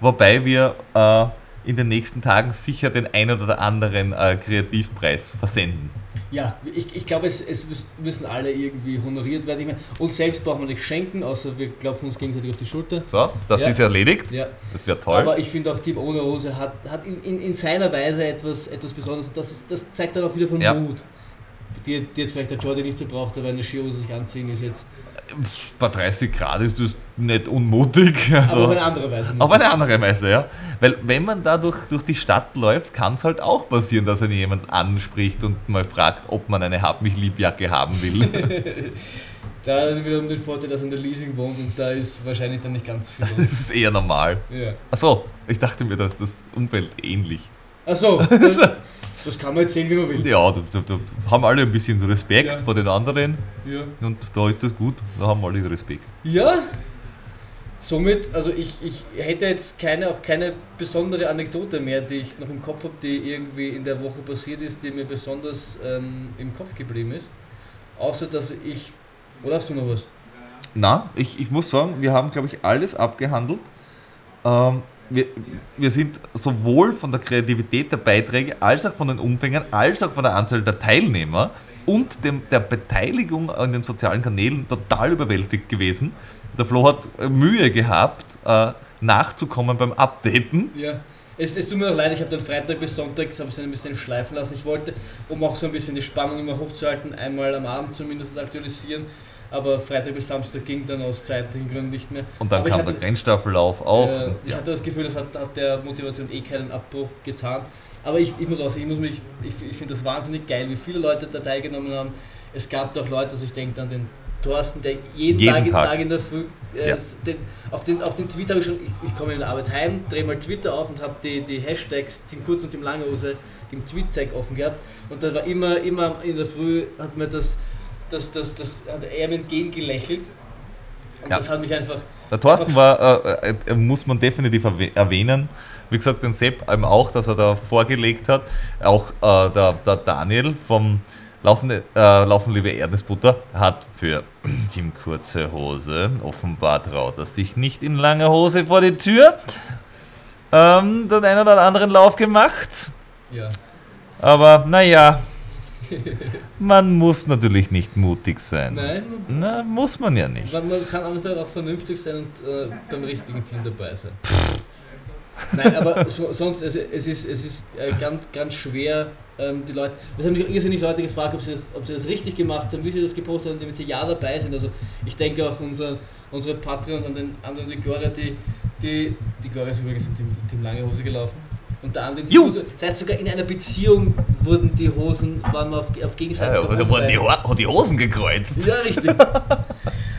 wobei 0.00 0.44
wir 0.44 0.74
äh, 0.94 1.26
in 1.68 1.76
den 1.76 1.88
nächsten 1.88 2.22
Tagen 2.22 2.52
sicher 2.52 2.90
den 2.90 3.12
einen 3.12 3.40
oder 3.40 3.58
anderen 3.60 4.12
äh, 4.12 4.36
Kreativpreis 4.36 5.36
versenden. 5.38 5.90
Ja, 6.32 6.56
ich, 6.74 6.94
ich 6.94 7.06
glaube, 7.06 7.28
es, 7.28 7.40
es 7.40 7.66
müssen 8.02 8.26
alle 8.26 8.50
irgendwie 8.50 9.00
honoriert 9.02 9.46
werden. 9.46 9.60
Ich 9.60 9.66
meine, 9.66 9.78
uns 10.00 10.16
selbst 10.16 10.42
brauchen 10.42 10.62
wir 10.62 10.66
nicht 10.66 10.82
schenken, 10.82 11.22
außer 11.22 11.56
wir 11.56 11.70
klopfen 11.70 12.06
uns 12.06 12.18
gegenseitig 12.18 12.50
auf 12.50 12.56
die 12.56 12.66
Schulter. 12.66 13.02
So, 13.06 13.30
das 13.48 13.62
ja. 13.62 13.70
ist 13.70 13.78
erledigt. 13.78 14.32
Ja. 14.32 14.48
Das 14.72 14.84
wird 14.86 15.02
toll. 15.02 15.20
Aber 15.20 15.38
ich 15.38 15.48
finde 15.48 15.72
auch 15.72 15.78
Team 15.78 15.98
ohne 15.98 16.20
Hose 16.20 16.56
hat, 16.56 16.74
hat 16.88 17.06
in, 17.06 17.22
in, 17.22 17.40
in, 17.40 17.54
seiner 17.54 17.92
Weise 17.92 18.26
etwas, 18.26 18.66
etwas 18.66 18.92
Besonderes 18.92 19.28
und 19.28 19.36
das, 19.36 19.50
ist, 19.52 19.70
das 19.70 19.92
zeigt 19.92 20.16
dann 20.16 20.24
auch 20.24 20.34
wieder 20.34 20.48
von 20.48 20.60
ja. 20.60 20.74
Mut 20.74 20.96
die, 21.84 22.06
die 22.06 22.20
jetzt 22.22 22.32
vielleicht 22.32 22.50
der 22.50 22.58
Jordi 22.58 22.82
nicht 22.82 22.98
so 22.98 23.06
braucht, 23.06 23.36
aber 23.38 23.48
eine 23.48 23.62
Skihose 23.62 23.96
sich 23.96 24.12
anziehen 24.12 24.48
ist 24.48 24.62
jetzt. 24.62 24.86
Bei 25.78 25.88
30 25.88 26.32
Grad 26.32 26.60
ist 26.60 26.80
das 26.80 26.96
nicht 27.16 27.48
unmutig. 27.48 28.32
Also 28.32 28.56
aber 28.56 28.64
auf 28.64 28.70
eine 28.70 28.82
andere 28.82 29.10
Weise. 29.10 29.32
Mutig. 29.32 29.42
Auf 29.42 29.50
eine 29.52 29.72
andere 29.72 30.00
Weise, 30.00 30.30
ja. 30.30 30.48
Weil 30.80 30.96
wenn 31.02 31.24
man 31.24 31.42
da 31.42 31.56
durch, 31.58 31.88
durch 31.88 32.02
die 32.02 32.14
Stadt 32.14 32.56
läuft, 32.56 32.94
kann 32.94 33.14
es 33.14 33.24
halt 33.24 33.40
auch 33.40 33.68
passieren, 33.68 34.04
dass 34.04 34.22
einen 34.22 34.32
jemand 34.32 34.72
anspricht 34.72 35.42
und 35.44 35.68
mal 35.68 35.84
fragt, 35.84 36.24
ob 36.28 36.48
man 36.48 36.62
eine 36.62 36.82
Hab 36.82 37.02
mich 37.02 37.16
Liebjacke 37.16 37.70
haben 37.70 38.00
will. 38.02 38.92
da 39.64 39.80
hat 39.80 40.04
wiederum 40.04 40.28
den 40.28 40.40
Vorteil, 40.40 40.70
dass 40.70 40.80
er 40.80 40.84
in 40.84 40.90
der 40.90 41.00
Leasing 41.00 41.36
wohnt 41.36 41.58
und 41.58 41.72
da 41.76 41.90
ist 41.90 42.24
wahrscheinlich 42.24 42.60
dann 42.60 42.72
nicht 42.72 42.86
ganz 42.86 43.10
viel 43.10 43.24
los. 43.24 43.36
Das 43.36 43.52
ist 43.52 43.70
eher 43.70 43.90
normal. 43.90 44.38
Ja. 44.50 44.72
Achso, 44.90 45.24
ich 45.48 45.58
dachte 45.58 45.84
mir, 45.84 45.96
dass 45.96 46.16
das 46.16 46.44
Umfeld 46.54 46.90
ähnlich. 47.02 47.40
Achso, 47.84 48.20
Das 49.26 49.36
kann 49.36 49.54
man 49.54 49.62
jetzt 49.62 49.74
sehen, 49.74 49.90
wie 49.90 49.96
man 49.96 50.08
will. 50.08 50.24
Ja, 50.24 50.52
da, 50.52 50.62
da, 50.70 50.80
da 50.86 51.30
haben 51.32 51.44
alle 51.44 51.62
ein 51.62 51.72
bisschen 51.72 52.00
Respekt 52.00 52.48
ja. 52.48 52.58
vor 52.58 52.76
den 52.76 52.86
anderen. 52.86 53.36
Ja. 53.64 53.80
Und 54.00 54.18
da 54.32 54.48
ist 54.48 54.62
das 54.62 54.74
gut, 54.74 54.94
da 55.18 55.26
haben 55.26 55.44
alle 55.44 55.68
Respekt. 55.68 56.04
Ja, 56.22 56.58
somit, 57.80 58.32
also 58.32 58.50
ich, 58.50 58.74
ich 58.82 59.04
hätte 59.16 59.46
jetzt 59.46 59.80
keine, 59.80 60.10
auch 60.10 60.22
keine 60.22 60.52
besondere 60.78 61.28
Anekdote 61.28 61.80
mehr, 61.80 62.02
die 62.02 62.18
ich 62.18 62.38
noch 62.38 62.48
im 62.48 62.62
Kopf 62.62 62.84
habe, 62.84 62.94
die 63.02 63.16
irgendwie 63.32 63.70
in 63.70 63.82
der 63.82 64.00
Woche 64.00 64.20
passiert 64.20 64.62
ist, 64.62 64.84
die 64.84 64.92
mir 64.92 65.04
besonders 65.04 65.80
ähm, 65.84 66.28
im 66.38 66.56
Kopf 66.56 66.76
geblieben 66.76 67.10
ist. 67.10 67.28
Außer 67.98 68.26
dass 68.26 68.52
ich. 68.64 68.92
Oder 69.42 69.56
hast 69.56 69.68
du 69.68 69.74
noch 69.74 69.88
was? 69.88 70.06
Na, 70.72 71.10
ich, 71.16 71.40
ich 71.40 71.50
muss 71.50 71.68
sagen, 71.68 71.96
wir 72.00 72.12
haben, 72.12 72.30
glaube 72.30 72.46
ich, 72.46 72.58
alles 72.62 72.94
abgehandelt. 72.94 73.60
Ähm, 74.44 74.82
wir, 75.10 75.26
wir 75.76 75.90
sind 75.90 76.20
sowohl 76.34 76.92
von 76.92 77.10
der 77.10 77.20
Kreativität 77.20 77.92
der 77.92 77.98
Beiträge 77.98 78.56
als 78.60 78.86
auch 78.86 78.94
von 78.94 79.08
den 79.08 79.18
Umfängen, 79.18 79.64
als 79.70 80.02
auch 80.02 80.12
von 80.12 80.22
der 80.22 80.34
Anzahl 80.34 80.62
der 80.62 80.78
Teilnehmer 80.78 81.50
und 81.84 82.24
dem, 82.24 82.42
der 82.50 82.60
Beteiligung 82.60 83.50
an 83.50 83.72
den 83.72 83.82
sozialen 83.82 84.22
Kanälen 84.22 84.68
total 84.68 85.12
überwältigt 85.12 85.68
gewesen. 85.68 86.12
Der 86.58 86.66
Flo 86.66 86.88
hat 86.88 87.06
Mühe 87.30 87.70
gehabt, 87.70 88.38
äh, 88.44 88.72
nachzukommen 89.00 89.76
beim 89.76 89.92
Updaten. 89.92 90.70
Ja. 90.74 91.00
Es, 91.38 91.54
es 91.54 91.68
tut 91.68 91.78
mir 91.78 91.90
leid, 91.90 92.14
ich 92.14 92.20
habe 92.20 92.30
den 92.30 92.40
Freitag 92.40 92.80
bis 92.80 92.96
Sonntag 92.96 93.28
ich 93.28 93.38
ein 93.38 93.70
bisschen 93.70 93.94
schleifen 93.94 94.36
lassen. 94.36 94.54
Ich 94.54 94.64
wollte, 94.64 94.94
um 95.28 95.44
auch 95.44 95.54
so 95.54 95.66
ein 95.66 95.72
bisschen 95.72 95.94
die 95.94 96.00
Spannung 96.00 96.38
immer 96.38 96.58
hochzuhalten, 96.58 97.14
einmal 97.14 97.54
am 97.54 97.66
Abend 97.66 97.94
zumindest 97.94 98.38
aktualisieren 98.38 99.04
aber 99.50 99.78
Freitag 99.78 100.14
bis 100.14 100.28
Samstag 100.28 100.64
ging 100.64 100.86
dann 100.86 101.02
aus 101.02 101.24
zeitlichen 101.24 101.70
Gründen 101.70 101.90
nicht 101.90 102.10
mehr. 102.10 102.24
Und 102.38 102.50
dann 102.50 102.60
aber 102.60 102.70
kam 102.70 102.84
der 102.84 102.94
Grenzstaffellauf 102.94 103.86
auch. 103.86 104.08
Äh, 104.08 104.30
ich 104.44 104.54
hatte 104.54 104.70
das 104.70 104.82
Gefühl, 104.82 105.04
das 105.04 105.16
hat, 105.16 105.34
hat, 105.34 105.56
der 105.56 105.78
Motivation 105.78 106.30
eh 106.30 106.40
keinen 106.40 106.70
Abbruch 106.70 107.08
getan. 107.24 107.62
Aber 108.04 108.20
ich, 108.20 108.34
ich 108.38 108.48
muss 108.48 108.60
auch 108.60 108.70
sagen, 108.70 108.90
ich, 108.90 108.98
muss 108.98 109.08
ich, 109.42 109.70
ich 109.70 109.76
finde 109.76 109.94
das 109.94 110.04
wahnsinnig 110.04 110.46
geil, 110.46 110.68
wie 110.68 110.76
viele 110.76 111.00
Leute 111.00 111.26
da 111.30 111.40
teilgenommen 111.40 111.92
haben. 111.92 112.10
Es 112.54 112.68
gab 112.68 112.94
doch 112.94 113.08
Leute, 113.08 113.32
also 113.32 113.44
ich 113.44 113.52
denke 113.52 113.82
an 113.82 113.88
den 113.88 114.08
Thorsten, 114.42 114.80
der 114.82 114.92
jeden, 115.14 115.40
jeden 115.40 115.70
Tag. 115.70 115.90
Tag 115.90 116.00
in 116.00 116.08
der 116.08 116.20
Früh, 116.20 116.44
äh, 116.74 116.90
Ja. 116.90 116.96
den, 117.26 117.36
auf, 117.70 117.84
den, 117.84 118.02
auf 118.02 118.14
den 118.14 118.28
Tweet 118.28 118.48
habe 118.50 118.60
ich 118.60 118.66
schon, 118.66 118.76
ich, 118.76 119.10
ich 119.10 119.16
komme 119.16 119.32
in 119.32 119.40
der 119.40 119.48
Arbeit 119.48 119.70
heim, 119.72 120.04
drehe 120.08 120.24
mal 120.24 120.38
Twitter 120.38 120.72
auf 120.72 120.88
und 120.88 121.02
habe 121.02 121.16
die, 121.22 121.40
die 121.40 121.58
Hashtags 121.58 122.24
Team 122.24 122.44
Kurz 122.44 122.62
und 122.62 122.70
Team 122.70 122.82
Langhose 122.82 123.34
im 123.72 123.84
Tweet-Tag 123.84 124.34
offen 124.34 124.56
gehabt 124.56 124.78
und 125.10 125.22
da 125.22 125.34
war 125.34 125.44
immer, 125.44 125.80
immer 125.80 126.16
in 126.22 126.36
der 126.36 126.46
Früh, 126.46 126.84
hat 126.98 127.16
mir 127.16 127.26
das, 127.26 127.56
das, 128.10 128.30
das, 128.32 128.54
das, 128.54 128.76
hat 128.92 129.02
er 129.04 129.28
mir 129.28 129.34
entgegengelächelt 129.36 130.20
und 131.22 131.30
Ja. 131.30 131.36
das 131.36 131.48
hat 131.48 131.60
mich 131.60 131.72
einfach, 131.74 131.96
Der 132.30 132.40
Thorsten 132.40 132.74
war, 132.74 133.24
äh, 133.44 133.54
äh, 133.66 133.74
muss 133.74 134.06
man 134.06 134.18
definitiv 134.18 134.64
erwäh- 134.64 134.94
erwähnen. 134.94 135.48
Wie 135.90 135.96
gesagt, 135.96 136.22
den 136.22 136.32
Sepp 136.32 136.68
eben 136.70 136.84
auch, 136.84 137.10
dass 137.12 137.28
er 137.28 137.36
da 137.36 137.54
vorgelegt 137.54 138.28
hat. 138.28 138.42
Auch 138.82 139.10
äh, 139.22 139.50
der, 139.50 139.74
der 139.74 139.96
Daniel 139.96 140.52
vom 140.54 141.00
Laufen, 141.44 141.70
äh, 141.70 141.80
Laufen 141.94 142.52
liebe 142.52 142.70
Erdnussbutter 142.70 143.36
hat 143.54 143.86
für 143.94 144.24
Team 144.72 144.92
Kurze 145.04 145.52
Hose 145.52 146.10
offenbar 146.24 146.82
traut 146.82 147.18
er 147.18 147.26
sich 147.26 147.56
nicht 147.56 147.84
in 147.84 147.94
langer 147.94 148.28
Hose 148.30 148.66
vor 148.66 148.80
die 148.80 148.96
Tür. 148.96 149.38
Ähm, 150.52 151.08
den 151.08 151.24
einen 151.24 151.40
oder 151.40 151.60
anderen 151.62 151.90
Lauf 151.90 152.16
gemacht. 152.16 152.90
ja. 153.30 153.48
Aber 154.20 154.64
naja, 154.66 155.20
man 156.58 156.96
muss 156.96 157.26
natürlich 157.26 157.70
nicht 157.70 157.96
mutig 157.96 158.40
sein. 158.40 158.74
Nein, 158.74 159.02
Na, 159.28 159.62
muss 159.62 159.98
man 159.98 160.16
ja 160.16 160.28
nicht. 160.28 160.52
Man, 160.52 160.68
man 160.68 160.86
kann 160.90 161.04
einfach 161.04 161.36
auch 161.36 161.48
vernünftig 161.48 162.00
sein 162.00 162.16
und 162.16 162.48
äh, 162.48 162.68
beim 162.90 163.04
richtigen 163.04 163.44
Team 163.44 163.58
dabei 163.64 163.94
sein. 163.94 164.12
Nein, 165.52 165.76
aber 165.76 166.08
so, 166.10 166.32
sonst, 166.32 166.62
es, 166.62 166.76
es 166.76 167.06
ist, 167.06 167.28
es 167.28 167.44
ist 167.44 167.66
äh, 167.76 167.92
ganz, 168.00 168.22
ganz 168.32 168.54
schwer, 168.54 169.08
ähm, 169.38 169.62
die 169.66 169.72
Leute. 169.72 169.94
Es 170.16 170.24
haben 170.24 170.32
mich 170.32 170.48
irrsinnig 170.48 170.80
Leute 170.80 171.02
gefragt, 171.02 171.34
ob 171.34 171.42
sie, 171.42 171.52
das, 171.52 171.68
ob 171.74 171.86
sie 171.86 171.94
das 171.94 172.06
richtig 172.08 172.34
gemacht 172.36 172.72
haben, 172.72 172.82
wie 172.84 172.90
sie 172.90 173.02
das 173.02 173.14
gepostet 173.14 173.52
haben, 173.52 173.60
damit 173.60 173.76
sie 173.76 173.84
ja 173.84 174.04
dabei 174.06 174.38
sind. 174.38 174.52
Also 174.54 174.70
ich 175.04 175.16
denke 175.16 175.48
auch 175.48 175.60
unser, 175.60 175.98
unsere 176.30 176.56
Patreons 176.56 177.04
an 177.04 177.14
den 177.14 177.34
anderen 177.42 177.68
die 177.68 177.76
Gloria, 177.76 178.08
die, 178.08 178.36
die, 178.82 179.14
die 179.42 179.48
Gloria 179.48 179.72
ist 179.72 179.80
übrigens 179.80 180.08
in 180.08 180.16
Team, 180.16 180.36
Team 180.48 180.62
Lange 180.62 180.86
Hose 180.86 181.02
gelaufen. 181.02 181.45
Und 181.86 181.94
der 181.96 182.04
andere, 182.04 182.26
die 182.26 182.34
Ju. 182.34 182.46
Hose, 182.46 182.64
das 182.78 182.88
heißt 182.88 182.98
sogar 182.98 183.16
in 183.18 183.28
einer 183.28 183.44
Beziehung 183.44 184.14
wurden 184.40 184.74
die 184.74 184.90
Hosen, 184.90 185.42
waren 185.52 185.70
wir 185.70 185.78
auf, 185.78 185.90
auf 185.90 185.96
Ja, 185.98 186.08
gegenseitiger 186.16 186.64
aber 186.64 186.76
da 186.76 186.88
wurden 186.88 187.08
die. 187.08 187.18
Ho- 187.18 187.54
die 187.54 187.66
Hosen 187.66 187.96
gekreuzt. 187.96 188.66
Ja, 188.66 188.74
richtig. 188.84 189.12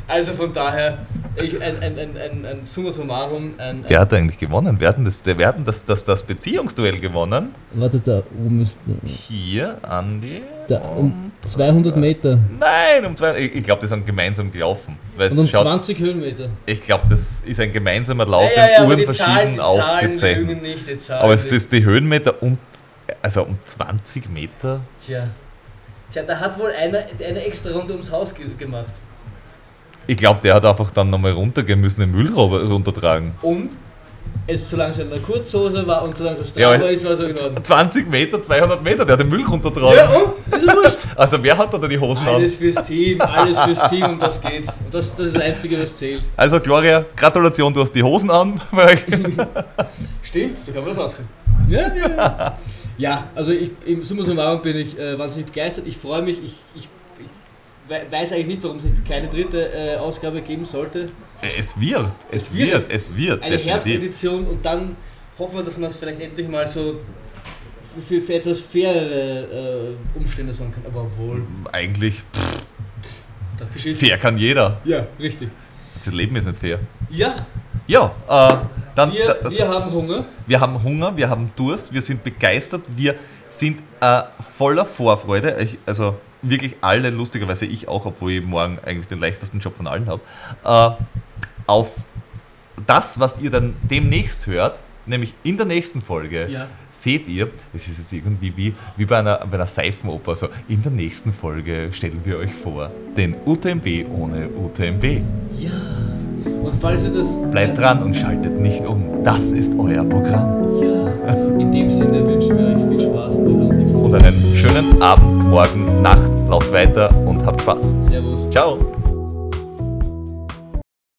Also 0.10 0.32
von 0.32 0.54
daher, 0.54 1.00
ich, 1.36 1.62
ein, 1.62 1.84
ein, 1.84 2.00
ein, 2.00 2.18
ein, 2.18 2.46
ein 2.46 2.60
Summa 2.66 2.92
summarum, 2.92 3.56
ein, 3.58 3.84
Wer 3.86 4.00
hat 4.00 4.14
eigentlich 4.14 4.38
gewonnen? 4.38 4.78
Wer 4.80 4.88
hat 4.88 4.98
denn 4.98 5.04
das, 5.04 5.22
das, 5.66 5.84
das, 5.84 6.04
das 6.06 6.24
Beziehungsduell 6.24 6.98
gewonnen? 7.02 7.50
Warte, 7.74 8.00
da 8.00 8.24
oben 8.42 8.62
ist 8.62 8.78
Hier, 9.04 9.78
Andi. 9.82 10.44
Da, 10.68 10.80
um 10.80 11.32
200 11.42 11.96
Meter 11.98 12.38
Nein, 12.60 13.06
um 13.06 13.16
zwei. 13.16 13.38
Ich, 13.40 13.56
ich 13.56 13.64
glaube, 13.64 13.82
die 13.82 13.88
sind 13.88 14.06
gemeinsam 14.06 14.52
gelaufen. 14.52 14.98
Weil 15.16 15.28
und 15.30 15.34
es 15.34 15.40
um 15.40 15.48
schaut, 15.48 15.62
20 15.64 16.00
Höhenmeter. 16.00 16.50
ich 16.66 16.82
glaube, 16.82 17.04
das 17.10 17.42
ist 17.42 17.60
ein 17.60 17.72
gemeinsamer 17.72 18.26
Lauf, 18.26 18.50
ja, 18.56 18.66
ja, 18.66 18.72
ja, 18.72 18.78
den 18.78 18.86
aber 18.86 18.88
Uhren 18.90 19.04
verschieden 19.04 19.52
die 19.54 19.58
Zahlen 19.58 19.60
aufgezeichnet. 19.60 20.48
lügen 20.48 20.62
nicht, 20.62 20.88
die 20.90 20.98
Zahlen 20.98 21.24
Aber 21.24 21.34
es 21.34 21.52
ist 21.52 21.72
die 21.72 21.84
Höhenmeter 21.84 22.42
um, 22.44 22.58
also 23.22 23.44
um 23.44 23.58
20 23.62 24.30
Meter. 24.30 24.82
Tja. 25.06 25.28
Tja, 26.10 26.24
da 26.24 26.40
hat 26.40 26.58
wohl 26.60 26.70
einer 26.72 27.00
eine 27.26 27.44
extra 27.46 27.72
Runde 27.72 27.94
ums 27.94 28.12
Haus 28.12 28.34
ge 28.34 28.46
gemacht. 28.58 28.94
Ich 30.10 30.16
glaube, 30.16 30.40
der 30.42 30.54
hat 30.56 30.66
einfach 30.66 30.90
dann 30.92 31.10
nochmal 31.10 31.34
runtergehen 31.34 31.82
müssen, 31.82 32.00
den 32.00 32.12
Müll 32.12 32.32
ru- 32.32 32.66
runtertragen. 32.70 33.34
Und 33.42 33.72
es 34.48 34.70
solange 34.70 34.92
es 34.92 34.98
in 35.00 35.10
der 35.10 35.20
Kurzhose 35.20 35.86
war 35.86 36.04
und 36.04 36.16
solange 36.18 36.38
es 36.40 36.54
Ja, 36.56 36.70
Strava 36.70 36.76
aber- 36.76 36.90
ist, 36.92 37.04
war 37.06 37.12
es 37.12 37.20
in 37.20 37.26
Ordnung. 37.38 37.64
20 37.64 38.10
Meter, 38.10 38.42
200 38.42 38.84
Meter, 38.84 39.06
der 39.06 39.14
hat 39.14 39.20
den 39.22 39.30
Müll 39.30 39.44
runtertragen. 39.46 39.96
Ja, 39.96 40.10
und? 40.10 40.56
Ist 40.56 40.66
ja 40.66 40.74
wurscht. 40.76 40.98
Also 41.18 41.42
wer 41.42 41.58
hat 41.58 41.74
da 41.74 41.80
die 41.80 41.98
Hosen 41.98 42.28
an? 42.28 42.36
Alles 42.36 42.58
fürs 42.58 42.84
Team, 42.84 43.20
alles 43.20 43.60
fürs 43.60 43.90
Team 43.90 44.06
und 44.06 44.22
das 44.22 44.40
geht's. 44.40 44.74
Und 44.86 44.94
das, 44.94 45.16
das 45.16 45.26
ist 45.28 45.36
das 45.36 45.42
Einzige, 45.44 45.82
was 45.82 45.96
zählt. 45.96 46.22
Also 46.36 46.60
Gloria, 46.60 47.04
Gratulation, 47.16 47.74
du 47.74 47.82
hast 47.82 47.92
die 47.92 48.04
Hosen 48.04 48.30
an. 48.30 48.62
Stimmt, 50.22 50.58
so 50.60 50.72
kann 50.72 50.82
man 50.82 50.90
das 50.90 51.00
auch 51.00 51.10
sehen. 51.10 51.28
Ja, 51.70 51.92
ja, 51.96 52.10
ja. 52.16 52.58
ja, 52.98 53.24
also 53.34 53.52
ich, 53.52 53.72
im 53.86 54.04
Summa 54.04 54.24
summarum 54.24 54.62
bin 54.62 54.78
ich 54.78 54.98
äh, 55.00 55.18
wahnsinnig 55.18 55.48
begeistert. 55.48 55.88
Ich 55.88 55.98
freue 55.98 56.22
mich. 56.22 56.38
Ich, 56.44 56.54
ich, 56.76 56.90
weiß 57.90 58.34
eigentlich 58.34 58.48
nicht, 58.48 58.64
warum 58.64 58.78
es 58.78 58.86
keine 59.08 59.28
dritte 59.28 59.72
äh, 59.72 59.96
Ausgabe 59.98 60.42
geben 60.42 60.66
sollte. 60.66 61.10
Es 61.42 61.80
wird, 61.80 62.12
es 62.32 62.42
Es 62.50 62.54
wird. 62.54 62.72
wird, 62.72 62.92
es 62.92 63.16
wird. 63.16 63.44
Eine. 63.44 63.58
Herbstedition 63.58 64.46
und 64.46 64.66
dann 64.66 64.96
hoffen 65.38 65.56
wir, 65.58 65.64
dass 65.64 65.78
man 65.78 65.90
es 65.90 65.96
vielleicht 65.96 66.20
endlich 66.20 66.48
mal 66.48 66.66
so 66.66 67.00
für, 68.08 68.22
für 68.22 68.34
etwas 68.36 68.60
fairere 68.60 69.96
äh, 70.16 70.18
Umstände 70.18 70.54
sagen 70.54 70.72
kann. 70.72 70.84
Aber 70.88 71.02
obwohl, 71.04 71.44
Eigentlich, 71.72 72.16
pff, 72.34 73.74
geschieht. 73.74 73.96
fair 73.96 74.18
kann 74.18 74.38
jeder. 74.38 74.80
Ja, 74.86 75.06
richtig. 75.20 75.50
Das 75.98 76.08
Leben 76.14 76.36
ist 76.36 76.46
nicht 76.46 76.58
fair. 76.58 76.80
Ja, 77.10 77.36
Ja, 77.88 78.14
äh, 78.28 78.56
dann. 78.96 79.14
wir, 79.14 79.34
da- 79.42 79.50
wir 79.50 79.68
haben 79.68 79.92
Hunger. 79.92 80.26
Wir 80.46 80.60
haben 80.60 80.84
Hunger, 80.84 81.16
wir 81.18 81.30
haben 81.30 81.52
Durst, 81.56 81.92
wir 81.94 82.02
sind 82.02 82.24
begeistert, 82.24 82.82
wir 82.96 83.16
sind 83.50 83.80
äh, 84.02 84.22
voller 84.58 84.86
Vorfreude. 84.86 85.56
Ich, 85.62 85.78
also 85.86 86.16
wirklich 86.42 86.76
alle, 86.82 87.10
lustigerweise 87.10 87.66
ich 87.66 87.88
auch, 87.88 88.06
obwohl 88.06 88.32
ich 88.34 88.44
morgen 88.46 88.78
eigentlich 88.86 89.08
den 89.08 89.20
leichtesten 89.20 89.60
Job 89.60 89.76
von 89.78 89.88
allen 89.88 90.08
habe, 90.08 90.22
äh, 90.66 91.04
auf 91.66 91.92
das, 92.86 93.20
was 93.20 93.42
ihr 93.42 93.50
dann 93.50 93.76
demnächst 93.90 94.48
hört, 94.48 94.80
nämlich 95.06 95.34
in 95.44 95.58
der 95.58 95.66
nächsten 95.66 96.02
Folge, 96.02 96.48
Ja. 96.50 96.68
seht 96.92 97.28
ihr, 97.28 97.50
das 97.74 97.88
ist 97.88 97.98
jetzt 97.98 98.14
irgendwie 98.14 98.54
wie, 98.56 98.74
wie 98.98 99.06
bei, 99.06 99.20
einer, 99.20 99.38
bei 99.38 99.54
einer 99.56 99.66
Seifenoper, 99.68 100.36
so 100.36 100.50
in 100.68 100.84
der 100.84 100.92
nächsten 100.92 101.34
Folge 101.34 101.90
stellen 101.94 102.20
wir 102.24 102.38
euch 102.38 102.54
vor, 102.54 102.92
den 103.16 103.36
UTMB 103.46 104.06
ohne 104.14 104.50
UTMB. 104.50 105.22
Ja. 105.60 105.72
Und 106.46 106.74
falls 106.82 107.06
ihr 107.06 107.12
das. 107.12 107.38
Bleibt 107.52 107.78
dran 107.78 108.04
und 108.04 108.14
schaltet 108.16 108.60
nicht 108.60 108.82
um, 108.86 109.24
das 109.24 109.52
ist 109.52 109.72
euer 109.80 110.04
Programm. 110.04 110.82
Ja. 110.84 110.97
In 111.78 111.84
dem 111.84 111.90
Sinne 111.92 112.26
wünschen 112.26 112.58
wir 112.58 112.76
euch 112.76 112.90
viel 112.90 113.00
Spaß 113.08 113.36
und 113.36 113.46
wir 113.46 113.54
hören 113.54 113.68
uns 113.68 113.76
nächste 113.76 113.98
und 114.00 114.12
Woche. 114.12 114.26
einen 114.26 114.56
schönen 114.56 115.00
Abend, 115.00 115.48
Morgen, 115.48 116.02
Nacht. 116.02 116.32
Lauft 116.50 116.74
weiter 116.74 117.08
und 117.28 117.46
habt 117.46 117.62
Spaß. 117.62 117.94
Servus. 118.10 118.50
Ciao. 118.50 118.80